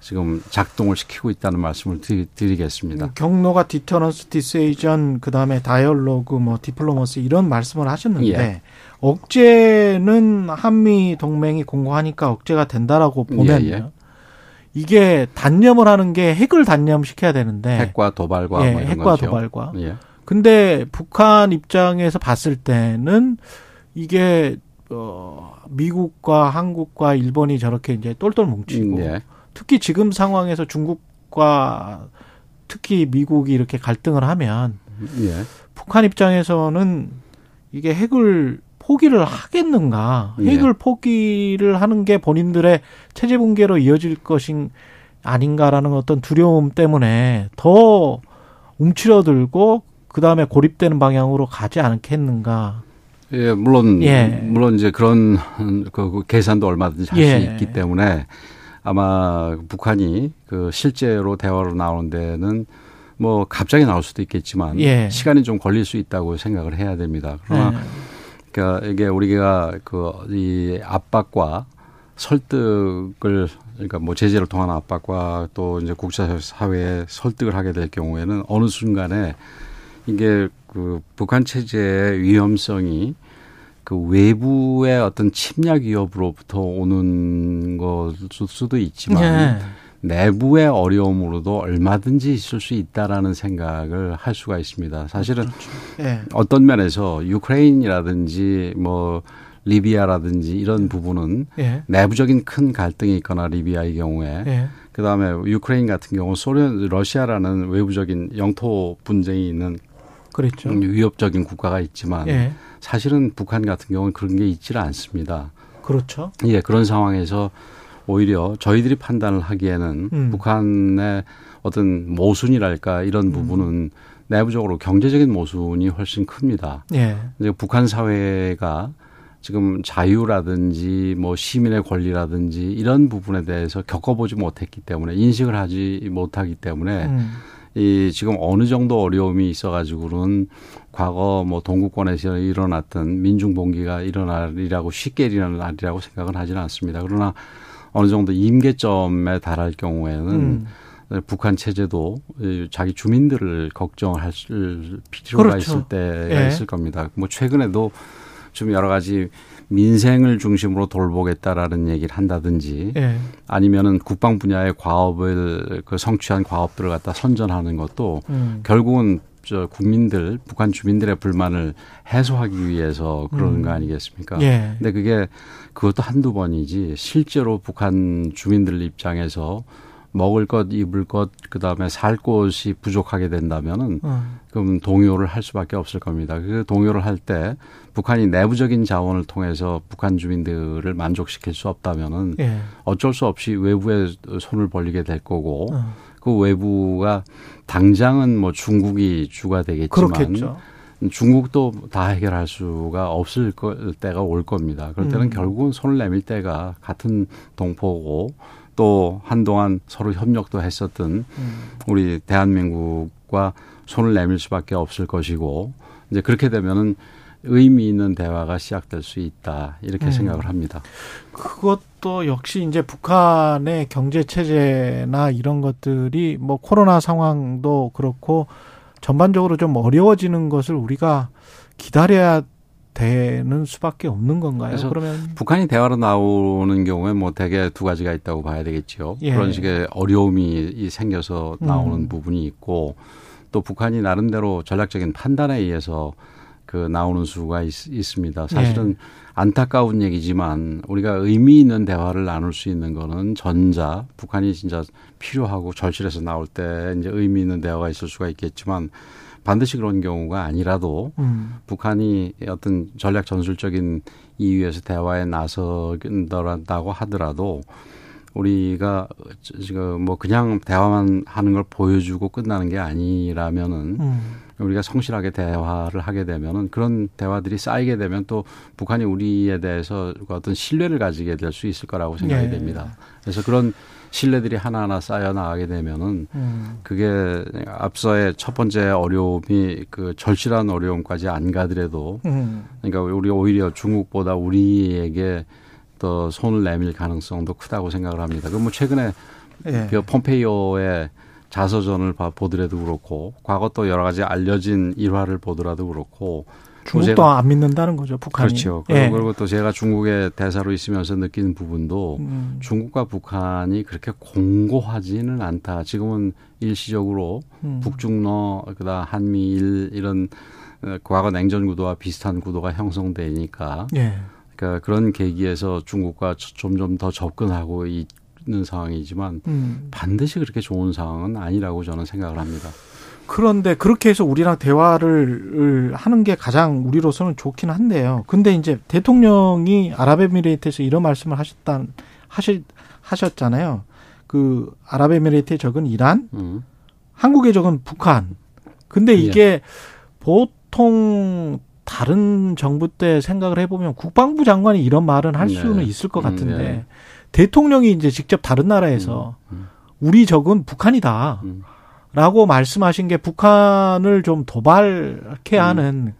지금 0.00 0.42
작동을 0.50 0.94
시키고 0.96 1.30
있다는 1.30 1.58
말씀을 1.58 2.00
드리, 2.00 2.26
드리겠습니다. 2.34 3.12
경로가 3.14 3.66
deterrence 3.66 4.26
dissuasion 4.26 5.20
그다음에 5.20 5.60
dialogue 5.62 6.36
뭐 6.36 6.58
diplomacy 6.62 7.22
이런 7.22 7.48
말씀을 7.48 7.88
하셨는데 7.88 8.38
예. 8.38 8.60
억제는 9.00 10.48
한미 10.50 11.16
동맹이 11.18 11.64
공고하니까 11.64 12.30
억제가 12.30 12.68
된다라고 12.68 13.24
보면요. 13.24 13.66
예, 13.66 13.70
예. 13.72 13.84
이게 14.76 15.26
단념을 15.32 15.88
하는 15.88 16.12
게 16.12 16.34
핵을 16.34 16.66
단념시켜야 16.66 17.32
되는데 17.32 17.78
핵과 17.78 18.10
도발과 18.10 18.66
예, 18.66 18.72
뭐 18.72 18.80
핵과 18.82 19.04
거죠. 19.04 19.24
도발과 19.24 19.72
예. 19.76 19.94
근데 20.26 20.84
북한 20.92 21.50
입장에서 21.50 22.18
봤을 22.18 22.56
때는 22.56 23.38
이게 23.94 24.58
어 24.90 25.54
미국과 25.70 26.50
한국과 26.50 27.14
일본이 27.14 27.58
저렇게 27.58 27.94
이제 27.94 28.14
똘똘 28.18 28.44
뭉치고 28.44 28.96
음, 28.96 29.00
예. 29.00 29.22
특히 29.54 29.78
지금 29.78 30.12
상황에서 30.12 30.66
중국과 30.66 32.08
특히 32.68 33.06
미국이 33.10 33.54
이렇게 33.54 33.78
갈등을 33.78 34.24
하면 34.24 34.78
예. 35.20 35.42
북한 35.74 36.04
입장에서는 36.04 37.10
이게 37.72 37.94
핵을 37.94 38.60
포기를 38.86 39.24
하겠는가? 39.24 40.36
예. 40.40 40.50
핵을 40.50 40.74
포기를 40.74 41.80
하는 41.80 42.04
게 42.04 42.18
본인들의 42.18 42.80
체제 43.14 43.36
붕괴로 43.36 43.78
이어질 43.78 44.16
것인 44.16 44.70
아닌가라는 45.24 45.92
어떤 45.92 46.20
두려움 46.20 46.70
때문에 46.70 47.48
더 47.56 48.20
움츠러들고 48.78 49.82
그 50.06 50.20
다음에 50.20 50.44
고립되는 50.44 50.98
방향으로 50.98 51.46
가지 51.46 51.80
않겠는가? 51.80 52.82
예, 53.32 53.52
물론 53.52 54.02
예. 54.04 54.40
물론 54.44 54.76
이제 54.76 54.92
그런 54.92 55.36
그, 55.92 56.10
그 56.10 56.22
계산도 56.28 56.64
얼마든지 56.66 57.10
할수 57.10 57.28
예. 57.28 57.38
있기 57.38 57.72
때문에 57.72 58.26
아마 58.84 59.56
북한이 59.68 60.32
그 60.46 60.70
실제로 60.72 61.34
대화로 61.34 61.74
나오는 61.74 62.08
데는 62.08 62.66
뭐 63.16 63.46
갑자기 63.46 63.84
나올 63.84 64.04
수도 64.04 64.22
있겠지만 64.22 64.78
예. 64.78 65.08
시간이 65.10 65.42
좀 65.42 65.58
걸릴 65.58 65.84
수 65.84 65.96
있다고 65.96 66.36
생각을 66.36 66.78
해야 66.78 66.96
됩니다. 66.96 67.36
그러나 67.44 67.72
예. 67.74 68.15
그러니까 68.56 68.86
이게 68.86 69.06
우리가 69.06 69.78
그 69.84 70.12
이 70.30 70.80
압박과 70.82 71.66
설득을 72.16 73.48
그러니까 73.74 73.98
뭐 73.98 74.14
제재를 74.14 74.46
통한 74.46 74.70
압박과 74.70 75.48
또 75.52 75.80
이제 75.80 75.92
국제사회에 75.92 77.04
설득을 77.08 77.54
하게 77.54 77.72
될 77.72 77.88
경우에는 77.90 78.44
어느 78.48 78.68
순간에 78.68 79.34
이게 80.06 80.48
그 80.66 81.02
북한 81.14 81.44
체제의 81.44 82.22
위험성이 82.22 83.14
그 83.84 83.96
외부의 83.96 85.00
어떤 85.02 85.30
침략 85.30 85.82
위협으로부터 85.82 86.58
오는 86.58 87.76
것일 87.76 88.48
수도 88.48 88.78
있지만 88.78 89.22
예. 89.22 89.58
내부의 90.00 90.68
어려움으로도 90.68 91.58
얼마든지 91.58 92.32
있을 92.34 92.60
수 92.60 92.74
있다라는 92.74 93.34
생각을 93.34 94.14
할 94.14 94.34
수가 94.34 94.58
있습니다. 94.58 95.08
사실은 95.08 95.44
그렇죠. 95.46 95.70
예. 96.00 96.20
어떤 96.32 96.66
면에서 96.66 97.24
Ukraine이라든지 97.26 98.74
뭐 98.76 99.22
리비아라든지 99.64 100.56
이런 100.56 100.88
부분은 100.88 101.46
예. 101.58 101.82
내부적인 101.86 102.44
큰 102.44 102.72
갈등이 102.72 103.16
있거나 103.16 103.48
리비아의 103.48 103.96
경우에 103.96 104.44
예. 104.46 104.68
그다음에 104.92 105.30
유크레인 105.50 105.86
같은 105.86 106.16
경우 106.16 106.34
소련 106.36 106.86
러시아라는 106.86 107.68
외부적인 107.68 108.30
영토 108.36 108.96
분쟁이 109.04 109.48
있는 109.48 109.78
그렇죠. 110.32 110.68
위협적인 110.68 111.44
국가가 111.44 111.80
있지만 111.80 112.28
예. 112.28 112.52
사실은 112.80 113.32
북한 113.34 113.66
같은 113.66 113.88
경우는 113.88 114.12
그런 114.12 114.36
게 114.36 114.46
있지를 114.46 114.80
않습니다. 114.82 115.50
그렇죠. 115.82 116.32
예, 116.44 116.60
그런 116.60 116.84
상황에서 116.84 117.50
오히려 118.06 118.56
저희들이 118.58 118.96
판단을 118.96 119.40
하기에는 119.40 120.10
음. 120.12 120.30
북한의 120.30 121.24
어떤 121.62 122.14
모순이랄까 122.14 123.02
이런 123.02 123.32
부분은 123.32 123.90
내부적으로 124.28 124.78
경제적인 124.78 125.32
모순이 125.32 125.88
훨씬 125.88 126.26
큽니다. 126.26 126.84
예. 126.94 127.16
이제 127.38 127.50
북한 127.52 127.86
사회가 127.86 128.90
지금 129.40 129.80
자유라든지 129.84 131.14
뭐 131.18 131.36
시민의 131.36 131.84
권리라든지 131.84 132.72
이런 132.72 133.08
부분에 133.08 133.42
대해서 133.44 133.82
겪어보지 133.82 134.34
못했기 134.34 134.80
때문에 134.80 135.14
인식을 135.14 135.54
하지 135.54 136.08
못하기 136.10 136.56
때문에 136.56 137.06
음. 137.06 137.30
이 137.76 138.10
지금 138.12 138.36
어느 138.40 138.66
정도 138.66 139.02
어려움이 139.02 139.50
있어가지고는 139.50 140.48
과거 140.92 141.44
뭐 141.46 141.60
동구권에서 141.60 142.38
일어났던 142.38 143.20
민중 143.20 143.54
봉기가 143.54 144.00
일어나리라고 144.00 144.90
쉽게 144.90 145.26
일어나리라고 145.26 146.00
생각은 146.00 146.34
하지는 146.34 146.62
않습니다. 146.62 147.02
그러나 147.02 147.34
어느 147.96 148.08
정도 148.08 148.30
임계점에 148.30 149.38
달할 149.38 149.72
경우에는 149.72 150.28
음. 150.28 150.66
북한 151.26 151.56
체제도 151.56 152.16
이 152.38 152.68
자기 152.70 152.92
주민들을 152.92 153.70
걱정할 153.72 154.32
필요가 155.10 155.48
그렇죠. 155.48 155.56
있을 155.56 155.82
때가 155.88 156.44
예. 156.44 156.48
있을 156.48 156.66
겁니다. 156.66 157.08
뭐 157.14 157.26
최근에도 157.26 157.92
좀 158.52 158.72
여러 158.72 158.88
가지 158.88 159.30
민생을 159.68 160.38
중심으로 160.38 160.86
돌보겠다라는 160.86 161.88
얘기를 161.88 162.14
한다든지 162.14 162.92
예. 162.96 163.16
아니면은 163.46 163.98
국방 163.98 164.38
분야의 164.38 164.74
과업을 164.76 165.80
그 165.86 165.96
성취한 165.96 166.42
과업들을 166.42 166.90
갖다 166.90 167.14
선전하는 167.14 167.78
것도 167.78 168.20
음. 168.28 168.60
결국은 168.62 169.20
저 169.42 169.68
국민들 169.68 170.38
북한 170.46 170.70
주민들의 170.70 171.16
불만을 171.16 171.72
해소하기 172.12 172.68
위해서 172.68 173.28
그러는 173.32 173.60
음. 173.60 173.62
거 173.62 173.70
아니겠습니까? 173.70 174.38
예. 174.42 174.74
근데 174.76 174.92
그게 174.92 175.28
그것도 175.76 176.02
한두 176.02 176.32
번이지 176.32 176.94
실제로 176.96 177.58
북한 177.58 178.32
주민들 178.34 178.80
입장에서 178.80 179.62
먹을 180.10 180.46
것, 180.46 180.68
입을 180.70 181.04
것, 181.04 181.30
그 181.50 181.58
다음에 181.58 181.90
살 181.90 182.16
곳이 182.16 182.72
부족하게 182.80 183.28
된다면은 183.28 184.00
어. 184.02 184.24
그럼 184.50 184.80
동요를 184.80 185.26
할 185.26 185.42
수밖에 185.42 185.76
없을 185.76 186.00
겁니다. 186.00 186.40
그 186.40 186.64
동요를 186.66 187.04
할 187.04 187.18
때 187.18 187.56
북한이 187.92 188.28
내부적인 188.28 188.86
자원을 188.86 189.24
통해서 189.24 189.82
북한 189.90 190.16
주민들을 190.16 190.94
만족시킬 190.94 191.52
수 191.52 191.68
없다면은 191.68 192.36
예. 192.40 192.58
어쩔 192.84 193.12
수 193.12 193.26
없이 193.26 193.54
외부에 193.54 194.06
손을 194.40 194.68
벌리게 194.68 195.02
될 195.02 195.18
거고 195.18 195.74
어. 195.74 195.94
그 196.22 196.34
외부가 196.34 197.22
당장은 197.66 198.38
뭐 198.38 198.52
중국이 198.52 199.28
주가 199.30 199.62
되겠지만 199.62 200.10
그렇겠죠. 200.10 200.56
중국도 201.10 201.72
다 201.90 202.08
해결할 202.08 202.46
수가 202.46 203.10
없을 203.10 203.52
거- 203.52 203.76
때가 204.00 204.22
올 204.22 204.42
겁니다. 204.42 204.92
그럴 204.94 205.08
때는 205.08 205.26
음. 205.26 205.30
결국은 205.30 205.72
손을 205.72 205.98
내밀 205.98 206.22
때가 206.22 206.74
같은 206.80 207.26
동포고 207.56 208.30
또 208.76 209.20
한동안 209.24 209.80
서로 209.86 210.12
협력도 210.12 210.62
했었던 210.62 211.24
음. 211.38 211.58
우리 211.86 212.18
대한민국과 212.20 213.52
손을 213.86 214.14
내밀 214.14 214.38
수밖에 214.38 214.74
없을 214.74 215.06
것이고 215.06 215.72
이제 216.10 216.20
그렇게 216.20 216.48
되면은 216.48 216.96
의미 217.48 217.88
있는 217.88 218.14
대화가 218.14 218.58
시작될 218.58 219.02
수 219.02 219.20
있다 219.20 219.76
이렇게 219.82 220.06
음. 220.06 220.10
생각을 220.10 220.46
합니다. 220.48 220.82
그것도 221.32 222.26
역시 222.26 222.64
이제 222.66 222.82
북한의 222.82 223.86
경제 223.88 224.24
체제나 224.24 225.30
이런 225.30 225.60
것들이 225.60 226.38
뭐 226.40 226.56
코로나 226.56 226.98
상황도 227.00 227.92
그렇고 227.94 228.46
전반적으로 229.06 229.56
좀 229.56 229.76
어려워지는 229.76 230.48
것을 230.48 230.74
우리가 230.74 231.28
기다려야 231.76 232.42
되는 232.92 233.64
수밖에 233.64 234.08
없는 234.08 234.40
건가요? 234.40 234.70
그래서 234.70 234.88
그러면 234.88 235.30
북한이 235.36 235.68
대화로 235.68 235.94
나오는 235.94 236.82
경우에 236.82 237.12
뭐 237.12 237.30
대개 237.30 237.70
두 237.70 237.84
가지가 237.84 238.12
있다고 238.12 238.42
봐야 238.42 238.64
되겠죠. 238.64 239.16
예. 239.22 239.32
그런 239.32 239.52
식의 239.52 239.86
어려움이 239.92 240.72
이 240.74 240.90
생겨서 240.90 241.56
나오는 241.60 241.98
음. 241.98 242.08
부분이 242.08 242.44
있고 242.46 242.96
또 243.52 243.60
북한이 243.60 244.02
나름대로 244.02 244.64
전략적인 244.64 245.12
판단에 245.12 245.58
의해서 245.58 246.12
그 246.66 246.76
나오는 246.76 247.24
수가 247.24 247.62
있, 247.62 247.72
습니다 248.02 248.46
사실은 248.48 248.90
예. 248.90 248.96
안타까운 249.34 250.02
얘기지만 250.02 250.82
우리가 250.88 251.12
의미 251.12 251.60
있는 251.60 251.84
대화를 251.84 252.24
나눌 252.24 252.52
수 252.52 252.68
있는 252.68 252.92
거는 252.92 253.34
전자 253.34 254.06
북한이 254.16 254.52
진짜 254.54 254.82
필요하고 255.18 255.72
절실해서 255.72 256.20
나올 256.20 256.46
때 256.46 256.94
이제 256.98 257.08
의미 257.12 257.42
있는 257.42 257.60
대화가 257.60 257.88
있을 257.88 258.08
수가 258.08 258.28
있겠지만 258.30 258.90
반드시 259.44 259.76
그런 259.76 260.00
경우가 260.00 260.42
아니라도 260.42 261.12
음. 261.18 261.54
북한이 261.66 262.32
어떤 262.48 262.90
전략 262.98 263.26
전술적인 263.26 264.02
이유에서 264.38 264.80
대화에 264.80 265.24
나서다고 265.24 266.92
하더라도 266.92 267.62
우리가 268.34 269.08
지금 269.42 270.02
뭐 270.02 270.16
그냥 270.16 270.60
대화만 270.60 271.22
하는 271.26 271.52
걸 271.52 271.64
보여주고 271.70 272.28
끝나는 272.28 272.68
게 272.68 272.78
아니라면은 272.78 273.96
음. 274.00 274.45
우리가 274.58 274.82
성실하게 274.82 275.30
대화를 275.30 276.00
하게 276.00 276.24
되면은 276.24 276.70
그런 276.70 277.08
대화들이 277.16 277.58
쌓이게 277.58 277.96
되면 277.96 278.24
또 278.26 278.44
북한이 278.76 279.04
우리에 279.04 279.60
대해서 279.60 280.14
어떤 280.28 280.54
신뢰를 280.54 280.98
가지게 280.98 281.36
될 281.36 281.52
수 281.52 281.66
있을 281.66 281.86
거라고 281.86 282.16
생각이 282.16 282.46
예. 282.46 282.50
됩니다. 282.50 282.96
그래서 283.22 283.42
그런 283.42 283.72
신뢰들이 284.10 284.56
하나하나 284.56 285.00
쌓여 285.00 285.32
나가게 285.32 285.66
되면은 285.66 286.26
음. 286.34 286.78
그게 286.82 287.44
앞서의 287.66 288.34
첫 288.36 288.54
번째 288.54 288.90
어려움이 288.90 289.84
그 289.90 290.14
절실한 290.16 290.70
어려움까지 290.70 291.28
안 291.28 291.52
가더라도 291.52 292.20
음. 292.24 292.64
그러니까 292.80 293.02
우리 293.02 293.28
오히려 293.30 293.72
중국보다 293.74 294.34
우리에게 294.34 295.44
더 295.98 296.30
손을 296.30 296.62
내밀 296.64 296.92
가능성도 296.92 297.54
크다고 297.54 297.90
생각을 297.90 298.20
합니다. 298.20 298.48
그뭐 298.50 298.70
최근에 298.70 299.12
예. 299.66 299.86
그 299.90 300.02
폼페이오의 300.02 301.10
자서전을 301.50 302.12
봐- 302.14 302.30
보더라도 302.34 302.78
그렇고 302.84 303.34
과거 303.42 303.68
또 303.70 303.88
여러 303.88 304.02
가지 304.02 304.22
알려진 304.22 304.94
일화를 304.96 305.38
보더라도 305.38 305.86
그렇고 305.88 306.44
중국도 306.84 307.24
안 307.24 307.48
믿는다는 307.48 307.96
거죠, 307.96 308.16
북한이. 308.16 308.48
그렇죠. 308.50 308.84
예. 308.90 309.10
그리고 309.10 309.32
또 309.32 309.44
제가 309.46 309.72
중국의 309.72 310.30
대사로 310.36 310.70
있으면서 310.72 311.16
느끼는 311.16 311.54
부분도 311.54 312.18
음. 312.20 312.58
중국과 312.60 313.04
북한이 313.04 313.82
그렇게 313.82 314.12
공고하지는 314.20 315.42
않다. 315.42 315.82
지금은 315.82 316.32
일시적으로 316.60 317.42
음. 317.64 317.80
북중러 317.82 318.66
그다음 318.78 319.04
한미일 319.04 319.90
이런 319.94 320.28
어, 320.82 320.96
과거 321.02 321.30
냉전 321.32 321.66
구도와 321.66 321.94
비슷한 321.94 322.40
구도가 322.40 322.72
형성되니까 322.72 323.88
예. 323.96 324.14
그러니까 324.54 324.84
그런 324.84 325.12
계기에서 325.12 325.82
중국과 325.84 326.36
저- 326.38 326.54
점점 326.56 326.96
더 326.98 327.10
접근하고 327.10 327.86
있 327.86 328.06
는 328.48 328.62
상황이지만 328.62 329.40
음. 329.48 329.88
반드시 329.90 330.38
그렇게 330.38 330.60
좋은 330.60 330.92
상황은 330.92 331.36
아니라고 331.36 331.82
저는 331.82 332.04
생각을 332.04 332.38
합니다. 332.38 332.68
그런데 333.26 333.74
그렇게 333.74 334.08
해서 334.08 334.24
우리랑 334.24 334.60
대화를 334.60 335.92
하는 335.94 336.22
게 336.22 336.36
가장 336.36 336.86
우리로서는 336.86 337.34
좋긴 337.36 337.70
한데요. 337.70 338.22
근데 338.28 338.54
이제 338.54 338.78
대통령이 338.86 339.92
아랍에미레이트에서 339.94 340.84
이런 340.84 341.02
말씀을 341.02 341.36
하셨다 341.36 341.82
하실 342.28 342.62
하셨잖아요. 343.00 343.82
그 344.28 344.72
아랍에미레이트의 344.86 345.58
적은 345.58 345.86
이란, 345.86 346.28
음. 346.34 346.62
한국의 347.14 347.52
적은 347.52 347.80
북한. 347.84 348.36
근데 348.86 349.12
예. 349.12 349.16
이게 349.16 349.60
보통 350.20 351.58
다른 351.84 352.56
정부 352.56 352.88
때 352.88 353.20
생각을 353.20 353.58
해보면 353.60 353.94
국방부 353.94 354.44
장관이 354.44 354.84
이런 354.84 355.06
말은 355.06 355.34
할 355.34 355.48
네. 355.48 355.54
수는 355.54 355.84
있을 355.84 356.08
것 356.08 356.20
음, 356.20 356.30
같은데 356.30 356.58
네. 356.58 356.84
대통령이 357.32 357.92
이제 357.92 358.10
직접 358.10 358.40
다른 358.42 358.68
나라에서 358.68 359.36
음, 359.52 359.68
우리 360.00 360.26
적은 360.26 360.64
북한이다. 360.64 361.40
음. 361.44 361.62
라고 362.12 362.46
말씀하신 362.46 363.08
게 363.08 363.18
북한을 363.18 364.22
좀 364.22 364.44
도발케 364.46 365.58
음. 365.58 365.62
하는 365.62 366.14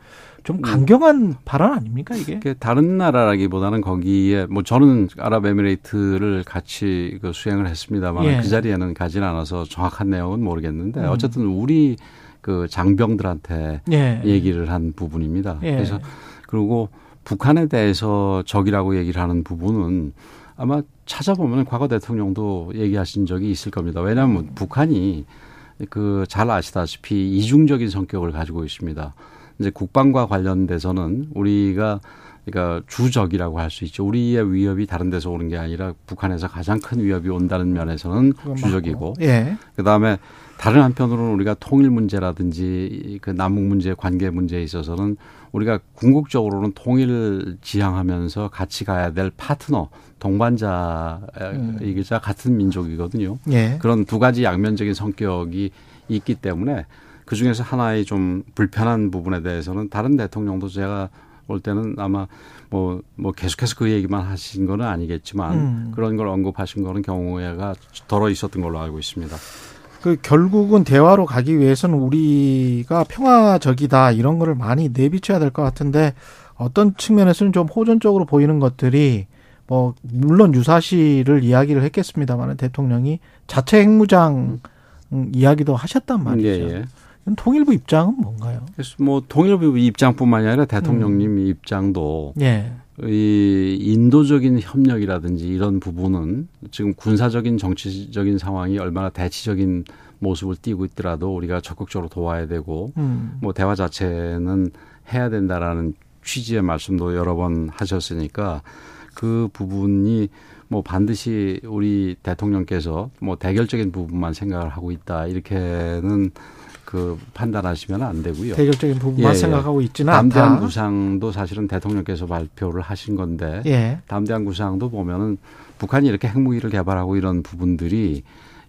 좀 0.45 0.61
강경한 0.61 1.37
발언 1.45 1.73
아닙니까 1.73 2.15
이게? 2.15 2.39
그 2.39 2.55
다른 2.57 2.99
나라라기보다는 2.99 3.81
거기에 3.81 4.47
뭐 4.47 4.63
저는 4.63 5.09
아랍에미레이트를 5.19 6.45
같이 6.45 7.19
그 7.21 7.33
수행을 7.33 7.67
했습니다만 7.67 8.25
예. 8.27 8.37
그 8.37 8.49
자리에는 8.49 8.95
가진 8.95 9.25
않아서 9.25 9.65
정확한 9.65 10.11
내용은 10.11 10.45
모르겠는데 10.45 11.01
음. 11.01 11.09
어쨌든 11.09 11.47
우리 11.47 11.97
그 12.41 12.69
장병들한테 12.69 13.81
예. 13.91 14.23
얘기를 14.25 14.71
한 14.71 14.93
부분입니다. 14.95 15.59
예. 15.65 15.73
그래서 15.73 15.99
그리고 16.47 16.91
북한에 17.25 17.67
대해서 17.67 18.45
적이라고 18.47 18.97
얘기를 18.99 19.21
하는 19.21 19.43
부분은 19.43 20.13
아마 20.57 20.83
찾아보면 21.05 21.65
과거 21.67 21.89
대통령도 21.89 22.73
얘기하신 22.75 23.27
적이 23.27 23.51
있을 23.51 23.71
겁니다. 23.71 24.01
왜냐하면 24.01 24.51
북한이 24.55 25.25
그 25.91 26.25
잘 26.29 26.51
아시다시피 26.51 27.37
이중적인 27.37 27.91
성격을 27.91 28.33
가지고 28.33 28.65
있습니다. 28.65 29.13
이제 29.59 29.71
국방과 29.71 30.27
관련돼서는 30.27 31.29
우리가 31.35 32.01
그러니까 32.47 32.83
주적이라고 32.87 33.59
할 33.59 33.71
수 33.71 33.85
있죠. 33.85 34.07
우리의 34.07 34.53
위협이 34.53 34.87
다른 34.87 35.11
데서 35.11 35.31
오는 35.31 35.49
게 35.49 35.57
아니라 35.57 35.93
북한에서 36.07 36.49
가장 36.49 36.79
큰 36.79 37.03
위협이 37.03 37.29
온다는 37.29 37.73
면에서는 37.73 38.33
주적이고, 38.57 39.15
예. 39.21 39.57
그 39.75 39.83
다음에 39.83 40.17
다른 40.57 40.83
한편으로는 40.83 41.35
우리가 41.35 41.55
통일 41.55 41.91
문제라든지 41.91 43.19
그 43.21 43.31
남북 43.31 43.65
문제, 43.65 43.95
관계 43.95 44.31
문제에 44.31 44.63
있어서는 44.63 45.17
우리가 45.53 45.79
궁극적으로는 45.95 46.73
통일을 46.75 47.59
지향하면서 47.63 48.49
같이 48.49 48.85
가야 48.85 49.13
될 49.13 49.31
파트너, 49.37 49.89
동반자이기자 50.19 52.19
같은 52.21 52.57
민족이거든요. 52.57 53.39
예. 53.51 53.79
그런 53.81 54.05
두 54.05 54.19
가지 54.19 54.45
양면적인 54.45 54.95
성격이 54.95 55.71
있기 56.09 56.35
때문에 56.37 56.87
그 57.25 57.37
중에서 57.37 57.63
하나의 57.63 58.05
좀 58.05 58.45
불편한 58.55 59.11
부분에 59.11 59.43
대해서는 59.43 59.89
다른 59.89 60.17
대통령도 60.17 60.69
제가 60.69 61.11
볼 61.47 61.61
때는 61.61 61.95
아마 61.99 62.27
뭐, 62.71 63.01
뭐 63.15 63.33
계속해서 63.33 63.77
그 63.77 63.91
얘기만 63.91 64.23
하신 64.23 64.67
거는 64.67 64.85
아니겠지만 64.85 65.55
음. 65.55 65.93
그런 65.95 66.17
걸 66.17 66.29
언급하신 66.29 66.83
거는 66.83 67.03
경우가 67.03 67.75
덜어 68.09 68.31
있었던 68.31 68.63
걸로 68.63 68.81
알고 68.81 68.99
있습니다. 68.99 69.37
그 70.07 70.17
결국은 70.23 70.85
대화로 70.85 71.27
가기 71.27 71.59
위해서는 71.59 71.99
우리가 71.99 73.03
평화적이다 73.09 74.13
이런 74.13 74.39
거를 74.39 74.55
많이 74.55 74.91
내비쳐야 74.91 75.41
될 75.41 75.51
것 75.51 75.65
같은데 75.65 76.15
어떤 76.55 76.97
측면에서는 76.97 77.53
좀 77.53 77.67
호전적으로 77.67 78.25
보이는 78.25 78.61
것들이 78.61 79.27
뭐 79.67 79.95
물론 80.03 80.55
유사시를 80.55 81.43
이야기를 81.43 81.83
했겠습니다만 81.83 82.57
대통령이 82.57 83.19
자체 83.49 83.81
핵무장 83.81 84.61
음, 85.13 85.33
이야기도 85.35 85.75
하셨단 85.75 86.23
말이죠. 86.23 86.49
예, 86.49 86.53
예. 86.53 86.85
통일부 87.35 87.75
입장은 87.75 88.15
뭔가요? 88.17 88.61
그래서 88.77 88.95
뭐 89.01 89.25
통일부 89.29 89.77
입장뿐만이 89.77 90.47
아니라 90.47 90.67
대통령님 90.67 91.49
입장도 91.49 92.35
예. 92.43 92.71
이 93.05 93.77
인도적인 93.79 94.61
협력이라든지 94.61 95.47
이런 95.47 95.81
부분은 95.81 96.49
지금 96.71 96.95
군사적인 96.95 97.59
정치적인 97.59 98.39
상황이 98.39 98.79
얼마나 98.79 99.11
대치적인 99.11 99.85
모습을 100.19 100.57
띠고 100.57 100.87
있더라도 100.87 101.35
우리가 101.37 101.61
적극적으로 101.61 102.09
도와야 102.09 102.47
되고 102.47 102.93
음. 102.97 103.39
뭐 103.43 103.53
대화 103.53 103.75
자체는 103.75 104.71
해야 105.13 105.29
된다라는 105.29 105.95
취지의 106.25 106.63
말씀도 106.63 107.15
여러 107.15 107.37
번 107.37 107.69
하셨으니까 107.71 108.63
그 109.15 109.49
부분이 109.53 110.29
뭐 110.69 110.83
반드시 110.83 111.61
우리 111.65 112.17
대통령께서 112.23 113.11
뭐 113.21 113.37
대결적인 113.37 113.93
부분만 113.93 114.33
생각을 114.33 114.69
하고 114.71 114.91
있다 114.91 115.27
이렇게는 115.27 116.31
그 116.87 117.19
판단하시면 117.35 118.01
안 118.01 118.23
되고요. 118.23 118.55
대결적인 118.55 119.01
부분만 119.01 119.33
예, 119.33 119.37
예. 119.37 119.39
생각하고 119.39 119.83
있지는 119.83 120.13
담대한 120.13 120.53
않다. 120.53 120.61
구상도 120.61 121.33
사실은 121.33 121.67
대통령께서 121.67 122.27
발표를 122.27 122.81
하신 122.81 123.17
건데 123.17 123.61
예. 123.67 123.99
담대한 124.07 124.45
구상도 124.45 124.89
보면은 124.89 125.37
북한이 125.79 126.09
이렇게 126.09 126.29
핵무기를 126.29 126.71
개발하고 126.71 127.17
이런 127.17 127.43
부분들이 127.43 128.23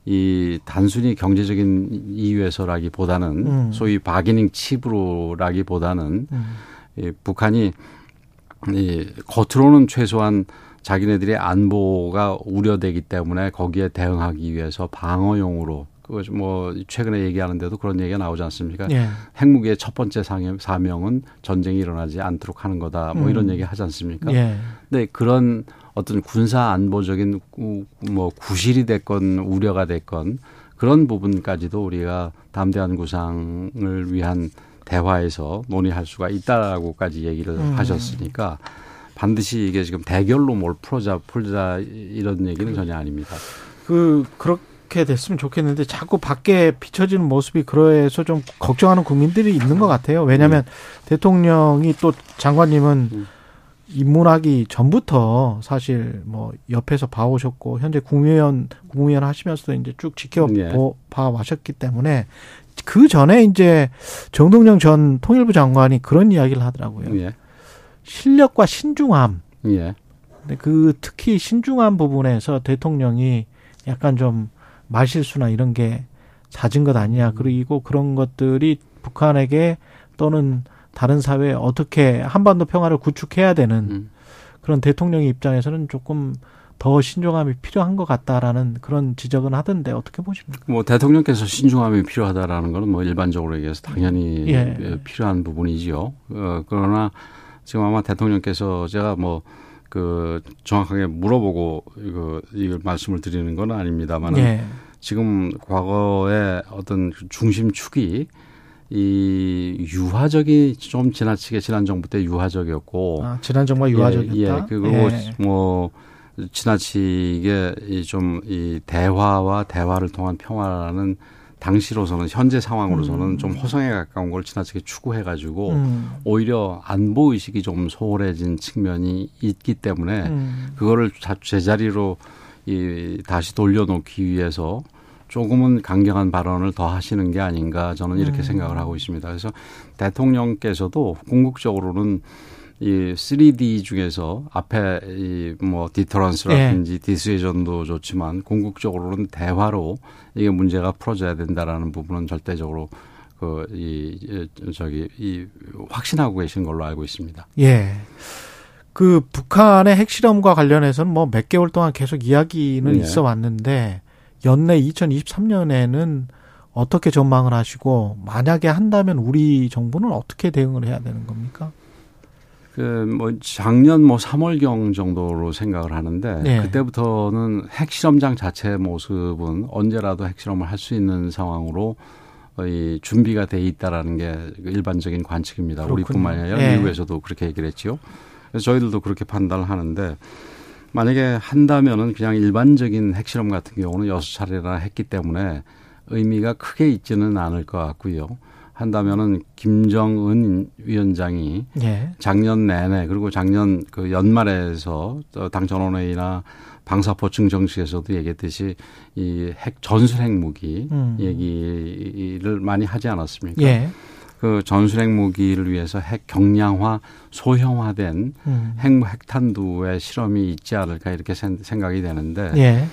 이 0.06 0.60
단순히 0.66 1.14
경제적인 1.14 2.08
이유에서라기보다는 2.16 3.28
음. 3.48 3.72
소위 3.72 4.00
바기닝 4.00 4.50
칩으로라기보다는 4.52 6.28
음. 6.32 6.56
이 6.98 7.12
북한이 7.24 7.72
이 8.74 9.08
겉으로는 9.28 9.88
최소한 9.88 10.46
자기네들의 10.82 11.38
안보가 11.38 12.40
우려되기 12.46 13.02
때문에 13.02 13.52
거기에 13.52 13.90
대응하기 13.90 14.54
위해서 14.54 14.88
방어용으로 14.88 15.86
그거 16.08 16.24
뭐 16.32 16.74
최근에 16.88 17.20
얘기하는데도 17.26 17.78
그런 17.78 18.00
얘기가 18.00 18.18
나오지 18.18 18.42
않습니까? 18.44 18.88
예. 18.92 19.10
핵무기의 19.40 19.76
첫 19.78 19.94
번째 19.94 20.24
사명은 20.24 21.24
전쟁이 21.42 21.80
일어나지 21.80 22.22
않도록 22.22 22.64
하는 22.64 22.80
거다. 22.80 23.14
뭐 23.14 23.26
음. 23.26 23.30
이런 23.30 23.50
얘기 23.50 23.62
하지 23.62 23.84
않습니까? 23.84 24.32
예. 24.34 24.56
근데 24.90 25.06
그런 25.12 25.66
어떤 25.94 26.22
군사 26.22 26.62
안보적인 26.72 27.42
구- 27.52 27.86
뭐 28.10 28.30
구실이 28.30 28.86
됐건 28.86 29.40
우려가 29.40 29.86
됐건 29.86 30.40
그런 30.78 31.08
부분까지도 31.08 31.84
우리가 31.84 32.32
담대한 32.52 32.96
구상을 32.96 34.14
위한 34.14 34.50
대화에서 34.86 35.64
논의할 35.68 36.06
수가 36.06 36.30
있다라고까지 36.30 37.26
얘기를 37.26 37.54
음. 37.56 37.74
하셨으니까 37.78 38.60
반드시 39.16 39.66
이게 39.68 39.84
지금 39.84 40.02
대결로 40.04 40.56
뭘 40.56 40.76
풀자 40.82 41.20
풀자 41.28 41.80
이런 41.80 42.48
얘기는 42.48 42.74
전혀 42.74 42.96
아닙니다. 42.96 43.36
그 43.86 44.24
그렇 44.38 44.58
게 44.90 45.06
됐으면 45.06 45.38
좋겠는데 45.38 45.86
자꾸 45.86 46.18
밖에 46.18 46.72
비춰지는 46.72 47.26
모습이 47.26 47.64
그래서 47.64 48.24
좀 48.24 48.42
걱정하는 48.60 49.04
국민들이 49.04 49.52
있는 49.54 49.80
것 49.80 49.88
같아요. 49.88 50.24
왜냐하면 50.24 50.64
대통령이 51.06 51.94
또 52.02 52.14
장관님은 52.38 53.10
음. 53.12 53.28
입문하기 53.90 54.66
전부터 54.70 55.62
사실 55.64 56.22
뭐 56.26 56.52
옆에서 56.70 57.08
봐오셨고 57.08 57.80
현재 57.80 58.00
국무위원 58.00 58.68
국무위원 58.88 59.24
하시면서도 59.24 59.74
이제 59.76 59.94
쭉 59.98 60.18
지켜 60.18 60.48
예. 60.56 60.74
봐 61.10 61.30
와셨기 61.30 61.74
때문에 61.74 62.26
그 62.86 63.08
전에 63.08 63.44
이제 63.44 63.90
정동영 64.32 64.80
전 64.80 65.20
통일부 65.20 65.54
장관이 65.54 66.02
그런 66.02 66.32
이야기를 66.32 66.62
하더라고요. 66.62 67.18
예. 67.20 67.34
실력과 68.04 68.66
신중함. 68.66 69.42
예. 69.68 69.96
근데 70.42 70.56
그 70.58 70.94
특히 71.02 71.38
신중한 71.38 71.98
부분에서 71.98 72.60
대통령이 72.60 73.46
약간 73.88 74.18
좀 74.18 74.50
말실수나 74.88 75.50
이런 75.50 75.74
게 75.74 76.06
잦은 76.50 76.84
것 76.84 76.96
아니냐. 76.96 77.32
그리고 77.36 77.82
그런 77.82 78.16
것들이 78.16 78.80
북한에게 79.02 79.78
또는 80.18 80.64
다른 80.94 81.22
사회에 81.22 81.54
어떻게 81.54 82.22
한반도 82.22 82.66
평화를 82.66 82.98
구축해야 82.98 83.54
되는 83.54 83.78
음. 83.92 84.10
그런 84.62 84.82
대통령의 84.82 85.30
입장에서는 85.30 85.88
조금 85.90 86.34
더 86.80 87.02
신중함이 87.02 87.56
필요한 87.62 87.96
것 87.96 88.06
같다라는 88.06 88.78
그런 88.82 89.16
지적은 89.16 89.54
하던데 89.54 89.92
어떻게 89.92 90.22
보십니까? 90.22 90.72
뭐 90.72 90.84
대통령께서 90.84 91.46
신중함이 91.46 92.04
필요하다라는 92.04 92.72
거는 92.72 92.90
뭐 92.90 93.04
일반적으로 93.04 93.56
얘기해서 93.56 93.82
당연히 93.82 94.48
예. 94.48 94.78
예, 94.80 95.00
필요한 95.04 95.44
부분이지요. 95.44 96.14
어, 96.30 96.64
그러나 96.68 97.12
지금 97.64 97.86
아마 97.86 98.02
대통령께서 98.02 98.88
제가 98.88 99.16
뭐 99.16 99.42
그 99.98 100.42
정확하게 100.64 101.08
물어보고 101.08 101.84
이거 102.06 102.40
이걸 102.54 102.80
말씀을 102.84 103.20
드리는 103.20 103.56
건 103.56 103.72
아닙니다만 103.72 104.36
은 104.36 104.40
예. 104.40 104.64
지금 105.00 105.50
과거의 105.58 106.62
어떤 106.70 107.12
중심축이 107.30 108.28
이 108.92 109.78
유화적이 109.80 110.76
좀 110.78 111.12
지나치게 111.12 111.62
지난 111.62 111.86
정부 111.86 112.08
때 112.08 112.24
유화적이었고 112.24 113.22
아, 113.24 113.40
지난 113.42 113.66
정말 113.66 113.90
유화적이었다. 113.90 114.38
예, 114.38 114.62
예. 114.62 114.66
그리고 114.70 114.88
예. 114.88 115.32
뭐 115.40 115.90
지나치게 116.52 117.76
이좀이 117.88 118.82
대화와 118.86 119.64
대화를 119.64 120.10
통한 120.10 120.38
평화라는 120.38 121.18
당시로서는 121.60 122.28
현재 122.30 122.60
상황으로서는 122.62 123.26
음. 123.26 123.38
좀 123.38 123.52
호성에 123.54 123.90
가까운 123.90 124.30
걸 124.32 124.44
지나치게 124.44 124.82
추구해가지고 124.86 125.72
음. 125.72 126.12
오히려 126.24 126.82
안보 126.86 127.34
의식이 127.34 127.62
좀 127.64 127.90
소홀해진 127.90 128.58
측면이 128.58 129.30
있기 129.42 129.74
때문에 129.76 130.28
음. 130.28 130.68
그거를 130.76 131.12
자- 131.20 131.36
제자리로 131.42 132.18
이 132.68 133.22
다시 133.26 133.56
돌려놓기 133.56 134.24
위해서 134.26 134.82
조금은 135.30 135.82
강경한 135.82 136.32
발언을 136.32 136.72
더 136.74 136.88
하시는 136.88 137.32
게 137.32 137.40
아닌가 137.42 137.96
저는 137.96 138.18
이렇게 138.20 138.38
음. 138.40 138.44
생각을 138.44 138.78
하고 138.78 138.96
있습니다. 138.96 139.28
그래서 139.28 139.52
대통령께서도 139.98 141.18
궁극적으로는 141.28 142.22
이 142.80 143.14
3D 143.16 143.84
중에서 143.84 144.46
앞에 144.52 145.00
이 145.08 145.56
뭐 145.62 145.90
디터런스라든지 145.92 146.94
예. 146.94 146.98
디스에전도 147.00 147.86
좋지만 147.86 148.44
궁극적으로는 148.44 149.28
대화로 149.28 149.98
이게 150.36 150.50
문제가 150.50 150.92
풀어져야 150.92 151.36
된다라는 151.36 151.92
부분은 151.92 152.28
절대적으로 152.28 152.90
그 153.40 153.66
이 153.72 154.48
저기 154.74 155.08
이 155.18 155.46
확신하고 155.90 156.38
계신 156.40 156.64
걸로 156.64 156.86
알고 156.86 157.04
있습니다. 157.04 157.48
예. 157.60 157.94
그 158.94 159.22
북한의 159.32 159.96
핵실험과 159.96 160.54
관련해서는 160.56 161.12
뭐 161.14 161.28
몇 161.30 161.50
개월 161.50 161.70
동안 161.70 161.92
계속 161.94 162.26
이야기는 162.26 162.96
예. 162.96 163.00
있어 163.00 163.22
왔는데 163.24 164.02
연내 164.46 164.80
2023년에는 164.82 166.26
어떻게 166.74 167.10
전망을 167.10 167.54
하시고 167.54 168.18
만약에 168.26 168.68
한다면 168.68 169.18
우리 169.18 169.70
정부는 169.70 170.12
어떻게 170.12 170.50
대응을 170.52 170.86
해야 170.86 171.00
되는 171.00 171.26
겁니까? 171.26 171.72
그뭐 172.78 173.34
작년 173.42 174.04
뭐 174.04 174.18
3월경 174.18 174.94
정도로 174.94 175.52
생각을 175.52 175.94
하는데 175.94 176.44
네. 176.44 176.62
그때부터는 176.62 177.70
핵실험장 177.72 178.36
자체의 178.36 178.78
모습은 178.78 179.68
언제라도 179.72 180.28
핵실험을 180.28 180.70
할 180.70 180.78
수 180.78 180.94
있는 180.94 181.32
상황으로 181.32 181.96
이 182.60 183.00
준비가 183.02 183.48
돼 183.48 183.60
있다라는 183.60 184.18
게 184.18 184.36
일반적인 184.64 185.24
관측입니다. 185.24 185.86
그렇군요. 185.86 186.06
우리뿐만 186.06 186.40
아니라 186.40 186.62
예. 186.62 186.76
미국에서도 186.76 187.20
그렇게 187.22 187.48
얘기를 187.48 187.66
했지요. 187.66 187.98
그래서 188.52 188.64
저희들도 188.66 189.00
그렇게 189.00 189.26
판단을 189.26 189.68
하는데 189.68 190.16
만약에 190.92 191.40
한다면은 191.42 192.14
그냥 192.14 192.36
일반적인 192.36 193.16
핵실험 193.16 193.50
같은 193.50 193.82
경우는 193.82 194.08
여섯 194.08 194.38
차례나 194.38 194.76
했기 194.76 195.02
때문에 195.02 195.64
의미가 196.10 196.54
크게 196.54 196.90
있지는 196.90 197.40
않을 197.40 197.66
것 197.66 197.80
같고요. 197.80 198.38
한다면은 198.78 199.42
김정은 199.56 200.70
위원장이 200.78 201.66
예. 201.82 202.12
작년 202.20 202.68
내내 202.68 203.08
그리고 203.08 203.32
작년 203.32 203.84
그 203.90 204.12
연말에서 204.12 205.20
당 205.52 205.66
전원회의나 205.66 206.44
방사포층 206.86 207.50
정식에서도 207.50 208.14
얘기했듯이 208.14 208.76
이 209.16 209.52
핵 209.66 209.82
전술 209.82 210.22
핵무기 210.22 210.88
음. 210.92 211.18
얘기를 211.20 212.60
많이 212.60 212.86
하지 212.86 213.08
않았습니까? 213.08 213.62
예. 213.64 213.90
그 214.40 214.62
전술 214.64 215.00
핵무기를 215.00 215.72
위해서 215.72 215.98
핵 216.00 216.28
경량화, 216.28 217.00
소형화된 217.32 218.34
음. 218.46 218.76
핵 218.78 218.92
핵탄두의 219.04 220.00
실험이 220.00 220.52
있지 220.52 220.76
않을까 220.76 221.10
이렇게 221.12 221.34
생- 221.34 221.58
생각이 221.64 222.04
되는데 222.04 222.52
예. 222.58 222.86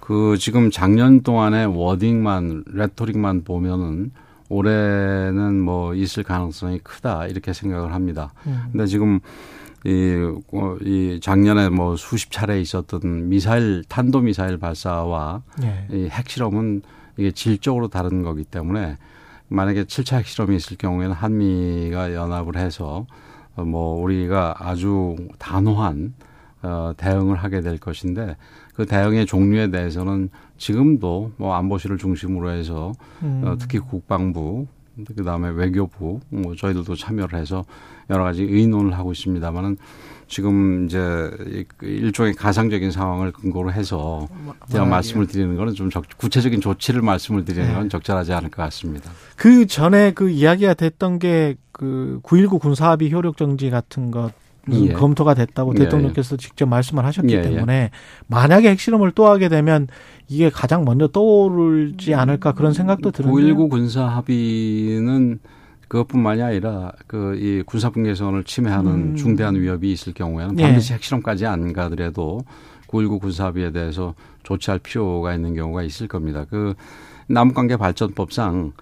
그 0.00 0.36
지금 0.38 0.70
작년 0.70 1.20
동안의 1.20 1.66
워딩만 1.66 2.64
레토릭만 2.72 3.44
보면은 3.44 4.10
올해는 4.48 5.60
뭐 5.60 5.94
있을 5.94 6.22
가능성이 6.22 6.78
크다 6.78 7.26
이렇게 7.26 7.52
생각을 7.52 7.92
합니다. 7.92 8.32
음. 8.46 8.68
근데 8.72 8.86
지금 8.86 9.20
이, 9.84 10.16
어, 10.52 10.76
이 10.82 11.20
작년에 11.22 11.68
뭐 11.68 11.96
수십 11.96 12.30
차례 12.30 12.60
있었던 12.60 13.28
미사일 13.28 13.84
탄도 13.88 14.20
미사일 14.20 14.58
발사와 14.58 15.42
예. 15.62 15.86
이 15.90 16.08
핵실험은 16.08 16.82
이게 17.16 17.30
질적으로 17.30 17.88
다른 17.88 18.22
거기 18.22 18.44
때문에 18.44 18.96
만약에 19.48 19.84
7차 19.84 20.18
핵실험이 20.18 20.56
있을 20.56 20.76
경우에는 20.76 21.14
한미가 21.14 22.14
연합을 22.14 22.56
해서 22.56 23.06
어, 23.54 23.64
뭐 23.64 24.00
우리가 24.02 24.56
아주 24.58 25.16
단호한 25.38 26.14
어, 26.62 26.92
대응을 26.96 27.36
하게 27.36 27.60
될 27.60 27.78
것인데 27.78 28.36
그 28.74 28.86
대응의 28.86 29.26
종류에 29.26 29.70
대해서는 29.70 30.30
지금도 30.58 31.32
뭐 31.36 31.54
안보실을 31.54 31.96
중심으로 31.98 32.50
해서 32.50 32.92
음. 33.22 33.42
어, 33.44 33.56
특히 33.58 33.78
국방부 33.78 34.66
그다음에 35.16 35.48
외교부 35.50 36.18
뭐 36.28 36.54
저희들도 36.56 36.96
참여를 36.96 37.38
해서 37.38 37.64
여러 38.10 38.24
가지 38.24 38.42
의논을 38.42 38.94
하고 38.98 39.12
있습니다만은 39.12 39.76
지금 40.26 40.84
이제 40.86 41.30
이- 41.46 41.64
그 41.76 41.86
일종의 41.86 42.34
가상적인 42.34 42.90
상황을 42.90 43.30
근거로 43.32 43.72
해서 43.72 44.26
제가 44.68 44.84
아, 44.84 44.86
말씀을 44.86 45.26
드리는 45.28 45.56
거는 45.56 45.74
좀 45.74 45.88
적, 45.88 46.04
구체적인 46.18 46.60
조치를 46.60 47.00
말씀을 47.00 47.44
드리는 47.44 47.72
건 47.72 47.84
네. 47.84 47.88
적절하지 47.88 48.32
않을 48.34 48.50
것 48.50 48.60
같습니다. 48.64 49.10
그 49.36 49.66
전에 49.66 50.10
그 50.12 50.28
이야기가 50.30 50.74
됐던 50.74 51.18
게 51.18 51.56
그 51.78 52.18
9.19 52.24 52.58
군사합의 52.60 53.12
효력 53.12 53.36
정지 53.36 53.70
같은 53.70 54.10
것 54.10 54.32
예. 54.72 54.92
검토가 54.92 55.34
됐다고 55.34 55.74
예, 55.74 55.84
대통령께서 55.84 56.36
직접 56.36 56.66
말씀을 56.66 57.04
하셨기 57.04 57.34
예, 57.34 57.38
예. 57.38 57.42
때문에 57.42 57.90
만약에 58.26 58.68
핵실험을 58.70 59.12
또 59.12 59.26
하게 59.26 59.48
되면 59.48 59.88
이게 60.28 60.50
가장 60.50 60.84
먼저 60.84 61.08
떠오르지 61.08 62.14
않을까 62.14 62.52
그런 62.52 62.72
생각도 62.72 63.10
드는데요. 63.10 63.54
9.19 63.54 63.70
군사 63.70 64.04
합의는 64.04 65.40
그것뿐만이 65.88 66.42
아니라 66.42 66.92
그 67.06 67.34
이 67.38 67.62
군사분 67.64 68.04
개선을 68.04 68.44
침해하는 68.44 68.92
음. 68.92 69.16
중대한 69.16 69.54
위협이 69.56 69.90
있을 69.92 70.12
경우에는 70.12 70.58
예. 70.58 70.62
반드시 70.62 70.92
핵실험까지 70.92 71.46
안 71.46 71.72
가더라도 71.72 72.40
9.19 72.88 73.20
군사 73.20 73.46
합의에 73.46 73.70
대해서 73.70 74.14
조치할 74.42 74.80
필요가 74.80 75.34
있는 75.34 75.54
경우가 75.54 75.82
있을 75.82 76.08
겁니다. 76.08 76.44
그 76.48 76.74
남북관계 77.28 77.76
발전법상 77.76 78.72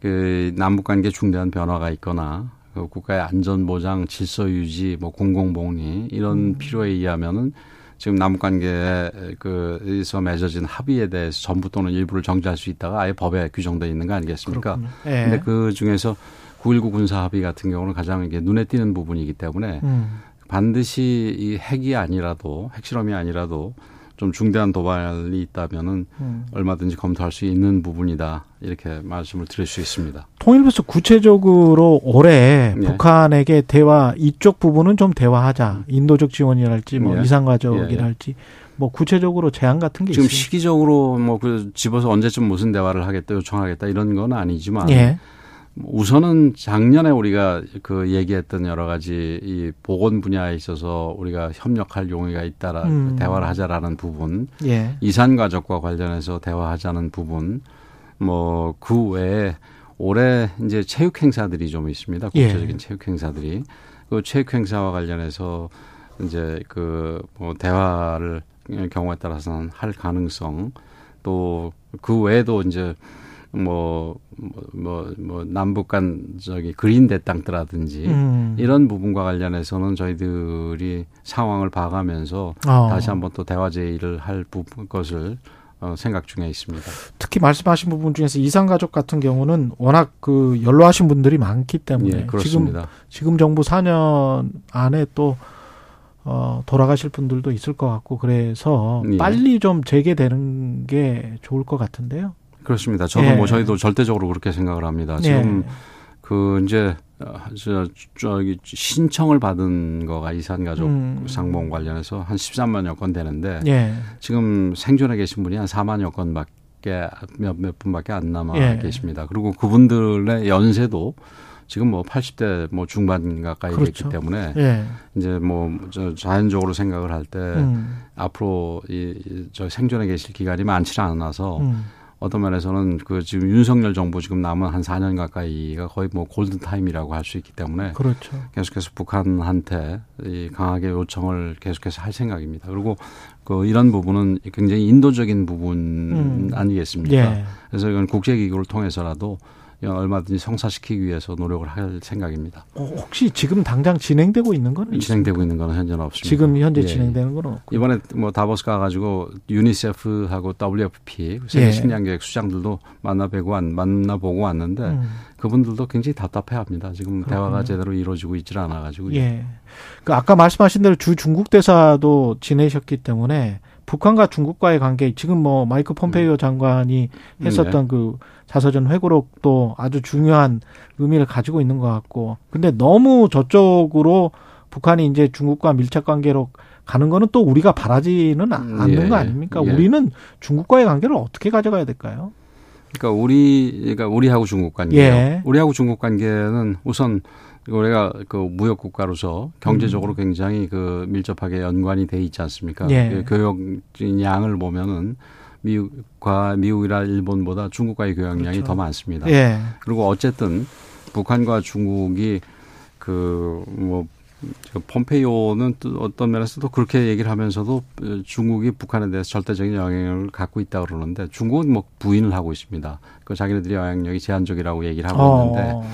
그 0.00 0.52
남북관계 0.56 1.10
중대한 1.10 1.50
변화가 1.50 1.90
있거나 1.90 2.50
그 2.61 2.61
국가의 2.74 3.20
안전 3.20 3.66
보장, 3.66 4.06
질서 4.06 4.48
유지, 4.48 4.96
뭐 5.00 5.10
공공 5.10 5.52
복리 5.52 6.08
이런 6.10 6.58
필요에 6.58 6.90
의하면은 6.90 7.52
지금 7.98 8.16
남북 8.16 8.40
관계에 8.40 9.10
그에서 9.38 10.20
맺어진 10.20 10.64
합의에 10.64 11.08
대해서 11.08 11.40
전부 11.40 11.68
또는 11.70 11.92
일부를 11.92 12.22
정지할 12.22 12.56
수 12.56 12.68
있다가 12.70 13.00
아예 13.00 13.12
법에 13.12 13.48
규정돼 13.52 13.88
있는 13.88 14.08
거 14.08 14.14
아니겠습니까? 14.14 14.78
예. 15.06 15.24
근데 15.24 15.38
그 15.38 15.72
중에서 15.72 16.16
9.19 16.62 16.90
군사 16.90 17.22
합의 17.22 17.42
같은 17.42 17.70
경우는 17.70 17.94
가장 17.94 18.24
이게 18.24 18.40
눈에 18.40 18.64
띄는 18.64 18.94
부분이기 18.94 19.34
때문에 19.34 19.80
음. 19.84 20.20
반드시 20.48 21.34
이 21.38 21.56
핵이 21.56 21.94
아니라도 21.94 22.70
핵실험이 22.74 23.14
아니라도 23.14 23.74
좀 24.22 24.30
중대한 24.30 24.70
도발이 24.72 25.42
있다면은 25.42 26.06
음. 26.20 26.46
얼마든지 26.52 26.94
검토할 26.94 27.32
수 27.32 27.44
있는 27.44 27.82
부분이다 27.82 28.44
이렇게 28.60 29.00
말씀을 29.02 29.46
드릴 29.46 29.66
수 29.66 29.80
있습니다. 29.80 30.28
통일부에서 30.38 30.84
구체적으로 30.84 32.00
올해 32.04 32.72
예. 32.80 32.86
북한에게 32.86 33.62
대화 33.66 34.14
이쪽 34.16 34.60
부분은 34.60 34.96
좀 34.96 35.12
대화하자. 35.12 35.86
인도적 35.88 36.30
지원이랄지 36.30 37.00
뭐 37.00 37.18
예. 37.18 37.22
이산가족이랄지 37.22 38.36
뭐 38.76 38.92
구체적으로 38.92 39.50
제안 39.50 39.80
같은 39.80 40.06
게 40.06 40.12
지금 40.12 40.26
있습니다. 40.26 40.44
시기적으로 40.44 41.18
뭐 41.18 41.38
그 41.38 41.72
집어서 41.74 42.08
언제쯤 42.08 42.44
무슨 42.44 42.70
대화를 42.70 43.04
하겠다 43.08 43.34
요청하겠다 43.34 43.88
이런 43.88 44.14
건 44.14 44.32
아니지만 44.34 44.88
예. 44.90 45.18
우선은 45.76 46.54
작년에 46.54 47.10
우리가 47.10 47.62
그 47.82 48.10
얘기했던 48.10 48.66
여러 48.66 48.84
가지 48.86 49.40
이 49.42 49.72
보건 49.82 50.20
분야에 50.20 50.54
있어서 50.54 51.14
우리가 51.16 51.50
협력할 51.54 52.10
용의가 52.10 52.42
있다라 52.42 52.82
음. 52.84 53.16
대화를 53.18 53.46
하자라는 53.48 53.96
부분, 53.96 54.48
예. 54.64 54.96
이산 55.00 55.34
가족과 55.36 55.80
관련해서 55.80 56.40
대화하자는 56.40 57.10
부분, 57.10 57.62
뭐 58.18 58.74
그 58.80 59.08
외에 59.10 59.56
올해 59.98 60.50
이제 60.64 60.82
체육 60.82 61.22
행사들이 61.22 61.68
좀 61.70 61.88
있습니다. 61.88 62.30
예. 62.34 62.46
국제적인 62.48 62.78
체육 62.78 63.08
행사들이 63.08 63.62
그 64.10 64.22
체육 64.22 64.52
행사와 64.52 64.92
관련해서 64.92 65.70
이제 66.22 66.60
그 66.68 67.22
뭐 67.38 67.54
대화를 67.54 68.42
경우에 68.90 69.16
따라서는 69.16 69.70
할 69.72 69.92
가능성 69.92 70.72
또 71.22 71.72
그 72.00 72.18
외에도 72.20 72.62
이제 72.62 72.94
뭐, 73.52 74.18
뭐, 74.36 74.62
뭐, 74.72 75.14
뭐, 75.18 75.44
남북 75.44 75.88
간 75.88 76.22
저기 76.40 76.72
그린 76.72 77.06
대 77.06 77.18
땅트라든지 77.18 78.06
음. 78.06 78.56
이런 78.58 78.88
부분과 78.88 79.22
관련해서는 79.24 79.94
저희들이 79.94 81.04
상황을 81.22 81.68
봐가면서 81.68 82.54
어. 82.66 82.88
다시 82.88 83.10
한번 83.10 83.30
또 83.34 83.44
대화 83.44 83.68
제의를 83.68 84.18
할 84.18 84.44
부분 84.44 84.88
것을 84.88 85.36
어, 85.80 85.94
생각 85.98 86.26
중에 86.28 86.48
있습니다. 86.48 86.86
특히 87.18 87.40
말씀하신 87.40 87.90
부분 87.90 88.14
중에서 88.14 88.38
이산가족 88.38 88.90
같은 88.90 89.20
경우는 89.20 89.72
워낙 89.78 90.12
그 90.20 90.60
연로하신 90.62 91.08
분들이 91.08 91.36
많기 91.38 91.76
때문에 91.78 92.08
예, 92.08 92.12
지금 92.12 92.26
그렇습니다. 92.28 92.88
지금 93.10 93.36
정부 93.36 93.62
4년 93.62 94.50
안에 94.70 95.06
또 95.14 95.36
어, 96.24 96.62
돌아가실 96.66 97.10
분들도 97.10 97.50
있을 97.50 97.72
것 97.72 97.88
같고 97.88 98.18
그래서 98.18 99.02
예. 99.10 99.16
빨리 99.16 99.58
좀 99.58 99.82
재개되는 99.82 100.86
게 100.86 101.34
좋을 101.42 101.64
것 101.64 101.76
같은데요. 101.76 102.34
그렇습니다. 102.64 103.06
저도 103.06 103.26
예. 103.26 103.34
뭐 103.34 103.46
저희도 103.46 103.76
절대적으로 103.76 104.28
그렇게 104.28 104.52
생각을 104.52 104.84
합니다. 104.84 105.18
지금 105.20 105.64
예. 105.66 105.70
그 106.20 106.62
이제 106.64 106.96
어, 107.20 107.34
저 107.56 107.86
저기 108.18 108.58
신청을 108.64 109.38
받은 109.40 110.06
거가 110.06 110.32
이산 110.32 110.64
가족 110.64 110.86
음. 110.86 111.24
상봉 111.28 111.70
관련해서 111.70 112.20
한 112.22 112.36
13만여 112.36 112.96
건 112.96 113.12
되는데 113.12 113.60
예. 113.66 113.92
지금 114.20 114.74
생존해 114.74 115.16
계신 115.16 115.42
분이 115.42 115.56
한 115.56 115.66
4만여 115.66 116.12
건밖에 116.12 117.08
몇, 117.38 117.56
몇 117.58 117.78
분밖에 117.78 118.12
안 118.12 118.32
남아 118.32 118.56
예. 118.58 118.78
계십니다. 118.80 119.26
그리고 119.28 119.52
그분들의 119.52 120.48
연세도 120.48 121.14
지금 121.68 121.90
뭐 121.90 122.02
80대 122.02 122.68
뭐 122.72 122.86
중반 122.86 123.40
가까이 123.40 123.72
그렇죠. 123.72 124.08
됐기 124.08 124.08
때문에 124.10 124.52
예. 124.56 124.84
이제 125.14 125.28
뭐 125.38 125.70
저 125.90 126.14
자연적으로 126.14 126.72
생각을 126.72 127.12
할때 127.12 127.38
음. 127.38 127.98
앞으로 128.14 128.82
이 128.88 129.48
저 129.52 129.68
생존해 129.68 130.06
계실 130.06 130.32
기간이 130.32 130.64
많지 130.64 131.00
않아서 131.00 131.58
음. 131.58 131.84
어떤 132.22 132.40
면에서는 132.42 132.98
그 132.98 133.22
지금 133.22 133.50
윤석열 133.50 133.94
정부 133.94 134.20
지금 134.20 134.40
남은 134.40 134.68
한 134.68 134.80
4년 134.80 135.16
가까이가 135.16 135.88
거의 135.88 136.08
뭐 136.12 136.24
골든 136.24 136.60
타임이라고 136.60 137.14
할 137.14 137.24
수 137.24 137.36
있기 137.38 137.52
때문에 137.52 137.92
그렇죠. 137.92 138.36
계속해서 138.54 138.90
북한한테 138.94 140.00
이 140.24 140.50
강하게 140.52 140.88
요청을 140.88 141.56
계속해서 141.60 142.02
할 142.02 142.12
생각입니다. 142.12 142.68
그리고 142.68 142.96
그 143.44 143.66
이런 143.66 143.92
부분은 143.92 144.38
굉장히 144.52 144.86
인도적인 144.88 145.46
부분 145.46 145.76
음. 145.76 146.50
아니겠습니까? 146.52 147.14
예. 147.14 147.44
그래서 147.70 147.90
이건 147.90 148.06
국제기구를 148.06 148.64
통해서라도 148.64 149.38
얼마든지 149.86 150.38
성사시키기 150.38 151.02
위해서 151.02 151.34
노력을 151.36 151.66
할 151.66 151.98
생각입니다. 152.02 152.64
어, 152.74 152.84
혹시 152.84 153.30
지금 153.30 153.62
당장 153.64 153.98
진행되고 153.98 154.54
있는 154.54 154.74
건 154.74 154.98
진행되고 154.98 155.42
있는 155.42 155.56
건 155.56 155.70
현재는 155.74 156.00
없습니다. 156.04 156.28
지금 156.28 156.56
현재 156.56 156.82
예. 156.82 156.86
진행되는 156.86 157.34
건 157.34 157.46
없고. 157.46 157.74
이번에 157.74 157.98
뭐 158.14 158.30
다보스 158.30 158.64
가가지고 158.64 159.30
유니세프하고 159.50 160.52
WFP 160.60 161.40
세계 161.48 161.66
예. 161.66 161.70
식량계획 161.72 162.22
수장들도 162.22 162.78
만나뵈고 163.02 163.50
왔- 163.50 163.64
만나보고 163.64 164.40
왔는데 164.40 164.82
음. 164.82 165.02
그분들도 165.38 165.86
굉장히 165.86 166.14
답답해합니다. 166.14 166.92
지금 166.92 167.22
그렇군요. 167.22 167.26
대화가 167.36 167.64
제대로 167.64 167.92
이루어지고 167.92 168.36
있질 168.36 168.58
않아가지고 168.58 169.12
예. 169.14 169.44
그 170.04 170.14
아까 170.14 170.36
말씀하신 170.36 170.82
대로 170.82 170.94
주 170.94 171.16
중국 171.16 171.50
대사도 171.50 172.36
지내셨기 172.40 172.98
때문에 172.98 173.60
북한과 173.86 174.28
중국과의 174.28 174.78
관계 174.78 175.12
지금 175.14 175.38
뭐 175.42 175.66
마이크 175.66 175.92
폼페이오 175.92 176.36
장관이 176.36 177.08
네. 177.38 177.46
했었던 177.46 177.88
그 177.88 178.16
자서전 178.52 178.90
회고록도 178.90 179.76
아주 179.78 180.02
중요한 180.02 180.60
의미를 180.98 181.24
가지고 181.24 181.62
있는 181.62 181.78
것 181.78 181.88
같고 181.88 182.36
근데 182.50 182.70
너무 182.70 183.28
저쪽으로 183.30 184.30
북한이 184.68 185.06
이제 185.06 185.28
중국과 185.32 185.72
밀착 185.72 186.04
관계로 186.04 186.50
가는 186.84 187.08
거는 187.08 187.28
또 187.32 187.40
우리가 187.40 187.72
바라지는 187.72 188.52
음, 188.52 188.80
않는 188.80 189.04
예, 189.04 189.08
거 189.08 189.14
아닙니까? 189.14 189.62
예. 189.64 189.70
우리는 189.70 190.10
중국과의 190.40 190.84
관계를 190.84 191.16
어떻게 191.16 191.48
가져가야 191.48 191.84
될까요? 191.86 192.32
그러니까 192.92 193.22
우리 193.22 193.78
그러니까 193.80 194.08
우리하고 194.08 194.44
중국 194.44 194.74
관계. 194.74 194.98
예. 194.98 195.42
우리하고 195.44 195.72
중국 195.72 195.98
관계는 195.98 196.76
우선 196.84 197.22
우리가 197.68 198.12
그 198.28 198.36
무역 198.36 198.78
국가로서 198.78 199.50
경제적으로 199.60 200.14
굉장히 200.14 200.68
그 200.68 201.06
밀접하게 201.08 201.62
연관이 201.62 202.06
돼 202.06 202.20
있지 202.20 202.42
않습니까? 202.42 202.86
음. 202.86 202.90
예. 202.90 203.22
그 203.24 203.36
교역 203.36 203.56
양을 204.20 204.58
보면은 204.58 205.16
미국과 205.62 206.56
미국이나 206.56 207.02
일본보다 207.02 207.68
중국과의 207.70 208.14
교역량이 208.14 208.58
그렇죠. 208.58 208.64
더 208.64 208.74
많습니다. 208.74 209.28
예. 209.30 209.58
그리고 209.80 210.06
어쨌든 210.06 210.66
북한과 211.12 211.60
중국이 211.60 212.40
그뭐 212.98 214.06
폼페이오는 214.88 215.76
또 215.78 215.98
어떤 216.00 216.32
면에서 216.32 216.60
도 216.60 216.68
그렇게 216.68 217.06
얘기를 217.06 217.30
하면서도 217.30 217.82
중국이 218.24 218.72
북한에 218.72 219.10
대해서 219.10 219.30
절대적인 219.30 219.74
영향력을 219.74 220.30
갖고 220.30 220.60
있다 220.60 220.84
그러는데 220.84 221.28
중국은 221.30 221.72
뭐 221.72 221.84
부인을 221.98 222.32
하고 222.32 222.52
있습니다. 222.52 222.98
그 223.24 223.34
자기네들이 223.34 223.74
영향력이 223.74 224.18
제한적이라고 224.18 224.84
얘기를 224.84 225.08
하고 225.08 225.44
있는데 225.44 225.70
어. 225.72 225.84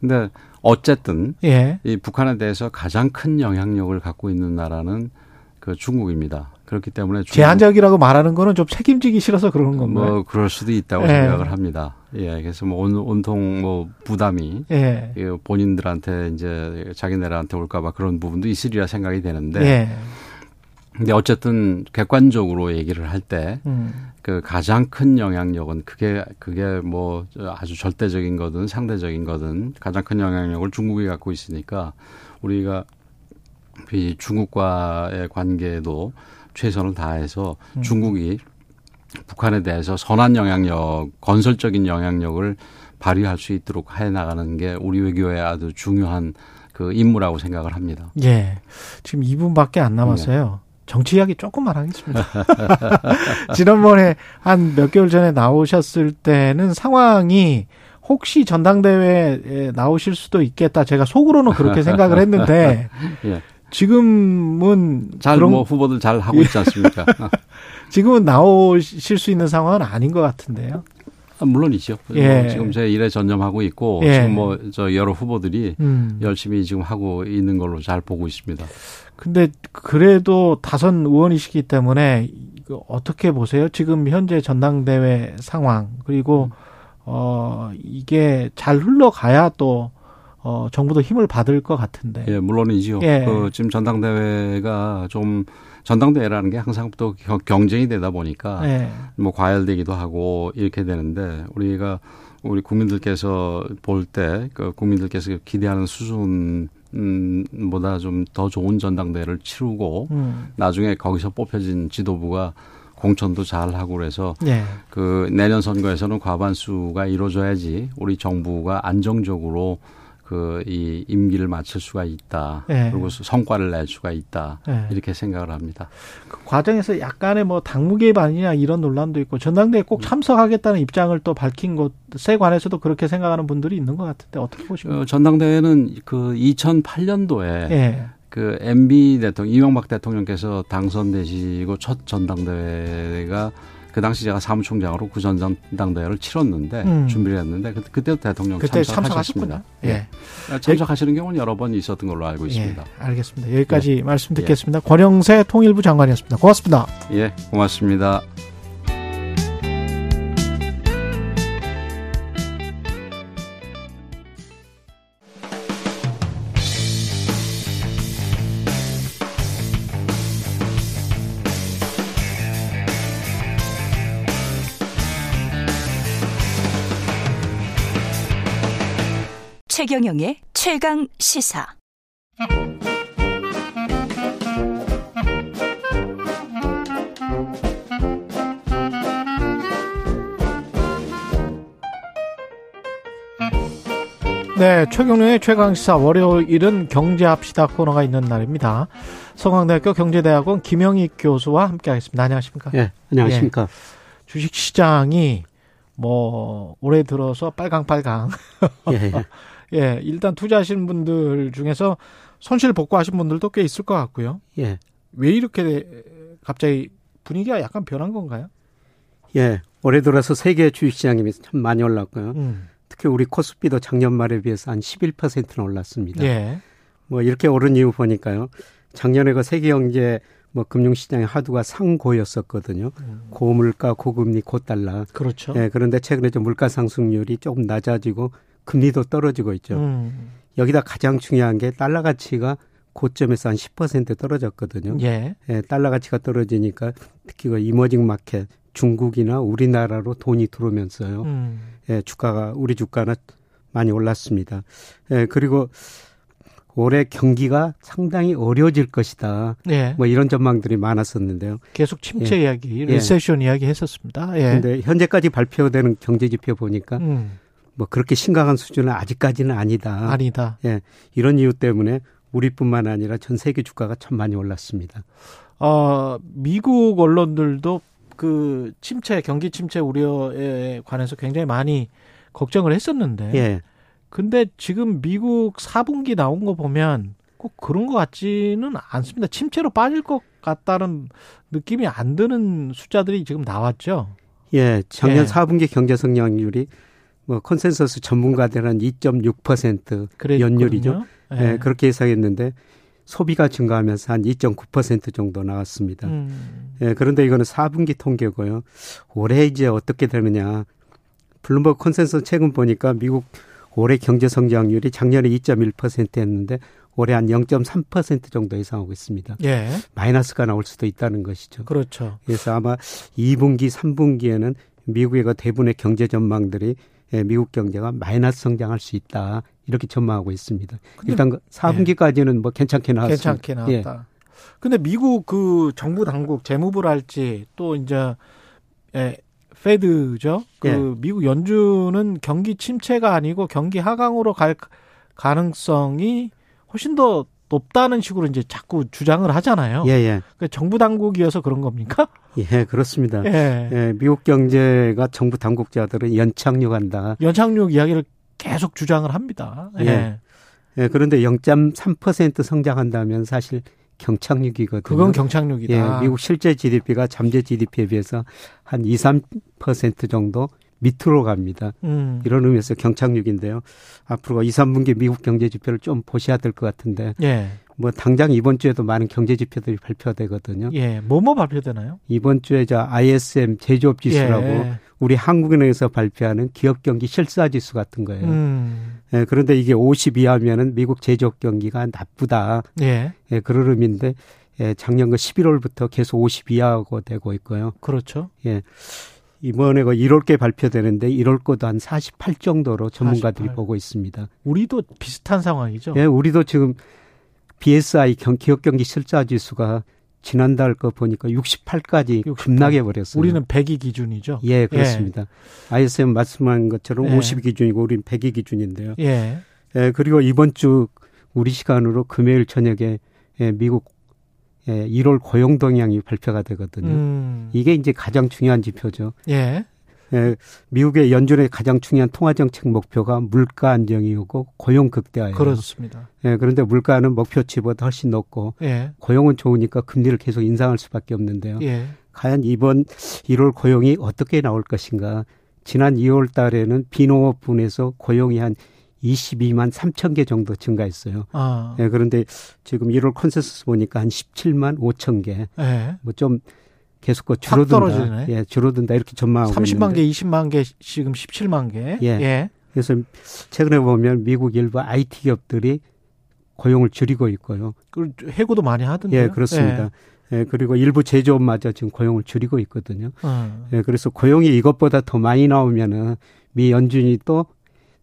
근데 0.00 0.30
어쨌든 0.62 1.34
예. 1.42 1.80
이 1.82 1.96
북한에 1.96 2.38
대해서 2.38 2.68
가장 2.68 3.10
큰 3.10 3.40
영향력을 3.40 3.98
갖고 4.00 4.30
있는 4.30 4.54
나라는 4.54 5.10
그 5.58 5.74
중국입니다. 5.74 6.51
그렇기 6.72 6.90
때문에 6.90 7.22
제한적이라고 7.24 7.98
말하는 7.98 8.34
거는 8.34 8.54
좀 8.54 8.64
책임지기 8.64 9.20
싫어서 9.20 9.50
그러는 9.50 9.76
건가요? 9.76 10.06
뭐 10.06 10.22
그럴 10.22 10.48
수도 10.48 10.72
있다고 10.72 11.04
예. 11.04 11.08
생각을 11.08 11.52
합니다. 11.52 11.96
예, 12.14 12.40
그래서 12.40 12.64
뭐 12.64 12.82
온, 12.82 12.94
온통 12.96 13.60
뭐 13.60 13.90
부담이 14.04 14.64
예. 14.70 15.12
예, 15.14 15.30
본인들한테 15.44 16.30
이제 16.32 16.90
자기네들한테 16.96 17.58
올까봐 17.58 17.90
그런 17.90 18.18
부분도 18.18 18.48
있으리라 18.48 18.86
생각이 18.86 19.20
되는데, 19.20 19.60
예. 19.60 19.88
근데 20.92 21.12
어쨌든 21.12 21.84
객관적으로 21.92 22.74
얘기를 22.74 23.10
할 23.10 23.20
때그 23.20 23.60
음. 23.66 24.12
가장 24.42 24.86
큰 24.88 25.18
영향력은 25.18 25.82
그게 25.84 26.24
그게 26.38 26.80
뭐 26.82 27.26
아주 27.38 27.78
절대적인 27.78 28.36
거든 28.36 28.66
상대적인 28.66 29.24
거든 29.24 29.74
가장 29.78 30.04
큰 30.04 30.20
영향력을 30.20 30.70
중국이 30.70 31.06
갖고 31.06 31.32
있으니까 31.32 31.92
우리가 32.40 32.84
이 33.92 34.16
중국과의 34.18 35.28
관계도 35.28 36.12
최선을 36.54 36.94
다해서 36.94 37.56
음. 37.76 37.82
중국이 37.82 38.38
북한에 39.26 39.62
대해서 39.62 39.96
선한 39.96 40.36
영향력, 40.36 41.08
건설적인 41.20 41.86
영향력을 41.86 42.56
발휘할 42.98 43.36
수 43.38 43.52
있도록 43.52 43.98
해 44.00 44.08
나가는 44.10 44.56
게 44.56 44.76
우리 44.80 45.00
외교의 45.00 45.40
아주 45.40 45.72
중요한 45.74 46.34
그 46.72 46.92
임무라고 46.92 47.38
생각을 47.38 47.74
합니다. 47.74 48.10
예. 48.22 48.58
지금 49.02 49.24
2분밖에 49.24 49.78
안 49.80 49.96
남았어요. 49.96 50.44
네. 50.64 50.72
정치 50.86 51.16
이야기 51.16 51.34
조금만 51.34 51.76
하겠습니다. 51.76 52.26
지난번에 53.54 54.16
한 54.40 54.74
몇 54.74 54.90
개월 54.90 55.08
전에 55.08 55.32
나오셨을 55.32 56.12
때는 56.12 56.74
상황이 56.74 57.66
혹시 58.08 58.44
전당대회에 58.44 59.72
나오실 59.74 60.14
수도 60.16 60.42
있겠다. 60.42 60.84
제가 60.84 61.04
속으로는 61.04 61.52
그렇게 61.52 61.82
생각을 61.82 62.18
했는데 62.18 62.88
예. 63.24 63.42
지금은 63.72 65.10
잘 65.18 65.38
뭐 65.40 65.62
후보들 65.62 65.98
잘 65.98 66.20
하고 66.20 66.40
있지 66.42 66.56
않습니까? 66.58 67.04
지금은 67.90 68.24
나오실 68.24 69.18
수 69.18 69.30
있는 69.30 69.48
상황은 69.48 69.82
아닌 69.82 70.12
것 70.12 70.20
같은데요. 70.20 70.84
아, 71.40 71.44
물론이죠. 71.44 71.98
예. 72.14 72.42
뭐 72.42 72.50
지금 72.50 72.70
제 72.72 72.88
일에 72.88 73.08
전념하고 73.08 73.62
있고 73.62 74.00
예. 74.04 74.14
지금 74.14 74.34
뭐 74.36 74.58
저 74.72 74.94
여러 74.94 75.12
후보들이 75.12 75.74
음. 75.80 76.18
열심히 76.22 76.64
지금 76.64 76.82
하고 76.82 77.24
있는 77.24 77.58
걸로 77.58 77.80
잘 77.80 78.00
보고 78.00 78.28
있습니다. 78.28 78.64
근데 79.16 79.48
그래도 79.72 80.58
다선 80.62 81.04
의원이시기 81.06 81.62
때문에 81.62 82.28
어떻게 82.88 83.32
보세요? 83.32 83.68
지금 83.68 84.08
현재 84.08 84.40
전당대회 84.40 85.34
상황 85.40 85.88
그리고 86.04 86.50
어 87.04 87.72
이게 87.82 88.50
잘 88.54 88.78
흘러가야 88.78 89.50
또 89.56 89.90
어, 90.44 90.68
정부도 90.72 91.00
힘을 91.02 91.26
받을 91.26 91.60
것 91.60 91.76
같은데. 91.76 92.24
예, 92.28 92.40
물론이죠. 92.40 93.00
예. 93.02 93.24
그 93.24 93.50
지금 93.52 93.70
전당대회가 93.70 95.06
좀 95.10 95.44
전당대회라는 95.84 96.50
게 96.50 96.58
항상 96.58 96.90
또 96.96 97.14
겨- 97.14 97.38
경쟁이 97.38 97.88
되다 97.88 98.10
보니까 98.10 98.60
예. 98.68 98.88
뭐 99.16 99.32
과열되기도 99.32 99.92
하고 99.92 100.52
이렇게 100.54 100.84
되는데 100.84 101.44
우리가 101.54 102.00
우리 102.42 102.60
국민들께서 102.60 103.64
볼 103.82 104.04
때 104.12 104.48
그 104.52 104.72
국민들께서 104.72 105.38
기대하는 105.44 105.86
수준 105.86 106.68
음, 106.94 107.44
보다 107.70 107.98
좀 107.98 108.24
더 108.34 108.48
좋은 108.48 108.78
전당대회를 108.78 109.38
치르고 109.42 110.08
음. 110.10 110.48
나중에 110.56 110.94
거기서 110.94 111.30
뽑혀진 111.30 111.88
지도부가 111.90 112.52
공천도 112.96 113.44
잘 113.44 113.74
하고 113.74 113.94
그래서 113.94 114.34
예. 114.46 114.62
그 114.90 115.28
내년 115.32 115.60
선거에서는 115.62 116.18
과반수가 116.20 117.06
이루어져야지 117.06 117.90
우리 117.96 118.16
정부가 118.16 118.86
안정적으로 118.86 119.78
그 120.32 120.62
이 120.66 121.04
임기를 121.08 121.46
마칠 121.46 121.80
수가 121.80 122.04
있다. 122.04 122.64
예. 122.70 122.88
그리고 122.90 123.10
성과를 123.10 123.70
낼 123.70 123.86
수가 123.86 124.12
있다. 124.12 124.60
예. 124.68 124.86
이렇게 124.90 125.12
생각을 125.12 125.50
합니다. 125.50 125.88
그 126.28 126.38
과정에서 126.44 126.98
약간의 126.98 127.44
뭐 127.44 127.60
당무 127.60 127.96
개입 127.98 128.16
아니냐 128.16 128.54
이런 128.54 128.80
논란도 128.80 129.20
있고 129.20 129.38
전당대회 129.38 129.82
꼭 129.82 130.00
참석하겠다는 130.02 130.80
입장을 130.80 131.18
또 131.20 131.34
밝힌 131.34 131.76
곳에 131.76 132.36
관해서도 132.36 132.78
그렇게 132.78 133.08
생각하는 133.08 133.46
분들이 133.46 133.76
있는 133.76 133.96
것 133.96 134.04
같은데 134.04 134.38
어떻게 134.40 134.64
보십니까? 134.64 135.02
어, 135.02 135.04
전당대회는 135.04 135.96
그 136.04 136.34
2008년도에 136.34 137.70
예. 137.70 138.06
그 138.28 138.56
MB 138.60 139.18
대통령 139.20 139.54
이명박 139.54 139.88
대통령께서 139.88 140.64
당선되시고 140.68 141.76
첫 141.76 142.06
전당대회가 142.06 143.52
그 143.92 144.00
당시 144.00 144.24
제가 144.24 144.40
사무총장으로 144.40 145.10
그 145.10 145.20
전당대회를 145.20 146.18
치렀는데 146.18 146.82
음. 146.82 147.08
준비를 147.08 147.38
했는데 147.38 147.72
그, 147.74 147.82
그때도 147.82 148.20
대통령 148.20 148.58
그때 148.58 148.82
참석하셨습니다. 148.82 149.62
참석하셨군요. 149.62 149.62
예. 149.84 150.58
참석하시는 150.60 151.14
경우는 151.14 151.38
여러 151.38 151.56
번 151.56 151.74
있었던 151.74 152.08
걸로 152.08 152.26
알고 152.26 152.46
있습니다. 152.46 152.82
예. 152.82 153.04
알겠습니다. 153.04 153.54
여기까지 153.54 154.02
말씀 154.02 154.34
듣겠습니다. 154.34 154.80
권영세 154.80 155.44
통일부 155.46 155.82
장관이었습니다. 155.82 156.36
고맙습니다. 156.38 156.86
예, 157.12 157.34
고맙습니다. 157.50 158.22
최경영의 179.82 180.40
최강 180.54 181.08
시사. 181.18 181.66
네, 194.56 194.86
최경련의 194.92 195.40
최강시사 195.40 195.96
월요일은 195.96 196.86
경제합시다 196.88 197.66
코너가 197.66 198.04
있는 198.04 198.20
날입니다. 198.20 198.86
성황대학교 199.34 199.94
경제대학원 199.94 200.62
김영희 200.62 201.08
교수와 201.18 201.68
함께하겠습니다. 201.68 202.22
안녕하십니까? 202.22 202.70
예, 202.74 202.92
안녕하십니까. 203.10 203.66
주식시장이 204.26 205.42
뭐 205.96 206.76
올해 206.80 207.02
들어서 207.02 207.50
빨강빨강. 207.50 208.30
예, 208.92 208.94
예. 208.94 209.24
예, 209.72 210.00
일단 210.02 210.34
투자하신 210.34 210.86
분들 210.86 211.52
중에서 211.52 211.96
손실 212.40 212.72
복구하신 212.72 213.16
분들도 213.16 213.50
꽤 213.50 213.62
있을 213.62 213.84
것 213.84 213.94
같고요. 213.94 214.40
예. 214.58 214.78
왜 215.12 215.30
이렇게 215.30 215.84
갑자기 216.42 216.88
분위기가 217.24 217.60
약간 217.60 217.84
변한 217.84 218.12
건가요? 218.12 218.48
예. 219.36 219.62
올해 219.82 220.00
들어서 220.00 220.34
세계 220.34 220.70
주식시장이 220.70 221.30
참 221.32 221.60
많이 221.60 221.82
올랐고요. 221.82 222.32
음. 222.36 222.68
특히 222.88 223.08
우리 223.08 223.24
코스피도 223.24 223.80
작년 223.80 224.12
말에 224.12 224.40
비해서 224.40 224.70
한 224.70 224.80
11%나 224.80 225.62
올랐습니다. 225.62 226.22
예. 226.24 226.60
뭐 227.06 227.22
이렇게 227.22 227.48
오른 227.48 227.76
이유 227.76 227.92
보니까요. 227.92 228.48
작년에 228.92 229.32
그 229.32 229.42
세계 229.42 229.68
경제 229.68 230.20
뭐 230.50 230.64
금융시장의 230.64 231.26
하두가 231.26 231.62
상고였었거든요. 231.62 232.90
고물가, 233.30 233.94
고금리, 233.94 234.42
고달러. 234.42 235.00
음. 235.00 235.04
그렇죠. 235.12 235.54
예, 235.56 235.70
그런데 235.72 235.98
최근에 235.98 236.30
좀 236.30 236.42
물가 236.42 236.68
상승률이 236.68 237.38
조금 237.38 237.62
낮아지고 237.62 238.32
금리도 238.64 239.04
떨어지고 239.04 239.52
있죠. 239.54 239.76
음. 239.76 240.30
여기다 240.58 240.82
가장 240.82 241.18
중요한 241.18 241.58
게 241.58 241.70
달러 241.70 242.02
가치가 242.02 242.56
고점에서 242.92 243.50
한 243.50 243.56
10% 243.56 244.18
떨어졌거든요. 244.18 244.98
예. 245.00 245.34
예, 245.48 245.60
달러 245.62 245.90
가치가 245.90 246.18
떨어지니까 246.18 246.92
특히 247.26 247.48
그 247.48 247.58
이머징 247.58 248.06
마켓 248.06 248.48
중국이나 248.74 249.40
우리나라로 249.40 250.14
돈이 250.14 250.48
들어오면서요. 250.48 251.22
음. 251.22 251.60
예, 251.88 252.02
주가가 252.02 252.52
우리 252.54 252.74
주가는 252.74 253.14
많이 253.72 253.90
올랐습니다. 253.90 254.62
예, 255.10 255.26
그리고 255.26 255.70
올해 256.74 257.04
경기가 257.04 257.74
상당히 257.80 258.34
어려워질 258.34 258.86
것이다. 258.86 259.56
예. 259.70 259.94
뭐 259.98 260.06
이런 260.06 260.28
전망들이 260.28 260.76
많았었는데요. 260.76 261.58
계속 261.74 262.00
침체 262.00 262.36
예. 262.36 262.42
이야기, 262.42 262.80
예. 262.80 262.84
리세션 262.86 263.42
이야기 263.42 263.66
했었습니다. 263.66 264.38
예. 264.38 264.52
근데 264.54 264.80
현재까지 264.80 265.28
발표되는 265.28 265.96
경제 266.00 266.28
지표 266.28 266.54
보니까 266.54 266.96
음, 266.98 267.38
뭐 267.74 267.86
그렇게 267.88 268.14
심각한 268.14 268.56
수준은 268.56 268.92
아직까지는 268.92 269.56
아니다. 269.56 270.10
아니다. 270.10 270.58
예. 270.64 270.80
이런 271.14 271.38
이유 271.38 271.52
때문에 271.52 272.00
우리뿐만 272.32 272.86
아니라 272.86 273.16
전 273.16 273.36
세계 273.36 273.62
주가가 273.62 273.94
참 273.94 274.16
많이 274.16 274.34
올랐습니다. 274.34 275.04
어, 275.58 276.18
미국 276.22 276.98
언론들도 276.98 277.80
그 278.16 278.72
침체, 278.80 279.20
경기 279.20 279.50
침체 279.50 279.78
우려에 279.78 280.80
관해서 280.84 281.16
굉장히 281.16 281.46
많이 281.46 281.88
걱정을 282.32 282.72
했었는데. 282.72 283.32
예. 283.34 283.60
근데 284.08 284.46
지금 284.56 285.00
미국 285.00 285.56
4분기 285.56 286.14
나온 286.14 286.44
거 286.44 286.54
보면 286.54 287.14
꼭 287.38 287.56
그런 287.56 287.86
것 287.86 287.94
같지는 287.94 288.74
않습니다. 288.90 289.26
침체로 289.26 289.70
빠질 289.70 290.02
것 290.02 290.20
같다는 290.42 291.08
느낌이 291.50 291.86
안 291.86 292.16
드는 292.16 292.72
숫자들이 292.74 293.24
지금 293.24 293.42
나왔죠. 293.42 294.08
예. 294.54 294.82
작년 294.88 295.24
예. 295.24 295.24
4분기 295.24 295.70
경제 295.70 295.96
성장률이 295.96 296.66
뭐 297.24 297.40
컨센서스 297.40 298.00
전문가들은 298.00 298.78
2.6% 298.78 300.08
그랬거든요. 300.16 300.44
연율이죠. 300.44 301.04
예. 301.34 301.52
예, 301.52 301.58
그렇게 301.58 301.86
예상했는데 301.88 302.52
소비가 303.04 303.48
증가하면서 303.48 304.12
한 304.12 304.22
2.9% 304.22 305.12
정도 305.14 305.42
나왔습니다. 305.42 306.08
음, 306.08 306.74
예, 306.80 306.94
그런데 306.94 307.24
이거는 307.24 307.44
4분기 307.44 307.96
통계고요. 307.96 308.62
올해 309.14 309.44
이제 309.46 309.66
어떻게 309.66 310.06
되느냐. 310.06 310.64
블룸버그 311.42 311.82
컨센서스 311.82 312.24
최근 312.24 312.52
보니까 312.52 312.92
미국 312.94 313.24
올해 313.74 313.96
경제 313.96 314.28
성장률이 314.28 314.90
작년에 314.90 315.28
2.1%였는데 315.28 316.58
올해 316.94 317.14
한 317.14 317.26
0.3% 317.26 318.30
정도 318.30 318.56
예상하고 318.58 318.92
있습니다. 318.92 319.36
예. 319.44 319.70
마이너스가 319.94 320.46
나올 320.46 320.64
수도 320.64 320.86
있다는 320.86 321.22
것이죠. 321.22 321.64
그렇죠. 321.64 322.18
그래서 322.26 322.54
아마 322.54 322.76
2분기, 323.16 323.70
3분기에는 323.70 324.54
미국의 324.84 325.22
그 325.22 325.34
대부분의 325.34 325.74
경제 325.74 326.06
전망들이 326.06 326.76
예, 327.12 327.22
미국 327.22 327.52
경제가 327.52 327.92
마이너스 327.92 328.40
성장할 328.40 328.80
수 328.80 328.96
있다. 328.96 329.42
이렇게 329.66 329.86
전망하고 329.86 330.32
있습니다. 330.32 330.78
일단 331.06 331.38
4분기까지는 331.50 332.40
뭐 332.40 332.50
괜찮게 332.50 332.92
나왔습니다. 332.92 333.32
괜찮게 333.42 333.72
예. 333.72 333.80
나왔다. 333.82 334.06
근데 334.60 334.78
미국 334.78 335.26
그 335.26 335.72
정부 335.76 336.04
당국 336.04 336.44
재무부랄지 336.44 337.46
또 337.56 337.76
이제 337.76 338.14
예, 338.94 339.16
페드죠. 339.62 340.42
그 340.58 340.68
예. 340.68 341.00
미국 341.00 341.24
연준은 341.24 342.18
경기 342.22 342.56
침체가 342.56 343.14
아니고 343.14 343.46
경기 343.46 343.78
하강으로 343.78 344.32
갈 344.32 344.56
가능성이 345.14 346.30
훨씬 346.72 346.94
더 346.94 347.26
높다는 347.52 348.00
식으로 348.00 348.26
이제 348.26 348.42
자꾸 348.48 348.86
주장을 348.90 349.32
하잖아요. 349.34 349.84
예, 349.86 349.90
예. 349.90 350.22
그 350.38 350.48
정부 350.48 350.78
당국이어서 350.78 351.42
그런 351.42 351.60
겁니까? 351.60 352.08
예, 352.38 352.64
그렇습니다. 352.64 353.22
예. 353.26 353.68
예, 353.70 353.92
미국 353.98 354.24
경제가 354.24 355.08
정부 355.08 355.36
당국자들은 355.36 356.16
연착륙한다. 356.16 357.16
연착륙 357.20 357.74
이야기를 357.74 358.04
계속 358.38 358.74
주장을 358.74 359.12
합니다. 359.12 359.70
예. 359.80 359.86
예. 359.86 360.20
예, 360.78 360.88
그런데 360.88 361.20
0.3% 361.20 362.42
성장한다면 362.42 363.26
사실 363.26 363.60
경착륙이거든요. 363.98 364.80
그건 364.82 365.12
경착륙이다. 365.12 365.74
예, 365.74 366.00
미국 366.00 366.18
실제 366.18 366.54
GDP가 366.54 367.06
잠재 367.06 367.42
GDP에 367.42 367.86
비해서 367.86 368.24
한 368.64 368.86
2, 368.86 368.94
3% 368.94 370.08
정도 370.08 370.48
밑으로 370.82 371.22
갑니다. 371.22 371.72
음. 371.84 372.20
이런 372.24 372.44
의미에서 372.44 372.74
경착륙인데요. 372.74 373.60
앞으로 374.06 374.42
2, 374.42 374.48
3분기 374.48 374.96
미국 374.98 375.22
경제 375.22 375.48
지표를 375.48 375.78
좀 375.78 376.02
보셔야 376.04 376.36
될 376.36 376.52
것 376.52 376.66
같은데 376.66 377.14
예. 377.22 377.48
뭐 377.76 377.90
당장 377.90 378.32
이번 378.32 378.58
주에도 378.58 378.82
많은 378.82 379.08
경제 379.08 379.36
지표들이 379.36 379.76
발표되거든요. 379.76 380.70
예. 380.74 381.00
뭐뭐 381.00 381.34
발표되나요? 381.34 381.98
이번 382.08 382.42
주에 382.42 382.64
저 382.66 382.86
ISM 382.90 383.58
제조업 383.58 384.02
지수라고 384.02 384.44
예. 384.46 384.78
우리 384.98 385.14
한국은행에서 385.14 385.88
발표하는 385.88 386.50
기업 386.52 386.82
경기 386.82 387.06
실사 387.06 387.48
지수 387.48 387.74
같은 387.74 388.04
거예요. 388.04 388.24
음. 388.26 388.98
예, 389.14 389.24
그런데 389.24 389.56
이게 389.58 389.72
50 389.72 390.18
이하면은 390.18 390.74
미국 390.74 391.00
제조업 391.00 391.40
경기가 391.40 391.86
나쁘다. 391.86 392.62
예. 392.82 393.12
예, 393.30 393.40
그런 393.40 393.70
의미인데 393.70 394.14
예, 394.60 394.74
작년 394.74 395.10
그 395.10 395.16
11월부터 395.16 395.88
계속 395.90 396.20
50 396.20 396.50
이하고 396.50 397.00
되고 397.00 397.32
있고요. 397.32 397.72
그렇죠. 397.80 398.28
예. 398.46 398.62
이번에 399.42 399.82
그 399.82 399.90
1월께 399.90 400.38
발표되는데 400.38 401.10
1월 401.10 401.42
거도 401.42 401.66
한 401.66 401.78
48 401.78 402.36
정도로 402.36 402.90
전문가들이 402.90 403.48
48. 403.48 403.54
보고 403.54 403.74
있습니다. 403.74 404.28
우리도 404.44 404.82
비슷한 404.98 405.42
상황이죠. 405.42 405.94
예, 405.96 406.04
우리도 406.04 406.44
지금 406.44 406.74
BSI 407.58 408.14
경, 408.14 408.36
기업 408.36 408.62
경기 408.62 408.84
실자 408.84 409.24
지수가 409.24 409.82
지난달 410.22 410.74
거 410.74 410.90
보니까 410.90 411.28
68까지 411.28 412.24
68. 412.24 412.34
급락해 412.36 412.82
버렸어요. 412.84 413.20
우리는 413.20 413.44
100이 413.44 413.80
기준이죠. 413.80 414.40
예, 414.44 414.66
그렇습니다. 414.66 415.26
ISM 415.70 416.10
말씀한 416.10 416.68
것처럼 416.68 417.08
예. 417.08 417.16
50 417.16 417.42
기준이고 417.42 417.82
우리는 417.82 418.02
100이 418.04 418.32
기준인데요. 418.34 418.94
예. 419.00 419.38
예, 419.74 419.90
그리고 419.90 420.20
이번 420.20 420.54
주 420.54 420.86
우리 421.34 421.50
시간으로 421.50 422.04
금요일 422.04 422.46
저녁에 422.46 423.00
예, 423.40 423.52
미국 423.52 423.86
예, 424.68 424.88
1월 424.88 425.20
고용 425.22 425.58
동향이 425.58 426.00
발표가 426.02 426.42
되거든요. 426.42 426.88
음. 426.88 427.50
이게 427.52 427.74
이제 427.74 427.92
가장 427.92 428.28
중요한 428.28 428.62
지표죠. 428.62 429.12
예. 429.28 429.64
예, 430.14 430.36
미국의 430.68 431.10
연준의 431.10 431.48
가장 431.48 431.80
중요한 431.80 432.10
통화 432.12 432.32
정책 432.34 432.68
목표가 432.68 433.20
물가 433.20 433.70
안정이고 433.70 434.46
고용 434.56 434.90
극대화예요. 434.90 435.34
그렇습니다. 435.34 436.08
예, 436.24 436.36
그런데 436.36 436.62
물가는 436.62 437.10
목표치보다 437.14 437.86
훨씬 437.86 438.10
높고 438.10 438.54
예. 438.62 438.92
고용은 438.98 439.36
좋으니까 439.36 439.80
금리를 439.80 440.18
계속 440.18 440.42
인상할 440.42 440.78
수밖에 440.78 441.14
없는데요. 441.14 441.58
예. 441.62 441.86
과연 442.12 442.44
이번 442.44 442.84
1월 442.84 443.54
고용이 443.54 443.96
어떻게 443.98 444.42
나올 444.42 444.62
것인가? 444.62 445.24
지난 445.64 445.94
2월 445.96 446.32
달에는 446.32 446.84
비농업 446.90 447.40
분에서 447.40 447.94
고용이 447.96 448.38
한 448.38 448.54
22만 449.02 449.70
3천 449.70 450.14
개 450.14 450.24
정도 450.24 450.54
증가했어요. 450.54 451.26
아. 451.32 451.76
예, 451.78 451.88
그런데 451.88 452.24
지금 452.64 452.88
1월 452.88 453.12
컨센서스 453.14 453.64
보니까 453.64 454.00
한 454.00 454.08
17만 454.08 454.78
5천 454.78 455.24
개. 455.24 455.48
예. 455.58 455.96
뭐좀 456.02 456.40
계속 457.00 457.26
그 457.26 457.36
줄어든다. 457.36 457.70
떨어지네. 457.70 458.26
예, 458.28 458.44
줄어든다 458.44 458.94
이렇게 458.94 459.14
전망하고 459.14 459.52
30만 459.52 459.90
있는데. 459.90 459.94
개, 459.94 460.08
20만 460.08 460.50
개, 460.50 460.64
지금 460.78 461.12
17만 461.12 461.72
개. 461.72 461.98
예. 462.02 462.06
예. 462.06 462.50
그래서 462.72 462.94
최근에 463.50 463.80
보면 463.80 464.24
미국 464.24 464.56
일부 464.56 464.80
IT 464.80 465.22
기업들이 465.22 465.80
고용을 466.54 466.90
줄이고 466.90 467.28
있고요. 467.30 467.74
그 467.90 468.12
해고도 468.30 468.62
많이 468.62 468.84
하던데요. 468.84 469.24
예, 469.24 469.28
그렇습니다. 469.28 469.90
예, 470.30 470.44
그리고 470.48 470.76
일부 470.76 471.02
제조업마저 471.02 471.72
지금 471.72 471.90
고용을 471.90 472.22
줄이고 472.22 472.58
있거든요. 472.60 473.06
예. 473.06 473.26
어. 473.26 473.66
예, 473.72 473.82
그래서 473.82 474.10
고용이 474.10 474.56
이것보다 474.56 475.00
더 475.00 475.18
많이 475.18 475.48
나오면은 475.48 476.16
미 476.52 476.70
연준이 476.70 477.18
또 477.24 477.46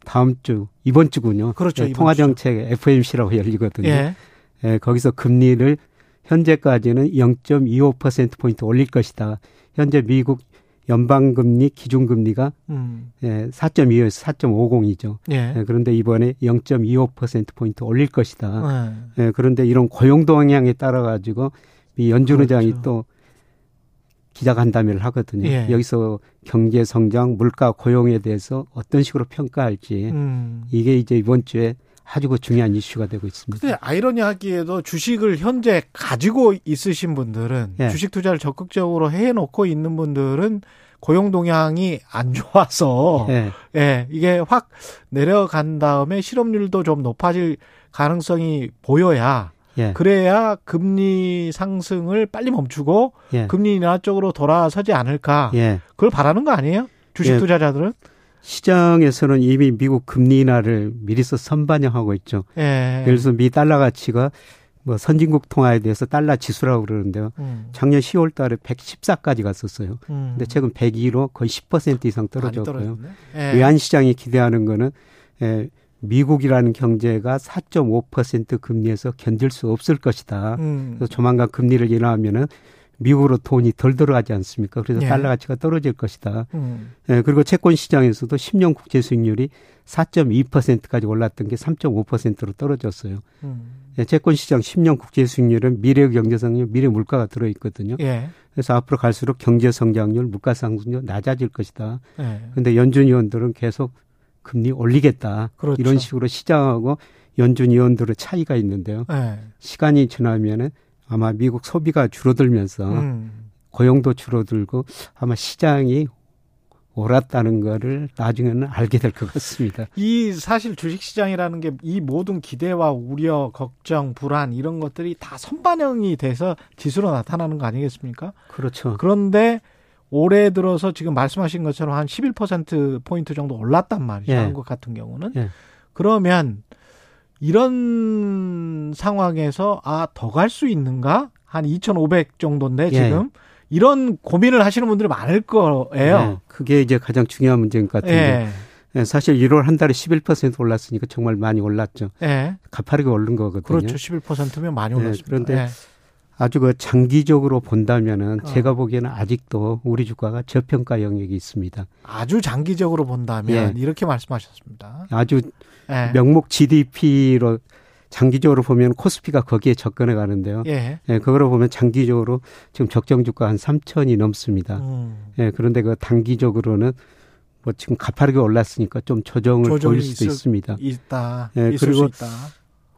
다음 0.06 0.36
주 0.44 0.68
이번 0.84 1.12
주군요. 1.12 1.54
그렇죠, 1.54 1.84
예, 1.84 1.90
이번 1.90 1.98
통화 1.98 2.14
정책 2.14 2.72
FOMC라고 2.72 3.36
열리거든요. 3.36 3.88
예. 3.90 4.16
예, 4.64 4.78
거기서 4.78 5.12
금리를 5.12 5.78
현재까지는 6.26 7.12
0.25% 7.12 8.38
포인트 8.38 8.64
올릴 8.66 8.88
것이다. 8.88 9.40
현재 9.74 10.02
미국 10.02 10.40
연방금리 10.90 11.70
기준금리가 11.70 12.52
음. 12.72 13.12
예, 13.24 13.50
4.25에서 13.52 14.24
4.50이죠. 14.26 15.18
예. 15.32 15.54
예, 15.56 15.64
그런데 15.66 15.96
이번에 15.96 16.34
0.25% 16.42 17.56
포인트 17.56 17.84
올릴 17.84 18.08
것이다. 18.08 18.96
예. 19.18 19.24
예, 19.24 19.32
그런데 19.32 19.66
이런 19.66 19.88
고용 19.88 20.26
동향에 20.26 20.74
따라 20.74 21.04
가지고 21.04 21.52
이 21.96 22.12
연준 22.12 22.42
의장이 22.42 22.72
그렇죠. 22.72 22.82
또 22.82 23.06
기자간담회를 24.40 25.04
하거든요. 25.06 25.48
예. 25.48 25.68
여기서 25.70 26.20
경제 26.46 26.84
성장, 26.86 27.36
물가 27.38 27.72
고용에 27.72 28.20
대해서 28.20 28.66
어떤 28.74 29.04
식으로 29.04 29.26
평가할지 29.26 30.10
음. 30.14 30.64
이게 30.72 30.98
이제 30.98 31.18
이번 31.18 31.44
주에 31.46 31.76
아주 32.12 32.28
그 32.30 32.40
중요한 32.40 32.74
이슈가 32.74 33.08
되고 33.08 33.28
있습니다. 33.28 33.62
근데 33.62 33.78
아이러니하기에도 33.82 34.82
주식을 34.82 35.38
현재 35.38 35.84
가지고 35.94 36.56
있으신 36.66 37.14
분들은 37.14 37.76
예. 37.82 37.90
주식 37.90 38.12
투자를 38.12 38.40
적극적으로 38.40 39.12
해 39.12 39.32
놓고 39.32 39.66
있는 39.66 39.96
분들은 39.96 40.62
고용 41.02 41.32
동향이 41.32 42.00
안 42.12 42.34
좋아서 42.34 43.28
예. 43.30 43.52
예, 43.76 44.08
이게 44.10 44.40
확 44.48 44.70
내려간 45.10 45.80
다음에 45.80 46.22
실업률도 46.22 46.84
좀 46.84 47.04
높아질 47.04 47.58
가능성이 47.92 48.70
보여야 48.82 49.52
예. 49.80 49.94
그래야 49.94 50.56
금리 50.64 51.52
상승을 51.52 52.28
빨리 52.28 52.52
멈추고 52.52 53.14
예. 53.34 53.48
금리 53.48 53.76
인하 53.76 53.98
쪽으로 53.98 54.32
돌아서지 54.32 54.94
않을까. 54.94 55.52
예. 55.56 55.80
그걸 55.92 56.10
바라는 56.10 56.44
거 56.44 56.52
아니에요? 56.52 56.88
주식 57.14 57.34
예. 57.34 57.38
투자자들은? 57.40 57.94
시장에서는 58.42 59.42
이미 59.42 59.72
미국 59.72 60.06
금리 60.06 60.42
인하를 60.42 60.92
미리서 61.02 61.38
선반영하고 61.38 62.14
있죠. 62.16 62.44
예. 62.58 63.02
예를 63.02 63.16
들어서 63.16 63.32
미 63.32 63.50
달러 63.50 63.78
가치가 63.78 64.32
뭐 64.84 64.98
선진국 64.98 65.50
통화에 65.50 65.80
대해서 65.80 66.06
달러 66.06 66.36
지수라고 66.36 66.86
그러는데요. 66.86 67.32
음, 67.40 67.68
작년 67.74 68.00
10월 68.00 68.34
달에 68.34 68.56
114까지 68.56 69.44
갔었어요. 69.44 70.00
음. 70.10 70.36
근데 70.38 70.46
최근 70.46 70.72
102로 70.72 71.32
거의 71.34 71.50
10% 71.50 72.06
이상 72.06 72.28
떨어졌고요. 72.28 72.98
예. 73.36 73.54
외환 73.54 73.78
시장이 73.78 74.14
기대하는 74.14 74.66
거는 74.66 74.92
에, 75.42 75.68
미국이라는 76.02 76.74
경제가 76.74 77.38
4.5% 77.38 78.62
금리에서 78.62 79.12
견딜 79.18 79.52
수 79.52 79.70
없을 79.72 79.98
것이다. 79.98 80.56
음. 80.60 80.96
그래서 80.98 81.08
조만간 81.08 81.50
금리를 81.50 81.92
인하하면은 81.92 82.48
미국으로 83.00 83.38
돈이 83.38 83.74
덜 83.78 83.96
들어가지 83.96 84.34
않습니까? 84.34 84.82
그래서 84.82 85.02
예. 85.02 85.08
달러 85.08 85.30
가치가 85.30 85.56
떨어질 85.56 85.94
것이다. 85.94 86.48
음. 86.54 86.92
예, 87.10 87.22
그리고 87.22 87.44
채권 87.44 87.76
시장에서도 87.76 88.36
10년 88.36 88.76
국제 88.76 89.02
수익률이 89.02 89.50
4.2%까지 89.86 91.06
올랐던 91.06 91.48
게 91.48 91.56
3.5%로 91.56 92.54
떨어졌어요. 92.54 93.20
음. 93.44 93.72
예, 93.98 94.06
채권 94.06 94.36
시장 94.36 94.60
10년 94.60 95.00
국제 95.00 95.26
수익률은 95.26 95.82
미래 95.82 96.08
경제 96.10 96.38
성장률, 96.38 96.68
미래 96.72 96.88
물가가 96.88 97.26
들어 97.26 97.48
있거든요. 97.48 97.96
예. 98.02 98.30
그래서 98.54 98.76
앞으로 98.76 98.98
갈수록 98.98 99.38
경제 99.38 99.72
성장률, 99.72 100.26
물가 100.26 100.54
상승률 100.54 101.04
낮아질 101.06 101.50
것이다. 101.50 102.02
예. 102.20 102.42
근데 102.54 102.76
연준 102.76 103.08
위원들은 103.08 103.54
계속 103.54 103.94
금리 104.50 104.72
올리겠다. 104.72 105.52
그렇죠. 105.58 105.80
이런 105.80 106.00
식으로 106.00 106.26
시장하고 106.26 106.98
연준 107.38 107.70
위원들의 107.70 108.16
차이가 108.16 108.56
있는데요. 108.56 109.06
예. 109.12 109.40
시간이 109.60 110.08
지나면은 110.08 110.72
아마 111.08 111.32
미국 111.34 111.66
소비가 111.66 112.08
줄어들면서 112.08 112.90
음. 112.90 113.52
고용도 113.70 114.16
줄어들고 114.16 114.86
아마 115.14 115.36
시장이 115.36 116.08
옳았다는 116.96 117.62
거를 117.62 118.10
나중에는 118.18 118.68
알게 118.68 118.98
될 118.98 119.12
것 119.12 119.32
같습니다. 119.32 119.86
이 119.96 120.34
사실 120.34 120.76
주식시장이라는 120.76 121.60
게 121.62 121.72
이 121.84 122.02
모든 122.02 122.42
기대와 122.42 122.92
우려, 122.92 123.52
걱정, 123.54 124.16
불안 124.16 124.52
이런 124.54 124.80
것들이 124.80 125.16
다 125.20 125.38
선반영이 125.38 126.18
돼서 126.18 126.56
지수로 126.76 127.12
나타나는 127.12 127.60
거 127.60 127.68
아니겠습니까? 127.68 128.34
그렇죠. 128.48 128.98
그런데 129.00 129.62
올해 130.12 130.50
들어서 130.50 130.92
지금 130.92 131.14
말씀하신 131.14 131.64
것처럼 131.64 131.96
한 131.96 132.06
11% 132.08 133.04
포인트 133.04 133.34
정도 133.34 133.56
올랐단 133.56 134.02
말이죠. 134.04 134.32
예. 134.32 134.38
한국 134.38 134.66
같은 134.66 134.94
경우는. 134.94 135.34
예. 135.36 135.50
그러면 135.94 136.64
이런 137.40 138.92
상황에서 138.96 139.82
아, 139.84 140.08
더 140.14 140.32
갈 140.32 140.50
수 140.50 140.68
있는가? 140.68 141.30
한 141.46 141.66
2,500 141.66 142.38
정도인데 142.40 142.86
예. 142.86 142.90
지금 142.92 143.30
이런 143.72 144.18
고민을 144.18 144.64
하시는 144.66 144.88
분들이 144.88 145.08
많을 145.08 145.42
거예요. 145.42 146.20
네, 146.20 146.38
그게 146.48 146.82
이제 146.82 146.98
가장 146.98 147.26
중요한 147.26 147.60
문제인 147.60 147.88
것 147.88 147.94
같은데 148.04 148.48
예. 148.96 149.00
예, 149.00 149.06
사실 149.06 149.36
1월 149.36 149.64
한 149.64 149.78
달에 149.78 149.92
11% 149.94 150.60
올랐으니까 150.60 151.06
정말 151.08 151.36
많이 151.36 151.60
올랐죠. 151.62 152.10
예. 152.24 152.56
가파르게 152.72 153.10
오른 153.10 153.36
거거든요. 153.36 153.62
그렇죠. 153.64 153.96
11%면 153.96 154.74
많이 154.76 154.94
예, 154.96 154.98
올랐습니다. 155.00 155.26
그런데 155.30 155.58
예. 155.58 155.68
아주 156.40 156.62
그 156.62 156.74
장기적으로 156.78 157.60
본다면은 157.60 158.40
어. 158.42 158.48
제가 158.48 158.74
보기에는 158.74 159.10
아직도 159.10 159.82
우리 159.84 160.06
주가가 160.06 160.42
저평가 160.44 161.02
영역이 161.04 161.36
있습니다. 161.36 161.86
아주 162.04 162.42
장기적으로 162.42 163.06
본다면 163.06 163.74
예. 163.78 163.80
이렇게 163.80 164.06
말씀하셨습니다. 164.06 165.08
아주 165.12 165.42
예. 165.92 166.12
명목 166.14 166.50
GDP로 166.50 167.60
장기적으로 168.10 168.64
보면 168.64 168.94
코스피가 168.94 169.42
거기에 169.42 169.74
접근해 169.76 170.16
가는데요. 170.16 170.64
예. 170.66 171.00
예, 171.10 171.20
그거로 171.20 171.50
보면 171.50 171.70
장기적으로 171.70 172.40
지금 172.72 172.88
적정 172.88 173.26
주가 173.26 173.50
한 173.50 173.58
3천이 173.58 174.18
넘습니다. 174.18 174.78
음. 174.78 175.18
예, 175.40 175.52
그런데 175.52 175.82
그 175.82 175.96
단기적으로는 176.00 176.94
뭐 177.64 177.74
지금 177.78 177.98
가파르게 177.98 178.40
올랐으니까 178.40 179.02
좀 179.02 179.22
조정을 179.24 179.78
보일 179.78 180.02
수도 180.02 180.24
있을- 180.26 180.28
있습니다. 180.32 180.78
있다. 180.80 181.52
예, 181.58 181.76
그리고 181.78 182.08
수 182.08 182.24
있다. 182.24 182.28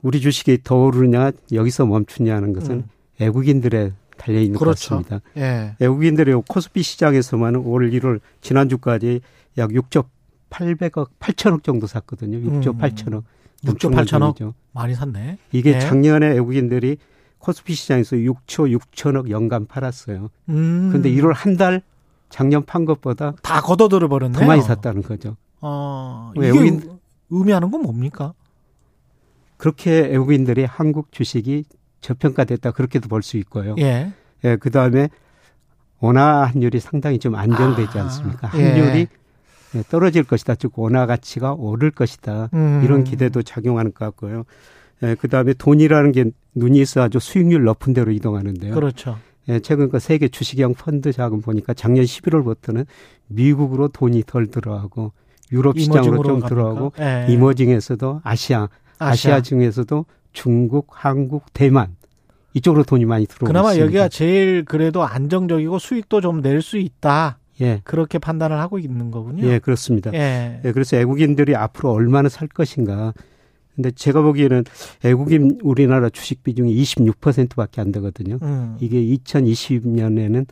우리 0.03 0.21
주식이 0.21 0.59
더 0.63 0.75
오르냐 0.83 1.31
여기서 1.51 1.87
멈추냐는 1.87 2.53
것은 2.53 2.71
음. 2.75 2.83
외국인들에 3.19 3.93
달려 4.17 4.39
있는 4.39 4.53
것 4.57 4.65
그렇죠. 4.65 4.95
같습니다. 5.01 5.21
예. 5.37 5.75
외국인들이 5.79 6.33
코스피 6.47 6.83
시장에서만 6.83 7.55
올 7.55 7.89
1월 7.91 8.19
지난주까지 8.41 9.21
약 9.57 9.69
6조 9.71 10.05
800억 10.49 11.09
8천억 11.19 11.63
정도 11.63 11.87
샀거든요. 11.87 12.37
6조 12.39 12.67
음. 12.67 12.77
8천억. 12.77 13.23
6조 13.65 13.93
8천억? 13.93 14.53
많이 14.73 14.95
샀네. 14.95 15.37
이게 15.51 15.75
예. 15.75 15.79
작년에 15.79 16.27
외국인들이 16.29 16.97
코스피 17.39 17.73
시장에서 17.73 18.15
6초 18.17 18.77
6천억 18.79 19.29
연간 19.29 19.65
팔았어요. 19.65 20.29
음. 20.49 20.89
근데 20.91 21.09
1월 21.11 21.33
한 21.35 21.57
달 21.57 21.81
작년 22.29 22.63
판 22.63 22.85
것보다 22.85 23.33
다 23.41 23.59
걷어들어 23.61 24.07
버렸네. 24.07 24.37
더 24.39 24.45
많이 24.45 24.61
샀다는 24.61 25.01
거죠. 25.01 25.35
어, 25.59 26.31
이게 26.35 26.47
외국인- 26.47 26.81
의- 26.81 26.97
의미하는 27.29 27.71
건 27.71 27.81
뭡니까? 27.81 28.33
그렇게 29.57 29.91
외국인들이 30.07 30.63
한국 30.65 31.11
주식이 31.11 31.65
저평가됐다 32.01 32.71
그렇게도 32.71 33.07
볼 33.07 33.21
수 33.21 33.37
있고요. 33.37 33.75
예. 33.79 34.11
예, 34.43 34.55
그 34.57 34.69
다음에 34.71 35.09
원화 35.99 36.45
환율이 36.45 36.79
상당히 36.79 37.19
좀 37.19 37.35
안정되지 37.35 37.99
아, 37.99 38.03
않습니까? 38.03 38.51
예. 38.55 38.69
환율이 38.71 39.07
예, 39.75 39.83
떨어질 39.89 40.23
것이다. 40.23 40.55
즉 40.55 40.77
원화 40.77 41.05
가치가 41.05 41.53
오를 41.53 41.91
것이다. 41.91 42.49
음. 42.53 42.81
이런 42.83 43.03
기대도 43.03 43.43
작용하는 43.43 43.93
것 43.93 44.03
같고요. 44.05 44.43
예, 45.03 45.15
그 45.15 45.27
다음에 45.27 45.53
돈이라는 45.53 46.11
게 46.11 46.25
눈이 46.55 46.79
있어 46.81 47.01
아주 47.03 47.19
수익률 47.19 47.63
높은 47.63 47.93
데로 47.93 48.11
이동하는데요. 48.11 48.73
그렇죠. 48.73 49.17
예, 49.49 49.59
최근 49.59 49.89
그 49.89 49.99
세계 49.99 50.27
주식형 50.27 50.73
펀드 50.75 51.11
자금 51.11 51.41
보니까 51.41 51.73
작년 51.73 52.05
11월부터는 52.05 52.85
미국으로 53.27 53.87
돈이 53.87 54.23
덜 54.27 54.47
들어가고 54.47 55.13
유럽 55.51 55.79
시장으로 55.79 56.17
좀 56.23 56.39
갑니까? 56.39 56.47
들어가고 56.49 56.93
예. 56.99 57.25
이머징에서도 57.29 58.21
아시아, 58.23 58.69
아시아, 58.99 59.35
아시아. 59.35 59.41
중에서도 59.41 60.05
중국, 60.33 60.87
한국, 60.91 61.45
대만 61.53 61.95
이쪽으로 62.53 62.83
돈이 62.83 63.05
많이 63.05 63.25
들어오고 63.25 63.45
그나마 63.47 63.69
있습니다. 63.71 63.85
여기가 63.85 64.09
제일 64.09 64.65
그래도 64.65 65.03
안정적이고 65.03 65.79
수익도 65.79 66.21
좀 66.21 66.41
낼 66.41 66.61
수 66.61 66.77
있다. 66.77 67.37
예, 67.61 67.79
그렇게 67.83 68.17
판단을 68.17 68.57
하고 68.59 68.79
있는 68.79 69.11
거군요. 69.11 69.45
예, 69.45 69.59
그렇습니다. 69.59 70.11
예. 70.13 70.59
예, 70.65 70.71
그래서 70.71 70.97
외국인들이 70.97 71.55
앞으로 71.55 71.91
얼마나 71.91 72.27
살 72.27 72.47
것인가. 72.47 73.13
근데 73.75 73.91
제가 73.91 74.21
보기에는 74.21 74.63
외국인 75.03 75.57
우리나라 75.63 76.09
주식 76.09 76.43
비중이 76.43 76.75
26%밖에 76.81 77.79
안 77.79 77.91
되거든요. 77.93 78.37
음. 78.41 78.77
이게 78.79 79.01
2020년에는 79.01 80.45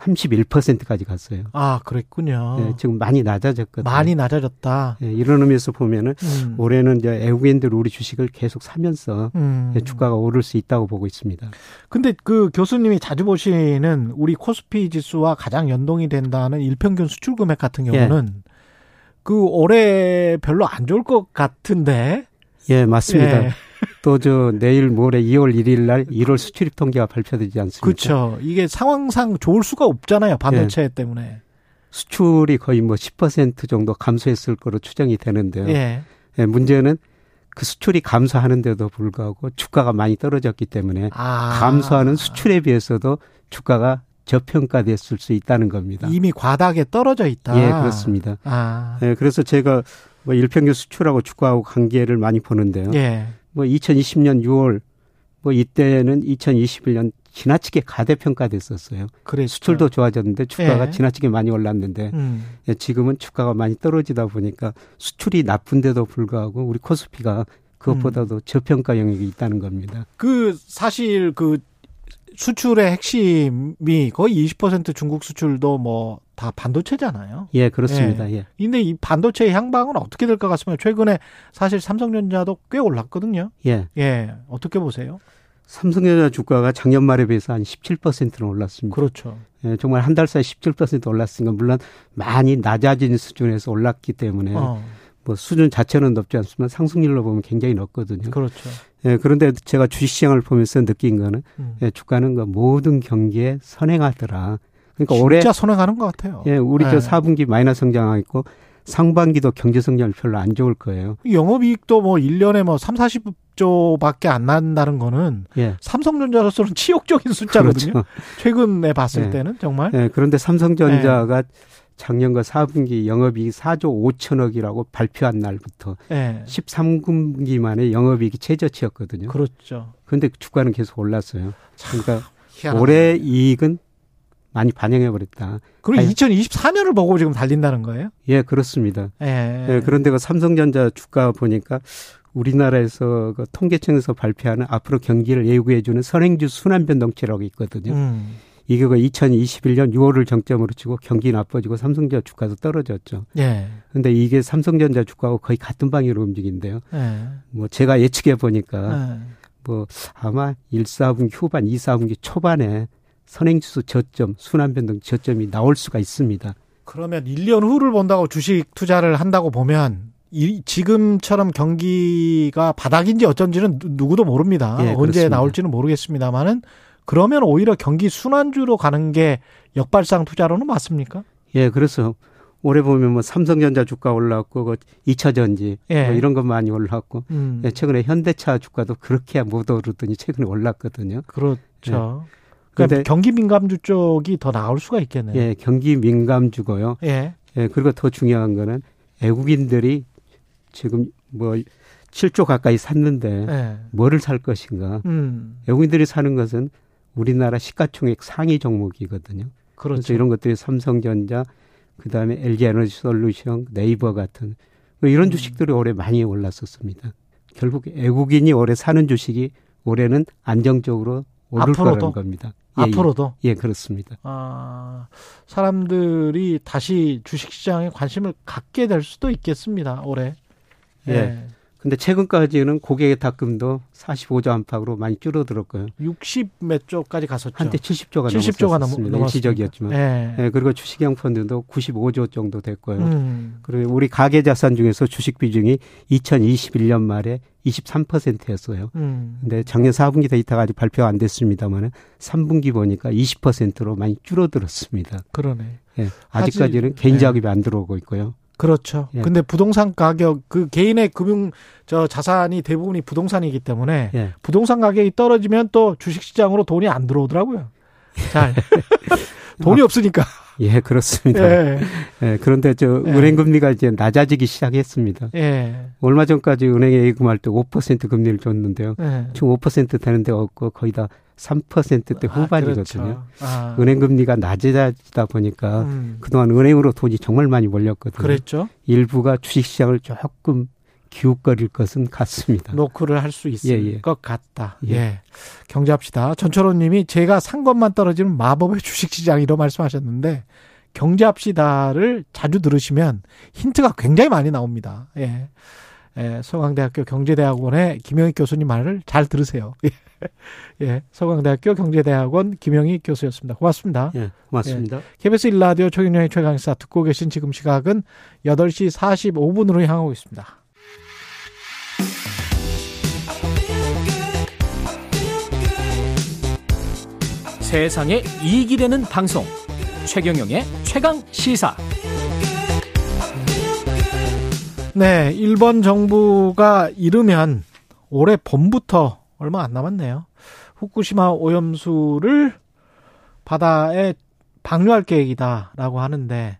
31%까지 0.00 1.04
갔어요. 1.04 1.44
아, 1.52 1.80
그랬군요. 1.84 2.56
예, 2.60 2.72
지금 2.76 2.98
많이 2.98 3.22
낮아졌거든요. 3.22 3.90
많이 3.90 4.14
낮아졌다. 4.14 4.98
예, 5.02 5.12
이런 5.12 5.40
의미에서 5.40 5.72
보면은 5.72 6.14
음. 6.22 6.54
올해는 6.58 6.98
이제 6.98 7.08
외국인들 7.08 7.72
우리 7.72 7.90
주식을 7.90 8.28
계속 8.28 8.62
사면서 8.62 9.30
음. 9.34 9.72
예, 9.76 9.80
주가가 9.80 10.14
오를 10.14 10.42
수 10.42 10.56
있다고 10.56 10.86
보고 10.86 11.06
있습니다. 11.06 11.50
근데 11.88 12.12
그 12.22 12.50
교수님이 12.52 13.00
자주 13.00 13.24
보시는 13.24 14.12
우리 14.16 14.34
코스피 14.34 14.90
지수와 14.90 15.36
가장 15.36 15.70
연동이 15.70 16.08
된다는 16.08 16.60
일평균 16.60 17.06
수출 17.06 17.36
금액 17.36 17.58
같은 17.58 17.84
경우는 17.84 18.42
그 19.22 19.42
올해 19.42 20.36
별로 20.42 20.66
안 20.66 20.86
좋을 20.86 21.02
것 21.02 21.32
같은데. 21.32 22.26
예, 22.68 22.84
맞습니다. 22.84 23.44
예. 23.44 23.50
또 24.04 24.18
저 24.18 24.52
내일 24.54 24.90
모레 24.90 25.22
2월 25.22 25.54
1일 25.54 25.80
날 25.80 26.04
1월 26.04 26.36
수출입 26.36 26.76
통계가 26.76 27.06
발표되지 27.06 27.58
않습니까? 27.58 27.80
그렇죠. 27.80 28.36
이게 28.42 28.68
상황상 28.68 29.38
좋을 29.38 29.62
수가 29.62 29.86
없잖아요. 29.86 30.36
반도체 30.36 30.90
때문에. 30.94 31.40
수출이 31.90 32.58
거의 32.58 32.82
뭐 32.82 32.96
10% 32.96 33.66
정도 33.66 33.94
감소했을 33.94 34.56
거로 34.56 34.78
추정이 34.78 35.16
되는데요. 35.16 35.66
예. 35.70 36.02
예, 36.38 36.44
문제는 36.46 36.98
그 37.48 37.64
수출이 37.64 38.02
감소하는데도 38.02 38.90
불구하고 38.90 39.48
주가가 39.56 39.94
많이 39.94 40.16
떨어졌기 40.16 40.66
때문에 40.66 41.08
아. 41.14 41.56
감소하는 41.58 42.16
수출에 42.16 42.60
비해서도 42.60 43.16
주가가 43.48 44.02
저평가됐을 44.26 45.18
수 45.18 45.32
있다는 45.32 45.70
겁니다. 45.70 46.08
이미 46.10 46.30
과다하게 46.30 46.86
떨어져 46.90 47.26
있다. 47.26 47.56
예, 47.56 47.68
그렇습니다. 47.68 48.36
아. 48.44 48.98
예, 49.00 49.14
그래서 49.14 49.42
제가 49.42 49.82
뭐 50.24 50.34
일평균 50.34 50.74
수출하고 50.74 51.22
주가하고 51.22 51.62
관계를 51.62 52.18
많이 52.18 52.40
보는데요. 52.40 52.90
예. 52.92 53.28
뭐 53.54 53.64
2020년 53.64 54.44
6월 54.44 54.80
뭐 55.40 55.52
이때는 55.52 56.22
2021년 56.22 57.12
지나치게 57.32 57.82
가대평가됐었어요. 57.84 59.08
그래 59.24 59.46
수출도 59.46 59.88
좋아졌는데 59.88 60.46
주가가 60.46 60.86
예. 60.86 60.90
지나치게 60.90 61.28
많이 61.28 61.50
올랐는데 61.50 62.12
음. 62.14 62.44
예, 62.68 62.74
지금은 62.74 63.18
주가가 63.18 63.54
많이 63.54 63.74
떨어지다 63.76 64.26
보니까 64.26 64.72
수출이 64.98 65.42
나쁜데도 65.42 66.04
불구하고 66.04 66.62
우리 66.62 66.78
코스피가 66.78 67.46
그것보다도 67.78 68.40
저평가 68.40 68.98
영역이 68.98 69.26
있다는 69.28 69.58
겁니다. 69.58 70.06
그 70.16 70.56
사실 70.56 71.32
그 71.32 71.58
수출의 72.36 72.90
핵심이 72.90 74.10
거의 74.12 74.46
20% 74.46 74.94
중국 74.94 75.24
수출도 75.24 75.78
뭐 75.78 76.20
다 76.34 76.50
반도체잖아요. 76.56 77.48
예, 77.54 77.68
그렇습니다. 77.68 78.30
예. 78.32 78.46
근데 78.58 78.80
이 78.82 78.94
반도체의 78.94 79.52
향방은 79.52 79.96
어떻게 79.96 80.26
될 80.26 80.36
것 80.36 80.48
같습니다. 80.48 80.82
최근에 80.82 81.18
사실 81.52 81.80
삼성전자도 81.80 82.58
꽤 82.70 82.78
올랐거든요. 82.78 83.50
예. 83.66 83.88
예. 83.98 84.34
어떻게 84.48 84.78
보세요? 84.78 85.18
삼성전자 85.66 86.28
주가가 86.28 86.72
작년 86.72 87.04
말에 87.04 87.26
비해서 87.26 87.52
한 87.52 87.62
17%는 87.62 88.48
올랐습니다. 88.48 88.94
그렇죠. 88.94 89.38
예, 89.64 89.76
정말 89.76 90.02
한 90.02 90.14
달 90.14 90.26
사이 90.26 90.42
17% 90.42 91.06
올랐으니까 91.06 91.52
물론 91.52 91.78
많이 92.12 92.56
낮아진 92.56 93.16
수준에서 93.16 93.70
올랐기 93.70 94.12
때문에 94.12 94.52
어. 94.54 94.82
뭐 95.24 95.34
수준 95.36 95.70
자체는 95.70 96.12
높지 96.12 96.36
않지만 96.36 96.68
상승률로 96.68 97.22
보면 97.22 97.40
굉장히 97.40 97.72
높거든요. 97.74 98.30
그렇죠. 98.30 98.68
예, 99.06 99.16
그런데 99.16 99.52
제가 99.52 99.86
주식시장을 99.86 100.42
보면서 100.42 100.84
느낀 100.84 101.18
거는 101.18 101.42
음. 101.58 101.76
예, 101.80 101.90
주가는 101.90 102.34
그 102.34 102.42
모든 102.42 103.00
경기에 103.00 103.58
선행하더라. 103.62 104.58
그러니까 104.94 105.14
진짜 105.14 105.24
올해 105.24 105.40
선행하는 105.40 105.96
것 105.98 106.06
같아요. 106.06 106.42
예, 106.46 106.56
우리 106.56 106.84
예. 106.84 106.90
저 106.90 106.98
4분기 106.98 107.48
마이너스 107.48 107.80
성장하고 107.80 108.18
있고 108.18 108.44
상반기도 108.84 109.50
경제 109.50 109.80
성장이 109.80 110.12
별로 110.12 110.38
안 110.38 110.54
좋을 110.54 110.74
거예요. 110.74 111.16
영업이익도 111.30 112.02
뭐 112.02 112.16
1년에 112.16 112.62
뭐 112.62 112.76
3, 112.76 112.96
40조밖에 112.96 114.26
안 114.26 114.46
난다는 114.46 114.98
거는 114.98 115.46
예. 115.56 115.76
삼성전자로서는 115.80 116.74
치욕적인 116.76 117.32
숫자거든요. 117.32 117.92
그렇죠. 117.92 118.08
최근에 118.38 118.92
봤을 118.92 119.24
네. 119.24 119.30
때는 119.30 119.58
정말. 119.58 119.90
예, 119.94 120.10
그런데 120.12 120.38
삼성전자가 120.38 121.42
작년과 121.96 122.42
4분기 122.42 123.06
영업이익 123.06 123.52
4조 123.52 124.18
5천억이라고 124.18 124.86
발표한 124.92 125.38
날부터 125.38 125.96
예. 126.10 126.42
13분기 126.46 127.58
만에 127.60 127.92
영업이익이 127.92 128.38
최저치였거든요. 128.38 129.28
그렇죠. 129.28 129.92
그런데 130.04 130.28
주가는 130.38 130.72
계속 130.72 130.98
올랐어요. 130.98 131.54
그러니까 131.90 132.28
희한하네. 132.50 132.82
올해 132.82 133.16
이익은 133.16 133.78
많이 134.54 134.70
반영해 134.72 135.10
버렸다. 135.10 135.60
아니. 135.98 136.14
2024년을 136.14 136.94
보고 136.94 137.18
지금 137.18 137.32
달린다는 137.32 137.82
거예요? 137.82 138.10
예, 138.28 138.42
그렇습니다. 138.42 139.10
예. 139.20 139.66
예, 139.68 139.82
그런데 139.84 140.10
그 140.10 140.18
삼성전자 140.18 140.90
주가 140.90 141.32
보니까 141.32 141.80
우리나라에서 142.32 143.34
그 143.36 143.44
통계청에서 143.52 144.12
발표하는 144.12 144.66
앞으로 144.68 145.00
경기를 145.00 145.46
예고해 145.46 145.82
주는 145.82 146.00
선행주 146.00 146.48
순환 146.48 146.86
변동치라고 146.86 147.42
있거든요. 147.42 147.92
음. 147.92 148.36
이게 148.66 148.86
그 148.86 148.94
2021년 148.94 149.92
6월을 149.92 150.26
정점으로 150.26 150.72
치고 150.72 150.98
경기 151.02 151.32
나빠지고 151.32 151.76
삼성전자 151.76 152.22
주가도 152.22 152.54
떨어졌죠. 152.54 153.26
예. 153.36 153.66
근데 153.92 154.12
이게 154.12 154.40
삼성전자 154.40 155.02
주가하고 155.04 155.38
거의 155.38 155.56
같은 155.56 155.90
방향으로 155.90 156.22
움직인데요. 156.22 156.80
예. 156.94 157.26
뭐 157.50 157.66
제가 157.66 158.00
예측해 158.00 158.36
보니까 158.36 159.18
예. 159.20 159.34
뭐 159.64 159.86
아마 160.14 160.54
1, 160.70 160.84
4분기 160.84 161.30
후반, 161.34 161.66
2, 161.66 161.74
4분기 161.74 162.16
초반에 162.20 162.86
선행지수 163.26 163.84
저점, 163.84 164.34
순환변동 164.38 165.00
저점이 165.00 165.50
나올 165.50 165.76
수가 165.76 165.98
있습니다. 165.98 166.54
그러면 166.84 167.24
1년 167.24 167.62
후를 167.62 167.90
본다고 167.92 168.26
주식 168.26 168.64
투자를 168.74 169.16
한다고 169.16 169.50
보면 169.50 170.12
이, 170.30 170.62
지금처럼 170.64 171.50
경기가 171.52 172.72
바닥인지 172.72 173.24
어쩐지는 173.26 173.78
누- 173.78 173.88
누구도 173.90 174.24
모릅니다. 174.24 174.76
예, 174.80 174.88
언제 174.88 174.96
그렇습니다. 174.96 175.36
나올지는 175.36 175.70
모르겠습니다만은 175.70 176.62
그러면 177.06 177.42
오히려 177.42 177.74
경기 177.74 178.08
순환주로 178.08 178.76
가는 178.76 179.12
게 179.12 179.40
역발상 179.76 180.24
투자로는 180.24 180.66
맞습니까? 180.66 181.22
예, 181.54 181.70
그래서 181.70 182.14
올해 182.62 182.82
보면 182.82 183.12
뭐 183.12 183.22
삼성전자 183.22 183.84
주가 183.84 184.12
올랐고 184.12 184.64
그 184.64 184.76
2차 185.06 185.34
전지 185.34 185.76
예. 185.90 186.06
뭐 186.06 186.14
이런 186.14 186.32
것 186.34 186.42
많이 186.44 186.70
올랐고 186.70 187.24
음. 187.30 187.62
예, 187.64 187.70
최근에 187.70 188.02
현대차 188.02 188.58
주가도 188.58 188.96
그렇게 189.00 189.42
못 189.42 189.70
오르더니 189.70 190.16
최근에 190.16 190.46
올랐거든요. 190.48 191.22
그렇죠. 191.26 192.24
그러니까 192.74 193.02
경기 193.02 193.32
민감주 193.32 193.78
쪽이 193.78 194.38
더 194.38 194.52
나올 194.52 194.80
수가 194.80 195.00
있겠네요. 195.00 195.36
예, 195.36 195.54
경기 195.54 195.96
민감주고요. 195.96 196.96
예. 197.04 197.34
예, 197.56 197.68
그리고 197.68 197.92
더 197.92 198.10
중요한 198.10 198.54
거는 198.54 198.82
외국인들이 199.22 200.04
지금 200.72 201.06
뭐 201.30 201.56
7조 202.10 202.44
가까이 202.44 202.78
샀는데 202.78 203.46
예. 203.48 203.76
뭐를 203.90 204.20
살 204.20 204.38
것인가? 204.38 205.02
음. 205.06 205.58
외국인들이 205.66 206.06
사는 206.06 206.34
것은 206.34 206.70
우리나라 207.14 207.58
시가총액 207.58 208.22
상위 208.22 208.58
종목이거든요. 208.58 209.44
그래서 209.76 210.00
그렇죠. 210.00 210.14
이런 210.14 210.28
것들이 210.28 210.56
삼성전자, 210.56 211.44
그 211.96 212.08
다음에 212.08 212.38
LG 212.40 212.64
에너지 212.66 212.90
솔루션, 212.90 213.66
네이버 213.70 214.14
같은 214.14 214.56
뭐 215.00 215.10
이런 215.10 215.26
음. 215.26 215.30
주식들이 215.30 215.72
올해 215.72 215.92
많이 215.92 216.24
올랐었습니다. 216.24 217.12
결국 217.54 217.84
외국인이 217.86 218.52
올해 218.52 218.74
사는 218.74 219.06
주식이 219.06 219.50
올해는 219.84 220.24
안정적으로 220.42 221.24
오를? 221.50 221.72
거라는 221.72 222.12
겁니다. 222.12 222.52
예, 222.78 222.82
앞으로도 222.82 223.34
예, 223.44 223.50
예, 223.50 223.54
그렇습니다. 223.54 224.16
아, 224.22 225.06
사람들이 225.46 226.60
다시 226.64 227.20
주식 227.24 227.52
시장에 227.52 227.90
관심을 227.90 228.34
갖게 228.44 228.86
될 228.86 229.02
수도 229.02 229.30
있겠습니다. 229.30 230.02
올해. 230.04 230.34
예. 231.08 231.46
근데 231.84 231.96
최근까지는 231.96 232.80
고객의 232.80 233.16
탁금도 233.16 233.82
45조 233.92 234.48
안팎으로 234.48 234.96
많이 234.96 235.16
줄어들었고요. 235.20 235.88
60몇 236.00 236.80
조까지 236.86 237.26
갔었죠. 237.26 237.54
한때 237.58 237.76
70조가 237.76 238.28
70조가 238.28 238.68
넘, 238.70 238.80
넘었습니다. 238.80 239.18
일시적이었지만. 239.18 239.92
예. 239.92 240.34
예, 240.38 240.48
그리고 240.50 240.72
주식형 240.72 241.14
펀드도 241.16 241.66
95조 241.68 242.32
정도 242.32 242.62
됐고요. 242.62 242.96
음. 243.00 243.58
그리고 243.60 243.92
우리 243.92 244.08
가계 244.08 244.40
자산 244.40 244.76
중에서 244.76 245.06
주식 245.06 245.36
비중이 245.36 245.76
2021년 246.10 247.02
말에 247.02 247.40
23%였어요. 247.66 248.90
음. 248.94 249.36
근데 249.42 249.62
작년 249.62 249.92
4분기 249.92 250.30
데이터가 250.30 250.62
아직 250.62 250.74
발표가 250.74 251.06
안 251.06 251.18
됐습니다만은 251.18 251.90
3분기 252.18 252.72
보니까 252.72 253.10
20%로 253.12 253.94
많이 253.94 254.16
줄어들었습니다. 254.22 255.18
그러네. 255.32 255.64
예, 255.98 256.08
아직까지는 256.30 256.92
하지- 256.92 257.02
개인 257.02 257.16
예. 257.16 257.18
자금이 257.18 257.46
안 257.46 257.60
들어오고 257.60 257.98
있고요. 257.98 258.32
그렇죠. 258.56 259.08
예. 259.14 259.20
근데 259.20 259.42
부동산 259.42 259.94
가격 259.94 260.42
그 260.48 260.68
개인의 260.68 261.08
금융 261.08 261.50
저 261.86 262.06
자산이 262.06 262.62
대부분이 262.62 263.02
부동산이기 263.02 263.60
때문에 263.60 264.10
예. 264.14 264.32
부동산 264.42 264.80
가격이 264.80 265.12
떨어지면 265.16 265.70
또 265.72 265.96
주식 265.98 266.22
시장으로 266.22 266.64
돈이 266.64 266.88
안 266.88 267.06
들어오더라고요. 267.06 267.68
잘. 268.32 268.54
돈이 269.62 269.80
없으니까. 269.82 270.24
예, 270.60 270.80
그렇습니다. 270.80 271.42
예. 271.44 271.80
예, 272.22 272.38
그런데 272.40 272.74
저 272.74 273.02
예. 273.06 273.10
은행 273.10 273.34
금리가 273.36 273.70
이제 273.70 273.90
낮아지기 273.90 274.46
시작했습니다. 274.46 275.30
예. 275.34 275.86
얼마 276.00 276.24
전까지 276.24 276.68
은행에 276.68 276.94
예금할 277.06 277.38
때 277.38 277.50
5% 277.50 278.08
금리를 278.08 278.38
줬는데요. 278.38 278.94
예. 279.00 279.26
지금 279.32 279.54
5% 279.56 280.00
되는 280.00 280.22
데 280.22 280.32
없고 280.32 280.70
거의 280.70 280.92
다 280.92 281.08
3%대 281.36 282.28
아, 282.28 282.32
후반이거든요. 282.32 282.84
그렇죠. 282.84 283.24
아. 283.40 283.76
은행 283.78 283.98
금리가 283.98 284.36
낮아지다 284.36 285.26
보니까 285.26 285.82
음. 285.82 286.18
그동안 286.20 286.50
은행으로 286.50 286.92
돈이 286.92 287.18
정말 287.18 287.48
많이 287.48 287.66
몰렸거든요. 287.66 288.22
그랬죠. 288.22 288.68
일부가 288.86 289.36
주식 289.36 289.64
시장을 289.66 290.00
조금 290.00 290.68
기웃거릴 291.10 291.68
것은 291.68 292.08
같습니다. 292.10 292.72
노크를 292.72 293.22
할 293.22 293.30
수 293.30 293.48
있을 293.48 293.70
예, 293.70 293.94
예. 293.94 294.00
것 294.00 294.20
같다. 294.20 294.78
예. 294.88 294.94
예. 294.94 295.20
경제합시다. 295.68 296.34
전철호 296.34 296.72
님이 296.74 297.04
제가 297.04 297.40
산 297.40 297.62
것만 297.64 297.94
떨어지는 297.94 298.36
마법의 298.36 298.80
주식 298.80 299.12
시장 299.12 299.40
이런 299.40 299.58
말씀하셨는데 299.58 300.44
경제합시다를 300.92 302.24
자주 302.32 302.60
들으시면 302.60 303.22
힌트가 303.52 303.94
굉장히 303.98 304.28
많이 304.30 304.50
나옵니다. 304.50 305.08
예. 305.16 305.48
예, 306.18 306.40
서강대학교 306.42 307.04
경제대학원의 307.04 307.98
김영희 307.98 308.32
교수님 308.32 308.66
말을 308.66 309.02
잘 309.06 309.26
들으세요. 309.26 309.74
예. 309.84 309.90
예. 310.86 311.02
서강대학교 311.10 311.74
경제대학원 311.74 312.56
김영희 312.58 313.00
교수였습니다. 313.02 313.56
고맙습니다. 313.56 314.12
예, 314.14 314.30
고맙습니다. 314.48 315.00
KBS 315.18 315.50
1라디오 315.50 315.92
최경영의 315.92 316.28
최강사 316.28 316.74
듣고 316.74 317.02
계신 317.02 317.30
지금 317.30 317.52
시각은 317.52 318.02
8시 318.46 318.90
45분으로 318.96 319.84
향하고 319.86 320.12
있습니다. 320.12 320.44
세상에 327.60 328.22
이익이 328.44 328.76
되는 328.76 329.02
방송 329.02 329.44
최경영의 330.06 330.62
최강 330.84 331.20
시사 331.32 331.76
네, 334.96 335.32
일본 335.34 335.82
정부가 335.82 336.88
이르면 336.90 337.64
올해 338.10 338.36
봄부터 338.36 339.18
얼마 339.38 339.64
안 339.64 339.72
남았네요. 339.72 340.26
후쿠시마 340.76 341.30
오염수를 341.30 342.54
바다에 343.44 344.14
방류할 344.62 345.02
계획이다라고 345.02 345.98
하는데 345.98 346.58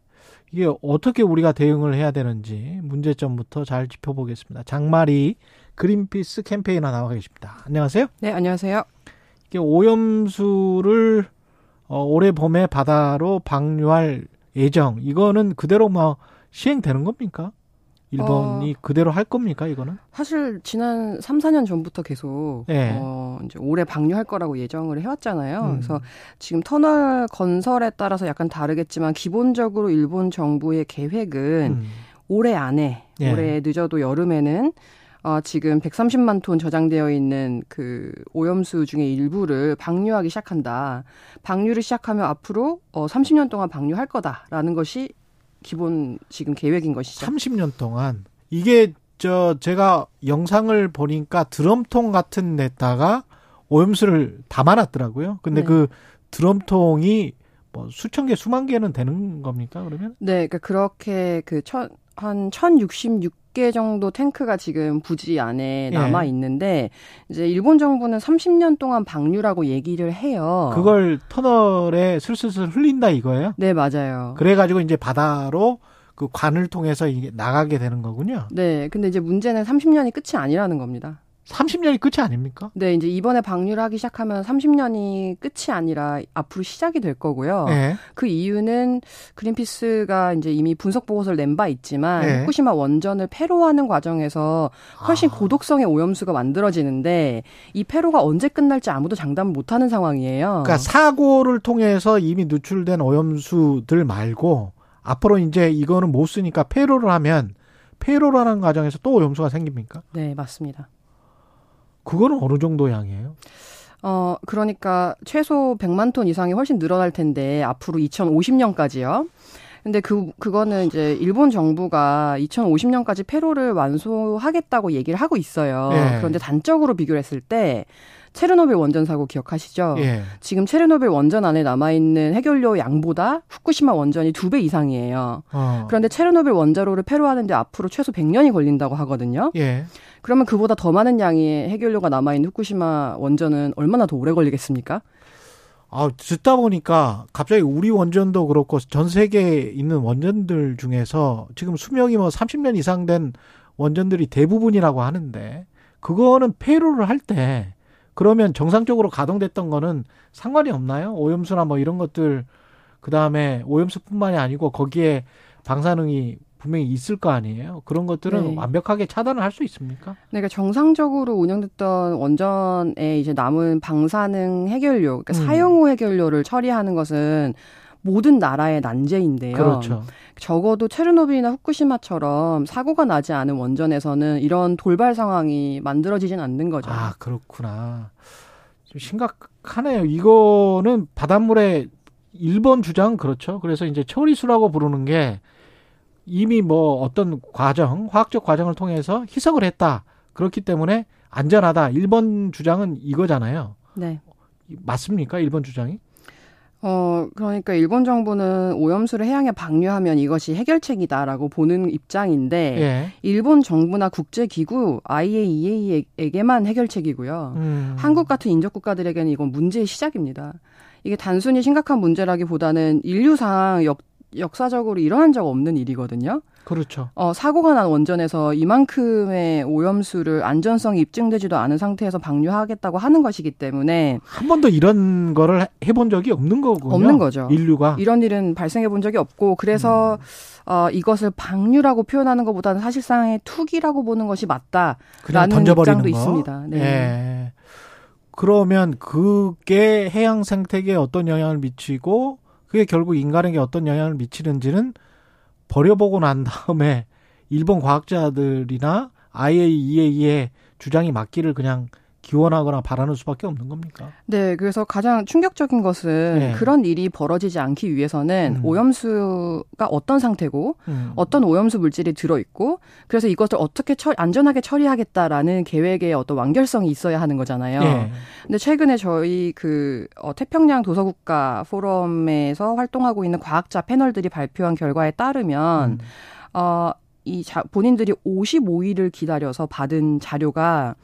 이게 0.51 0.69
어떻게 0.83 1.23
우리가 1.23 1.53
대응을 1.53 1.95
해야 1.95 2.11
되는지 2.11 2.81
문제점부터 2.83 3.65
잘 3.65 3.87
짚어보겠습니다. 3.87 4.65
장마리 4.65 5.37
그린피스 5.77 6.43
캠페인너 6.43 6.91
나와 6.91 7.11
계십니다. 7.11 7.59
안녕하세요. 7.67 8.07
네, 8.19 8.33
안녕하세요. 8.33 8.83
이게 9.47 9.59
오염수를 9.59 11.27
어, 11.87 12.03
올해 12.03 12.33
봄에 12.33 12.67
바다로 12.67 13.41
방류할 13.45 14.27
예정 14.57 14.99
이거는 15.01 15.55
그대로 15.55 15.89
뭐 15.89 16.17
시행되는 16.51 17.05
겁니까? 17.05 17.53
일본이 18.11 18.75
그대로 18.81 19.11
할 19.11 19.25
겁니까 19.25 19.67
이거는? 19.67 19.99
사실 20.13 20.61
지난 20.63 21.21
3, 21.21 21.39
4년 21.39 21.67
전부터 21.67 22.03
계속 22.03 22.65
예. 22.69 22.93
어, 22.95 23.39
이제 23.45 23.59
올해 23.61 23.85
방류할 23.85 24.25
거라고 24.25 24.59
예정을 24.59 25.01
해왔잖아요. 25.01 25.61
음. 25.61 25.71
그래서 25.73 26.01
지금 26.39 26.63
터널 26.63 27.27
건설에 27.33 27.91
따라서 27.97 28.27
약간 28.27 28.49
다르겠지만 28.49 29.15
기본적으로 29.15 29.91
일본 29.91 30.31
정부의 30.31 30.85
계획은 30.87 31.79
음. 31.81 31.87
올해 32.29 32.55
안에 32.55 33.05
예. 33.21 33.33
올해 33.33 33.61
늦어도 33.65 34.01
여름에는 34.01 34.73
어, 35.25 35.41
지금 35.41 35.81
130만 35.81 36.43
톤 36.43 36.59
저장되어 36.59 37.11
있는 37.11 37.63
그 37.69 38.13
오염수 38.35 38.85
중에 38.85 39.07
일부를 39.07 39.75
방류하기 39.75 40.29
시작한다. 40.29 41.05
방류를 41.43 41.83
시작하면 41.83 42.27
앞으로 42.27 42.81
어, 42.93 43.07
30년 43.07 43.49
동안 43.49 43.71
방류할 43.71 44.07
거다라는 44.07 44.75
것이 44.75 45.15
기본 45.65 46.19
지금 46.29 46.55
계획인 46.55 46.93
것이죠. 46.93 47.27
30년 47.27 47.77
동안 47.77 48.25
이게 48.51 48.93
저 49.19 49.57
제가 49.59 50.07
영상을 50.25 50.89
보니까 50.89 51.45
드럼통 51.45 52.13
같은 52.13 52.55
데다가 52.55 53.25
오염수를 53.69 54.43
담아놨더라고요. 54.49 55.41
근데 55.43 55.63
네. 55.63 55.67
그 55.67 55.89
드럼통이 56.31 57.33
뭐 57.73 57.89
수천 57.91 58.27
개, 58.27 58.37
수만 58.37 58.67
개는 58.67 58.93
되는 58.93 59.43
겁니까 59.43 59.83
그러면? 59.83 60.15
네, 60.19 60.47
그러니까 60.47 60.59
그렇게 60.59 61.43
그 61.45 61.63
천, 61.63 61.89
한 62.17 62.51
1066개 63.55 63.73
정도 63.73 64.11
탱크가 64.11 64.57
지금 64.57 65.01
부지 65.01 65.41
안에 65.41 65.91
예. 65.93 65.97
남아 65.97 66.25
있는데 66.25 66.91
이제 67.29 67.49
일본 67.49 67.79
정부는 67.79 68.19
30년 68.19 68.79
동안 68.79 69.05
방류라고 69.05 69.67
얘기를 69.67 70.13
해요. 70.13 70.71
그걸 70.75 71.19
터널에 71.29 72.19
슬슬슬 72.19 72.69
흘린다 72.69 73.11
이거예요? 73.11 73.55
네, 73.57 73.73
맞아요. 73.73 74.35
그래 74.37 74.55
가지고 74.55 74.81
이제 74.81 74.97
바다로 74.97 75.79
그 76.15 76.29
관을 76.33 76.67
통해서 76.67 77.09
이게 77.09 77.31
나가게 77.33 77.79
되는 77.79 78.03
거군요. 78.03 78.47
네, 78.51 78.89
근데 78.89 79.09
이제 79.09 79.21
문제는 79.21 79.65
30년이 79.65 80.13
끝이 80.13 80.41
아니라는 80.41 80.79
겁니다. 80.79 81.21
30년이 81.49 82.01
끝이 82.01 82.25
아닙니까? 82.25 82.71
네, 82.75 82.95
이제 82.95 83.07
이번에 83.07 83.41
방류를 83.41 83.83
하기 83.85 83.97
시작하면 83.99 84.43
30년이 84.43 85.39
끝이 85.41 85.75
아니라 85.75 86.21
앞으로 86.33 86.63
시작이 86.63 87.01
될 87.01 87.15
거고요. 87.15 87.67
예. 87.69 87.97
그 88.15 88.27
이유는 88.27 89.03
그린피스가 89.35 90.33
이제 90.35 90.53
이미 90.53 90.75
분석 90.75 91.07
보고서를 91.07 91.37
낸 91.37 91.55
바 91.57 91.69
있지만 91.69 92.23
네. 92.27 92.41
후쿠시마 92.41 92.73
원전을 92.73 93.29
폐로하는 93.31 93.87
과정에서 93.87 94.71
훨씬 95.07 95.31
아. 95.31 95.35
고독성의 95.35 95.85
오염수가 95.87 96.33
만들어지는데 96.33 97.45
이 97.75 97.85
폐로가 97.85 98.25
언제 98.25 98.49
끝날지 98.49 98.91
아무도 98.91 99.15
장담을 99.15 99.53
못 99.53 99.71
하는 99.71 99.89
상황이에요. 99.89 100.65
그러니까 100.65 100.79
사고를 100.79 101.61
통해서 101.61 102.19
이미 102.19 102.47
누출된 102.47 103.01
오염수들 103.01 104.05
말고 104.05 104.73
앞으로 105.03 105.39
이제 105.39 105.71
이거는 105.71 106.11
못 106.11 106.27
쓰니까 106.27 106.65
폐로를 106.65 107.11
하면 107.11 107.55
폐로라는 108.01 108.61
과정에서 108.61 108.99
또 109.03 109.13
오염수가 109.15 109.51
생깁니까? 109.51 110.03
네, 110.13 110.35
맞습니다. 110.35 110.89
그거는 112.05 112.39
어느 112.41 112.59
정도 112.59 112.91
양이에요? 112.91 113.35
어, 114.03 114.37
그러니까 114.47 115.15
최소 115.25 115.77
100만 115.79 116.13
톤 116.13 116.29
이상이 116.29 116.53
훨씬 116.53 116.79
늘어날 116.79 117.11
텐데 117.11 117.63
앞으로 117.63 117.99
2050년까지요. 117.99 119.29
근데 119.83 120.01
그 120.01 120.31
그거는 120.39 120.87
이제 120.87 121.13
일본 121.21 121.51
정부가 121.51 122.37
2050년까지 122.39 123.27
폐로를 123.27 123.73
완수하겠다고 123.73 124.93
얘기를 124.93 125.21
하고 125.21 125.37
있어요. 125.37 125.91
예. 125.93 126.17
그런데 126.19 126.39
단적으로 126.39 126.95
비교를 126.95 127.19
했을 127.19 127.41
때 127.41 127.85
체르노빌 128.35 128.75
원전 128.75 129.05
사고 129.07 129.25
기억하시죠? 129.27 129.95
예. 129.99 130.23
지금 130.41 130.67
체르노빌 130.67 131.09
원전 131.09 131.45
안에 131.45 131.63
남아 131.63 131.93
있는 131.93 132.35
해결료 132.35 132.77
양보다 132.79 133.43
후쿠시마 133.49 133.93
원전이 133.95 134.33
두 134.33 134.51
배 134.51 134.61
이상이에요. 134.61 135.43
어. 135.53 135.85
그런데 135.89 136.09
체르노빌 136.09 136.53
원자로를 136.53 137.03
폐로하는데 137.05 137.55
앞으로 137.55 137.89
최소 137.89 138.13
100년이 138.13 138.53
걸린다고 138.53 138.95
하거든요. 138.97 139.51
예. 139.57 139.87
그러면 140.21 140.45
그보다 140.47 140.75
더 140.75 140.93
많은 140.93 141.21
양의 141.21 141.71
해결료가 141.71 142.09
남아 142.11 142.35
있는 142.35 142.49
후쿠시마 142.49 143.17
원전은 143.19 143.73
얼마나 143.77 144.05
더 144.07 144.17
오래 144.17 144.33
걸리겠습니까? 144.33 145.01
아, 145.91 146.11
듣다 146.17 146.57
보니까 146.57 147.27
갑자기 147.33 147.63
우리 147.63 147.89
원전도 147.91 148.49
그렇고 148.49 148.81
전 148.81 149.09
세계에 149.09 149.61
있는 149.75 149.99
원전들 149.99 150.77
중에서 150.77 151.47
지금 151.55 151.77
수명이 151.77 152.17
뭐 152.17 152.29
30년 152.31 152.77
이상 152.77 153.07
된 153.07 153.33
원전들이 153.77 154.27
대부분이라고 154.27 155.03
하는데 155.03 155.67
그거는 156.01 156.53
폐로를 156.59 157.09
할 157.09 157.19
때 157.21 157.75
그러면 158.15 158.55
정상적으로 158.55 159.11
가동됐던 159.11 159.71
거는 159.71 160.05
상관이 160.33 160.71
없나요? 160.71 161.15
오염수나 161.15 161.65
뭐 161.65 161.79
이런 161.79 161.99
것들 161.99 162.45
그 163.01 163.11
다음에 163.11 163.63
오염수뿐만이 163.67 164.37
아니고 164.37 164.71
거기에 164.71 165.25
방사능이 165.65 166.39
분명히 166.59 166.87
있을 166.87 167.17
거 167.17 167.31
아니에요. 167.31 167.83
그런 167.85 168.07
것들은 168.07 168.43
네. 168.43 168.55
완벽하게 168.57 169.05
차단을 169.05 169.43
할 169.43 169.53
수 169.53 169.63
있습니까? 169.65 170.17
그러니까 170.31 170.49
정상적으로 170.49 171.35
운영됐던 171.35 172.15
원전에 172.15 173.21
이제 173.21 173.35
남은 173.35 173.81
방사능 173.81 174.69
해결료, 174.69 175.23
그러니까 175.23 175.35
음. 175.35 175.47
사용 175.47 175.73
후 175.75 175.89
해결료를 175.89 176.43
처리하는 176.43 176.95
것은 176.95 177.53
모든 178.05 178.39
나라의 178.39 178.83
난제인데요. 178.83 179.57
그렇죠. 179.57 180.05
적어도 180.39 180.89
체르노빌이나 180.89 181.53
후쿠시마처럼 181.53 182.67
사고가 182.67 183.07
나지 183.07 183.33
않은 183.33 183.57
원전에서는 183.57 184.41
이런 184.41 184.77
돌발 184.77 185.15
상황이 185.15 185.81
만들어지진 185.83 186.39
않는 186.39 186.69
거죠. 186.69 186.91
아, 186.91 187.15
그렇구나. 187.19 188.11
좀 188.85 188.99
심각하네요. 188.99 190.05
이거는 190.05 191.07
바닷물에 191.15 191.87
일본 192.35 192.83
주장 192.83 193.17
그렇죠. 193.17 193.59
그래서 193.61 193.87
이제 193.87 194.05
처리수라고 194.07 194.71
부르는 194.71 195.07
게 195.07 195.41
이미 196.27 196.61
뭐 196.61 197.01
어떤 197.01 197.41
과정, 197.55 198.09
화학적 198.11 198.45
과정을 198.45 198.75
통해서 198.75 199.25
희석을 199.35 199.65
했다. 199.65 200.05
그렇기 200.35 200.61
때문에 200.61 201.07
안전하다. 201.31 201.91
일본 201.91 202.53
주장은 202.53 202.99
이거잖아요. 203.01 203.77
네. 203.95 204.21
맞습니까? 204.67 205.39
일본 205.39 205.63
주장이? 205.63 206.01
어, 206.87 207.29
그러니까 207.35 207.73
일본 207.73 208.05
정부는 208.05 208.75
오염수를 208.75 209.25
해양에 209.25 209.53
방류하면 209.53 210.19
이것이 210.19 210.55
해결책이다라고 210.55 211.49
보는 211.49 211.91
입장인데 211.91 212.77
예. 212.79 213.13
일본 213.23 213.63
정부나 213.63 214.11
국제 214.11 214.47
기구 214.47 215.01
IAEA에게만 215.05 216.67
해결책이고요. 216.67 217.55
음. 217.57 217.95
한국 217.97 218.29
같은 218.29 218.51
인접 218.51 218.75
국가들에게는 218.75 219.33
이건 219.33 219.51
문제의 219.51 219.87
시작입니다. 219.87 220.53
이게 221.05 221.17
단순히 221.17 221.63
심각한 221.63 222.01
문제라기보다는 222.01 223.01
인류상 223.03 223.83
역, 223.87 223.99
역사적으로 224.37 225.01
일어난 225.01 225.33
적 225.33 225.47
없는 225.47 225.77
일이거든요. 225.77 226.43
그렇죠. 226.65 227.11
어, 227.15 227.33
사고가 227.35 227.75
난 227.75 227.87
원전에서 227.89 228.55
이만큼의 228.55 229.65
오염수를 229.65 230.43
안전성이 230.43 231.01
입증되지도 231.01 231.57
않은 231.57 231.77
상태에서 231.77 232.19
방류하겠다고 232.19 232.97
하는 232.97 233.23
것이기 233.23 233.51
때문에 233.51 234.19
한 234.25 234.49
번도 234.49 234.69
이런 234.71 235.35
거를 235.35 235.67
해본 235.85 236.09
적이 236.09 236.33
없는 236.33 236.63
거군요. 236.63 236.95
없는 236.95 237.19
거죠. 237.19 237.49
인류가. 237.51 237.97
이런 237.99 238.23
일은 238.23 238.55
발생해 238.55 238.89
본 238.89 239.03
적이 239.03 239.19
없고 239.19 239.57
그래서 239.57 240.19
어, 240.65 240.89
이것을 240.91 241.31
방류라고 241.37 242.05
표현하는 242.05 242.45
것보다는 242.45 242.81
사실상의 242.81 243.41
투기라고 243.45 244.03
보는 244.03 244.27
것이 244.27 244.47
맞다라는 244.47 245.67
입장도 245.67 246.03
거. 246.03 246.09
있습니다. 246.09 246.65
네. 246.69 246.79
예. 246.81 247.53
그러면 248.31 248.95
그게 248.99 250.09
해양 250.11 250.43
생태계에 250.43 250.97
어떤 250.97 251.29
영향을 251.29 251.59
미치고 251.59 252.39
그게 252.75 252.85
결국 252.87 253.15
인간에게 253.15 253.57
어떤 253.59 253.87
영향을 253.87 254.15
미치는지는 254.15 254.95
버려보고 255.69 256.19
난 256.19 256.43
다음에 256.43 257.07
일본 257.49 257.79
과학자들이나 257.79 259.13
IAEA의 259.31 260.51
주장이 260.81 261.13
맞기를 261.13 261.55
그냥 261.55 261.87
기원하거나 262.25 262.81
바라는 262.81 263.15
수밖에 263.15 263.47
없는 263.47 263.69
겁니까? 263.69 264.11
네, 264.25 264.57
그래서 264.57 264.85
가장 264.85 265.27
충격적인 265.27 265.83
것은 265.83 266.39
네. 266.39 266.53
그런 266.53 266.85
일이 266.85 267.11
벌어지지 267.11 267.59
않기 267.59 267.95
위해서는 267.95 268.57
음. 268.61 268.65
오염수가 268.65 269.87
어떤 269.87 270.19
상태고 270.19 270.77
음. 270.89 271.13
어떤 271.17 271.45
오염수 271.45 271.79
물질이 271.79 272.15
들어 272.15 272.39
있고 272.39 272.81
그래서 273.09 273.29
이것을 273.29 273.59
어떻게 273.61 273.95
처, 273.95 274.15
안전하게 274.17 274.63
처리하겠다라는 274.63 275.65
계획의 275.65 276.15
어떤 276.15 276.39
완결성이 276.39 276.89
있어야 276.89 277.21
하는 277.21 277.37
거잖아요. 277.37 277.83
예. 277.83 278.11
근데 278.43 278.57
최근에 278.59 278.97
저희 278.97 279.53
그 279.55 280.09
어, 280.17 280.35
태평양 280.35 280.83
도서국가 280.83 281.65
포럼에서 281.69 282.75
활동하고 282.75 283.25
있는 283.25 283.39
과학자 283.39 283.83
패널들이 283.83 284.31
발표한 284.31 284.75
결과에 284.75 285.11
따르면 285.11 285.91
음. 285.91 285.99
어, 286.55 286.93
이 287.25 287.43
자, 287.43 287.63
본인들이 287.71 288.13
55일을 288.27 289.13
기다려서 289.13 289.67
받은 289.67 290.21
자료가 290.21 290.95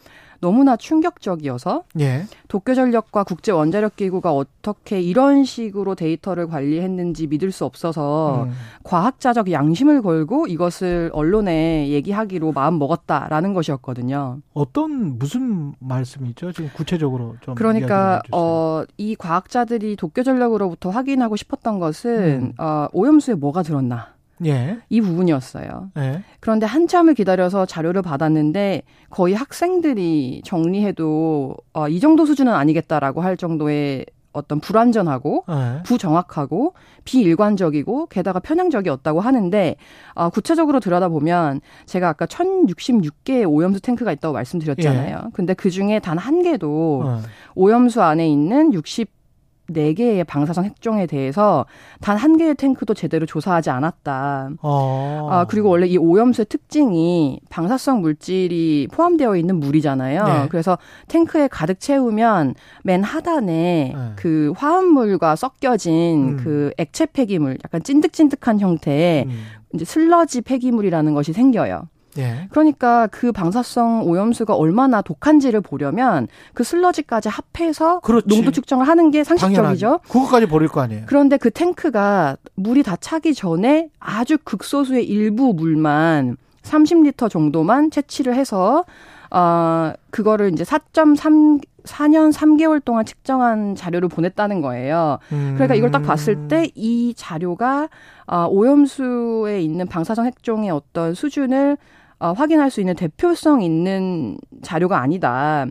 너무나 0.40 0.76
충격적이어서 0.76 1.84
예. 2.00 2.24
도쿄전력과 2.48 3.24
국제 3.24 3.52
원자력 3.52 3.96
기구가 3.96 4.32
어떻게 4.32 5.00
이런 5.00 5.44
식으로 5.44 5.94
데이터를 5.94 6.48
관리했는지 6.48 7.26
믿을 7.26 7.52
수 7.52 7.64
없어서 7.64 8.44
음. 8.44 8.52
과학자적 8.82 9.52
양심을 9.52 10.02
걸고 10.02 10.46
이것을 10.46 11.10
언론에 11.12 11.88
얘기하기로 11.88 12.52
마음 12.52 12.78
먹었다라는 12.78 13.54
것이었거든요. 13.54 14.38
어떤 14.54 15.18
무슨 15.18 15.74
말씀이죠? 15.78 16.52
지금 16.52 16.70
구체적으로 16.74 17.36
좀 17.42 17.54
그러니까. 17.54 18.22
어, 18.32 18.82
이 18.96 19.14
과학자들이 19.14 19.96
도쿄전력으로부터 19.96 20.90
확인하고 20.90 21.36
싶었던 21.36 21.78
것은 21.78 22.42
음. 22.42 22.52
어, 22.58 22.86
오염수에 22.92 23.34
뭐가 23.34 23.62
들었나 23.62 24.14
예. 24.46 24.78
이 24.88 25.00
부분이었어요. 25.00 25.90
예. 25.98 26.22
그런데 26.40 26.66
한참을 26.66 27.14
기다려서 27.14 27.66
자료를 27.66 28.02
받았는데 28.02 28.82
거의 29.10 29.34
학생들이 29.34 30.42
정리해도 30.44 31.56
어, 31.72 31.88
이 31.88 32.00
정도 32.00 32.24
수준은 32.26 32.52
아니겠다라고 32.52 33.20
할 33.22 33.36
정도의 33.36 34.06
어떤 34.32 34.60
불완전하고 34.60 35.44
예. 35.48 35.82
부정확하고 35.84 36.74
비일관적이고 37.04 38.06
게다가 38.06 38.38
편향적이었다고 38.38 39.20
하는데 39.20 39.76
어, 40.14 40.30
구체적으로 40.30 40.78
들여다보면 40.78 41.60
제가 41.86 42.08
아까 42.08 42.26
1066개의 42.26 43.50
오염수 43.50 43.80
탱크가 43.80 44.12
있다고 44.12 44.32
말씀드렸잖아요. 44.34 45.30
근데 45.32 45.54
그 45.54 45.70
중에 45.70 45.98
단 45.98 46.16
한 46.20 46.42
개도 46.42 47.02
어. 47.04 47.20
오염수 47.56 48.02
안에 48.02 48.28
있는 48.28 48.72
60 48.72 49.10
14개의 49.74 50.26
방사성 50.26 50.64
핵종에 50.64 51.06
대해서 51.06 51.66
단 52.00 52.20
한 52.20 52.36
개의 52.36 52.54
탱크도 52.54 52.92
제대로 52.92 53.24
조사하지 53.24 53.70
않았다. 53.70 54.50
어. 54.60 55.28
아, 55.30 55.44
그리고 55.46 55.70
원래 55.70 55.86
이 55.86 55.96
오염수의 55.96 56.46
특징이 56.46 57.40
방사성 57.48 58.02
물질이 58.02 58.88
포함되어 58.92 59.36
있는 59.36 59.58
물이잖아요. 59.58 60.24
네. 60.24 60.48
그래서 60.50 60.76
탱크에 61.08 61.48
가득 61.48 61.80
채우면 61.80 62.54
맨 62.84 63.02
하단에 63.02 63.94
네. 63.96 64.12
그 64.16 64.52
화합물과 64.56 65.34
섞여진 65.36 65.92
음. 65.94 66.36
그 66.44 66.72
액체 66.76 67.06
폐기물, 67.06 67.56
약간 67.64 67.82
찐득찐득한 67.82 68.60
형태의 68.60 69.24
음. 69.24 69.42
이제 69.74 69.84
슬러지 69.86 70.42
폐기물이라는 70.42 71.14
것이 71.14 71.32
생겨요. 71.32 71.88
예. 72.18 72.48
그러니까 72.50 73.06
그 73.08 73.32
방사성 73.32 74.02
오염수가 74.04 74.54
얼마나 74.54 75.00
독한지를 75.02 75.60
보려면 75.60 76.26
그 76.54 76.64
슬러지까지 76.64 77.28
합해서 77.28 78.00
그렇지. 78.00 78.26
농도 78.28 78.50
측정을 78.50 78.88
하는 78.88 79.10
게 79.10 79.22
상식적이죠. 79.24 80.00
그거까지 80.08 80.46
버릴 80.46 80.68
거 80.68 80.80
아니에요. 80.80 81.04
그런데 81.06 81.36
그 81.36 81.50
탱크가 81.50 82.36
물이 82.56 82.82
다 82.82 82.96
차기 82.96 83.34
전에 83.34 83.88
아주 83.98 84.38
극소수의 84.42 85.04
일부 85.06 85.52
물만 85.54 86.36
30리터 86.62 87.30
정도만 87.30 87.90
채취를 87.90 88.34
해서 88.34 88.84
어 89.30 89.92
그거를 90.10 90.52
이제 90.52 90.64
4.3 90.64 91.60
4년 91.84 92.30
3개월 92.30 92.84
동안 92.84 93.06
측정한 93.06 93.74
자료를 93.74 94.10
보냈다는 94.10 94.60
거예요. 94.60 95.18
그러니까 95.30 95.74
이걸 95.74 95.90
딱 95.90 96.02
봤을 96.02 96.46
때 96.48 96.68
이 96.74 97.14
자료가 97.16 97.88
어, 98.26 98.46
오염수에 98.50 99.62
있는 99.62 99.86
방사성 99.86 100.26
핵종의 100.26 100.70
어떤 100.70 101.14
수준을 101.14 101.78
어, 102.20 102.32
확인할 102.32 102.70
수 102.70 102.80
있는 102.80 102.94
대표성 102.94 103.62
있는 103.62 104.38
자료가 104.62 105.00
아니다. 105.00 105.66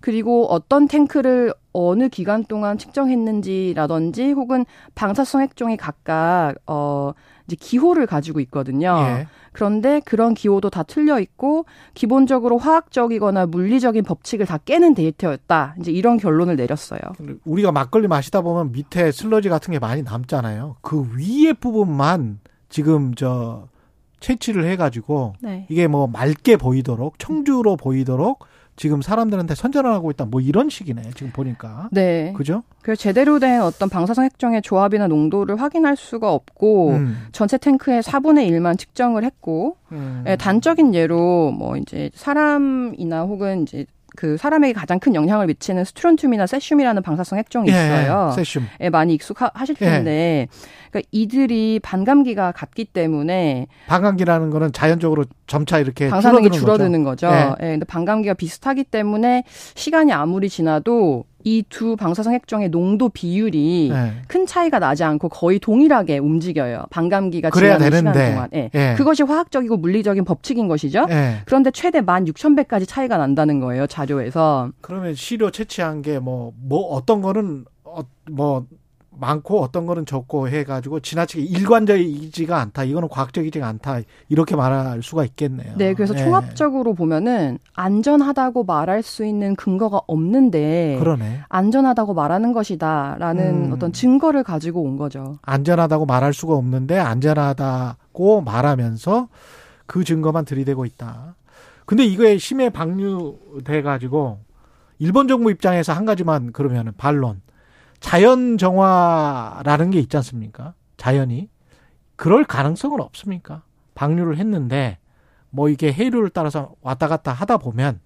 그리고 0.00 0.46
어떤 0.46 0.86
탱크를 0.86 1.54
어느 1.72 2.08
기간 2.08 2.44
동안 2.44 2.76
측정했는지라든지 2.78 4.32
혹은 4.32 4.66
방사성 4.94 5.40
핵종이 5.40 5.76
각각 5.76 6.54
어 6.66 7.12
이제 7.46 7.56
기호를 7.58 8.06
가지고 8.06 8.40
있거든요. 8.40 8.96
예. 9.00 9.26
그런데 9.52 10.00
그런 10.04 10.34
기호도 10.34 10.68
다 10.68 10.82
틀려 10.82 11.20
있고 11.20 11.64
기본적으로 11.94 12.58
화학적이거나 12.58 13.46
물리적인 13.46 14.04
법칙을 14.04 14.46
다 14.46 14.58
깨는 14.58 14.94
데이터였다. 14.94 15.76
이제 15.80 15.90
이런 15.90 16.16
결론을 16.18 16.56
내렸어요. 16.56 17.00
우리가 17.44 17.72
막걸리 17.72 18.08
마시다 18.08 18.40
보면 18.40 18.72
밑에 18.72 19.10
슬러지 19.10 19.48
같은 19.48 19.72
게 19.72 19.78
많이 19.78 20.02
남잖아요. 20.02 20.76
그 20.80 21.08
위에 21.16 21.54
부분만 21.54 22.40
지금 22.68 23.14
저 23.14 23.68
채취를 24.24 24.64
해가지고 24.64 25.34
네. 25.40 25.66
이게 25.68 25.86
뭐 25.86 26.06
맑게 26.06 26.56
보이도록 26.56 27.18
청주로 27.18 27.76
보이도록 27.76 28.46
지금 28.76 29.02
사람들한테 29.02 29.54
선전을 29.54 29.92
하고 29.92 30.10
있다. 30.10 30.24
뭐 30.24 30.40
이런 30.40 30.68
식이네. 30.68 31.10
지금 31.14 31.30
보니까. 31.30 31.88
네. 31.92 32.32
그죠? 32.36 32.62
그래서 32.82 33.00
제대로 33.00 33.38
된 33.38 33.60
어떤 33.60 33.88
방사성 33.88 34.24
핵종의 34.24 34.62
조합이나 34.62 35.06
농도를 35.06 35.60
확인할 35.60 35.96
수가 35.96 36.32
없고 36.32 36.90
음. 36.90 37.26
전체 37.30 37.56
탱크의 37.56 38.02
4분의 38.02 38.48
1만 38.50 38.78
측정을 38.78 39.22
했고 39.24 39.76
음. 39.92 40.24
예, 40.26 40.34
단적인 40.36 40.94
예로 40.94 41.52
뭐 41.52 41.76
이제 41.76 42.10
사람이나 42.14 43.22
혹은 43.22 43.62
이제 43.62 43.86
그 44.16 44.36
사람에게 44.36 44.72
가장 44.72 44.98
큰 44.98 45.14
영향을 45.14 45.46
미치는 45.46 45.84
스트론튬이나 45.84 46.46
세슘이라는 46.46 47.02
방사성 47.02 47.38
핵종이 47.38 47.68
있어요. 47.68 48.30
예, 48.30 48.36
세슘. 48.36 48.66
예, 48.80 48.88
많이 48.90 49.14
익숙하실 49.14 49.76
예. 49.80 49.84
텐데, 49.84 50.48
그러니까 50.90 51.08
이들이 51.10 51.80
반감기가 51.82 52.52
같기 52.52 52.84
때문에 52.84 53.66
반감기라는 53.88 54.50
거는 54.50 54.72
자연적으로 54.72 55.24
점차 55.46 55.78
이렇게 55.78 56.08
방사능이 56.08 56.50
줄어드는 56.50 56.60
줄어드는 56.60 57.04
거죠. 57.04 57.26
예. 57.28 57.54
예. 57.60 57.70
근데 57.72 57.84
반감기가 57.84 58.34
비슷하기 58.34 58.84
때문에 58.84 59.44
시간이 59.74 60.12
아무리 60.12 60.48
지나도 60.48 61.24
이 61.44 61.62
두 61.68 61.96
방사성 61.96 62.32
핵종의 62.32 62.70
농도 62.70 63.08
비율이 63.08 63.90
예. 63.92 64.12
큰 64.28 64.46
차이가 64.46 64.78
나지 64.78 65.04
않고 65.04 65.28
거의 65.28 65.58
동일하게 65.58 66.18
움직여요. 66.18 66.84
반감기가 66.90 67.50
그래야 67.50 67.78
되는데. 67.78 68.12
시간 68.12 68.32
동안. 68.32 68.48
예. 68.54 68.70
예. 68.74 68.94
그것이 68.96 69.22
화학적이고 69.22 69.76
물리적인 69.76 70.24
법칙인 70.24 70.68
것이죠. 70.68 71.06
예. 71.10 71.42
그런데 71.44 71.70
최대 71.70 72.00
16,000배까지 72.00 72.86
차이가 72.88 73.16
난다는 73.18 73.60
거예요, 73.60 73.86
자료에서. 73.86 74.70
그러면 74.80 75.14
시료 75.14 75.50
채취한 75.50 76.02
게 76.02 76.18
뭐뭐 76.18 76.88
어떤 76.90 77.20
거는 77.20 77.64
어, 77.84 78.00
뭐 78.30 78.66
많고 79.18 79.60
어떤 79.60 79.86
거는 79.86 80.06
적고 80.06 80.48
해가지고 80.48 81.00
지나치게 81.00 81.42
일관적이지가 81.42 82.58
않다. 82.58 82.84
이거는 82.84 83.08
과학적이지가 83.08 83.66
않다. 83.66 84.00
이렇게 84.28 84.56
말할 84.56 85.02
수가 85.02 85.24
있겠네요. 85.24 85.74
네, 85.76 85.94
그래서 85.94 86.14
예. 86.14 86.22
총합적으로 86.22 86.94
보면은 86.94 87.58
안전하다고 87.74 88.64
말할 88.64 89.02
수 89.02 89.24
있는 89.24 89.56
근거가 89.56 90.00
없는데 90.06 90.96
그러네. 90.98 91.42
안전하다고 91.48 92.14
말하는 92.14 92.52
것이다라는 92.52 93.66
음. 93.66 93.72
어떤 93.72 93.92
증거를 93.92 94.42
가지고 94.42 94.82
온 94.82 94.96
거죠. 94.96 95.38
안전하다고 95.42 96.06
말할 96.06 96.32
수가 96.32 96.54
없는데 96.54 96.98
안전하다고 96.98 98.42
말하면서 98.42 99.28
그 99.86 100.04
증거만 100.04 100.44
들이대고 100.44 100.84
있다. 100.84 101.36
근데 101.86 102.04
이거에 102.04 102.38
심해 102.38 102.70
방류돼 102.70 103.82
가지고 103.82 104.40
일본 104.98 105.28
정부 105.28 105.50
입장에서 105.50 105.92
한 105.92 106.04
가지만 106.04 106.52
그러면은 106.52 106.92
반론. 106.96 107.42
자연 108.04 108.58
정화라는 108.58 109.90
게 109.90 109.98
있지 109.98 110.14
않습니까? 110.18 110.74
자연이 110.98 111.48
그럴 112.16 112.44
가능성은 112.44 113.00
없습니까? 113.00 113.62
방류를 113.94 114.36
했는데 114.36 114.98
뭐 115.48 115.70
이게 115.70 115.90
해류를 115.90 116.28
따라서 116.28 116.74
왔다 116.82 117.08
갔다 117.08 117.32
하다 117.32 117.56
보면 117.56 118.00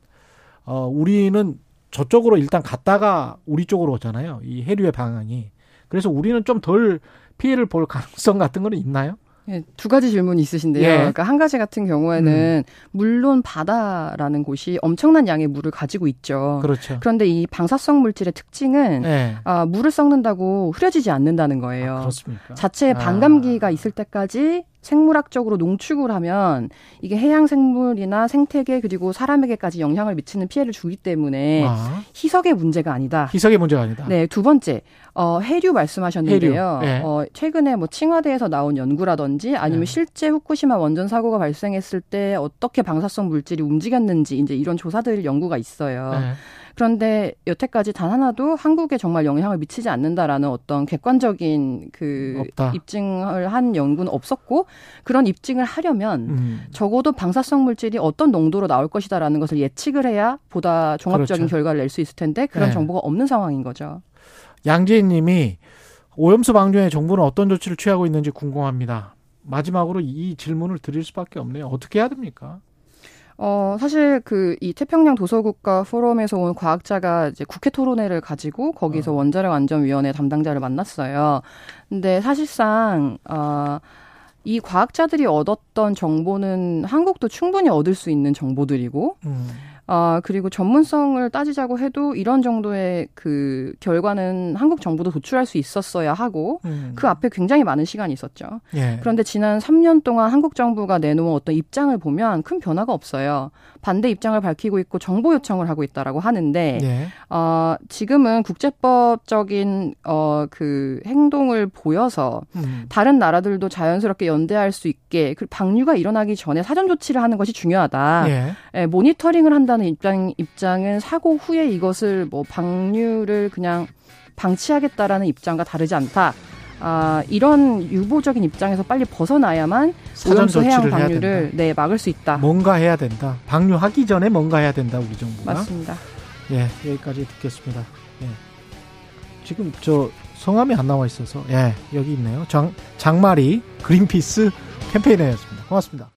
어 0.64 0.86
우리는 0.86 1.58
저쪽으로 1.90 2.36
일단 2.36 2.62
갔다가 2.62 3.38
우리 3.44 3.66
쪽으로 3.66 3.94
오잖아요. 3.94 4.40
이 4.44 4.62
해류의 4.62 4.92
방향이. 4.92 5.50
그래서 5.88 6.08
우리는 6.10 6.44
좀 6.44 6.60
덜 6.60 7.00
피해를 7.38 7.66
볼 7.66 7.84
가능성 7.86 8.38
같은 8.38 8.62
거는 8.62 8.78
있나요? 8.78 9.16
예, 9.48 9.62
두 9.76 9.88
가지 9.88 10.10
질문이 10.10 10.42
있으신데요. 10.42 10.84
예. 10.84 10.92
음. 10.92 10.98
그러니까 10.98 11.22
한 11.22 11.38
가지 11.38 11.58
같은 11.58 11.86
경우에는 11.86 12.64
물론 12.90 13.42
바다라는 13.42 14.42
곳이 14.42 14.78
엄청난 14.82 15.26
양의 15.26 15.46
물을 15.46 15.70
가지고 15.70 16.06
있죠. 16.08 16.58
그렇죠. 16.62 16.98
그런데 17.00 17.26
이 17.26 17.46
방사성 17.46 18.00
물질의 18.00 18.32
특징은 18.32 19.04
예. 19.04 19.36
아, 19.44 19.64
물을 19.64 19.90
썩는다고 19.90 20.72
흐려지지 20.74 21.10
않는다는 21.10 21.60
거예요. 21.60 21.96
아, 21.96 22.00
그렇습니까? 22.00 22.54
자체에 22.54 22.92
아. 22.92 22.98
반감기가 22.98 23.70
있을 23.70 23.90
때까지 23.90 24.64
생물학적으로 24.80 25.56
농축을 25.56 26.10
하면 26.10 26.70
이게 27.00 27.16
해양 27.16 27.46
생물이나 27.46 28.28
생태계 28.28 28.80
그리고 28.80 29.12
사람에게까지 29.12 29.80
영향을 29.80 30.14
미치는 30.14 30.48
피해를 30.48 30.72
주기 30.72 30.96
때문에 30.96 31.64
아, 31.66 32.02
희석의 32.14 32.54
문제가 32.54 32.92
아니다. 32.92 33.28
희석의 33.34 33.58
문제가 33.58 33.82
아니다. 33.82 34.06
네, 34.08 34.26
두 34.26 34.42
번째, 34.42 34.82
어, 35.14 35.40
해류 35.40 35.72
말씀하셨는데요. 35.72 36.80
해류, 36.82 36.88
예. 36.88 37.02
어, 37.04 37.24
최근에 37.32 37.76
뭐 37.76 37.86
칭화대에서 37.88 38.48
나온 38.48 38.76
연구라든지 38.76 39.56
아니면 39.56 39.82
예. 39.82 39.86
실제 39.86 40.28
후쿠시마 40.28 40.76
원전 40.76 41.08
사고가 41.08 41.38
발생했을 41.38 42.00
때 42.00 42.36
어떻게 42.36 42.82
방사성 42.82 43.28
물질이 43.28 43.62
움직였는지 43.62 44.38
이제 44.38 44.54
이런 44.54 44.76
조사들 44.76 45.24
연구가 45.24 45.58
있어요. 45.58 46.12
예. 46.14 46.32
그런데 46.78 47.32
여태까지 47.48 47.92
단 47.92 48.12
하나도 48.12 48.54
한국에 48.54 48.98
정말 48.98 49.24
영향을 49.24 49.58
미치지 49.58 49.88
않는다라는 49.88 50.48
어떤 50.48 50.86
객관적인 50.86 51.88
그 51.90 52.36
없다. 52.38 52.70
입증을 52.72 53.52
한 53.52 53.74
연구는 53.74 54.12
없었고 54.12 54.66
그런 55.02 55.26
입증을 55.26 55.64
하려면 55.64 56.20
음. 56.30 56.60
적어도 56.70 57.10
방사성 57.10 57.64
물질이 57.64 57.98
어떤 57.98 58.30
농도로 58.30 58.68
나올 58.68 58.86
것이다라는 58.86 59.40
것을 59.40 59.58
예측을 59.58 60.06
해야 60.06 60.38
보다 60.48 60.96
종합적인 60.98 61.46
그렇죠. 61.46 61.50
결과를 61.56 61.80
낼 61.80 61.88
수 61.88 62.00
있을 62.00 62.14
텐데 62.14 62.46
그런 62.46 62.68
네. 62.68 62.74
정보가 62.74 63.00
없는 63.00 63.26
상황인 63.26 63.64
거죠. 63.64 64.00
양재인 64.64 65.08
님이 65.08 65.58
오염수 66.14 66.52
방류에 66.52 66.90
정부는 66.90 67.24
어떤 67.24 67.48
조치를 67.48 67.76
취하고 67.76 68.06
있는지 68.06 68.30
궁금합니다. 68.30 69.16
마지막으로 69.42 69.98
이 70.00 70.36
질문을 70.36 70.78
드릴 70.78 71.02
수밖에 71.02 71.40
없네요. 71.40 71.66
어떻게 71.66 71.98
해야 71.98 72.06
됩니까? 72.08 72.60
어, 73.38 73.76
사실 73.78 74.20
그 74.20 74.56
이 74.60 74.72
태평양 74.72 75.14
도서국가 75.14 75.84
포럼에서 75.84 76.36
온 76.38 76.54
과학자가 76.54 77.28
이제 77.28 77.44
국회 77.44 77.70
토론회를 77.70 78.20
가지고 78.20 78.72
거기서 78.72 79.12
어. 79.12 79.14
원자력 79.14 79.52
안전위원회 79.52 80.12
담당자를 80.12 80.60
만났어요. 80.60 81.42
근데 81.88 82.20
사실상 82.20 83.18
어, 83.28 83.78
이 84.44 84.60
과학자들이 84.60 85.26
얻었던 85.26 85.94
정보는 85.94 86.84
한국도 86.84 87.28
충분히 87.28 87.68
얻을 87.68 87.94
수 87.94 88.10
있는 88.10 88.34
정보들이고 88.34 89.16
음. 89.26 89.48
아, 89.90 90.20
그리고 90.22 90.50
전문성을 90.50 91.30
따지자고 91.30 91.78
해도 91.78 92.14
이런 92.14 92.42
정도의 92.42 93.08
그 93.14 93.72
결과는 93.80 94.54
한국 94.54 94.82
정부도 94.82 95.10
도출할 95.10 95.46
수 95.46 95.56
있었어야 95.56 96.12
하고 96.12 96.60
음. 96.66 96.92
그 96.94 97.08
앞에 97.08 97.30
굉장히 97.32 97.64
많은 97.64 97.86
시간이 97.86 98.12
있었죠. 98.12 98.60
예. 98.74 98.98
그런데 99.00 99.22
지난 99.22 99.58
3년 99.58 100.04
동안 100.04 100.30
한국 100.30 100.54
정부가 100.54 100.98
내놓은 100.98 101.32
어떤 101.32 101.54
입장을 101.54 101.96
보면 101.96 102.42
큰 102.42 102.58
변화가 102.58 102.92
없어요. 102.92 103.50
반대 103.80 104.10
입장을 104.10 104.40
밝히고 104.40 104.78
있고 104.80 104.98
정보 104.98 105.34
요청을 105.34 105.68
하고 105.68 105.82
있다라고 105.82 106.20
하는데 106.20 106.78
예. 106.82 107.08
어, 107.30 107.76
지금은 107.88 108.42
국제법적인 108.42 109.94
어, 110.04 110.46
그 110.50 111.00
행동을 111.06 111.66
보여서 111.66 112.42
음. 112.56 112.86
다른 112.88 113.18
나라들도 113.18 113.68
자연스럽게 113.68 114.26
연대할 114.26 114.72
수 114.72 114.88
있게 114.88 115.34
그 115.34 115.46
방류가 115.46 115.96
일어나기 115.96 116.36
전에 116.36 116.62
사전 116.62 116.88
조치를 116.88 117.22
하는 117.22 117.38
것이 117.38 117.52
중요하다. 117.52 118.24
예. 118.28 118.52
예, 118.74 118.86
모니터링을 118.86 119.52
한다는 119.52 119.86
입장 119.86 120.32
입장은 120.36 121.00
사고 121.00 121.36
후에 121.36 121.68
이것을 121.68 122.26
뭐 122.26 122.42
방류를 122.42 123.50
그냥 123.50 123.86
방치하겠다라는 124.36 125.26
입장과 125.26 125.64
다르지 125.64 125.94
않다. 125.94 126.32
아, 126.80 127.22
이런 127.28 127.82
유보적인 127.90 128.44
입장에서 128.44 128.82
빨리 128.82 129.04
벗어나야만 129.04 129.94
사전 130.14 130.38
오염수 130.38 130.62
해양 130.62 130.88
방류를. 130.88 131.50
네, 131.54 131.74
막을 131.74 131.98
수 131.98 132.08
있다. 132.08 132.38
뭔가 132.38 132.74
해야 132.74 132.96
된다. 132.96 133.36
방류하기 133.46 134.06
전에 134.06 134.28
뭔가 134.28 134.58
해야 134.58 134.72
된다. 134.72 134.98
우리 134.98 135.16
정부가. 135.16 135.54
맞습니다. 135.54 135.96
예, 136.52 136.68
여기까지 136.86 137.26
듣겠습니다. 137.26 137.84
예. 138.22 138.26
지금 139.44 139.72
저 139.80 140.10
성함이 140.36 140.74
안 140.74 140.86
나와 140.86 141.06
있어서 141.06 141.44
예, 141.50 141.74
여기 141.94 142.12
있네요. 142.14 142.44
장 142.48 142.72
장마리 142.96 143.62
그린피스 143.82 144.50
캠페인이었습니다. 144.92 145.64
고맙습니다. 145.68 146.06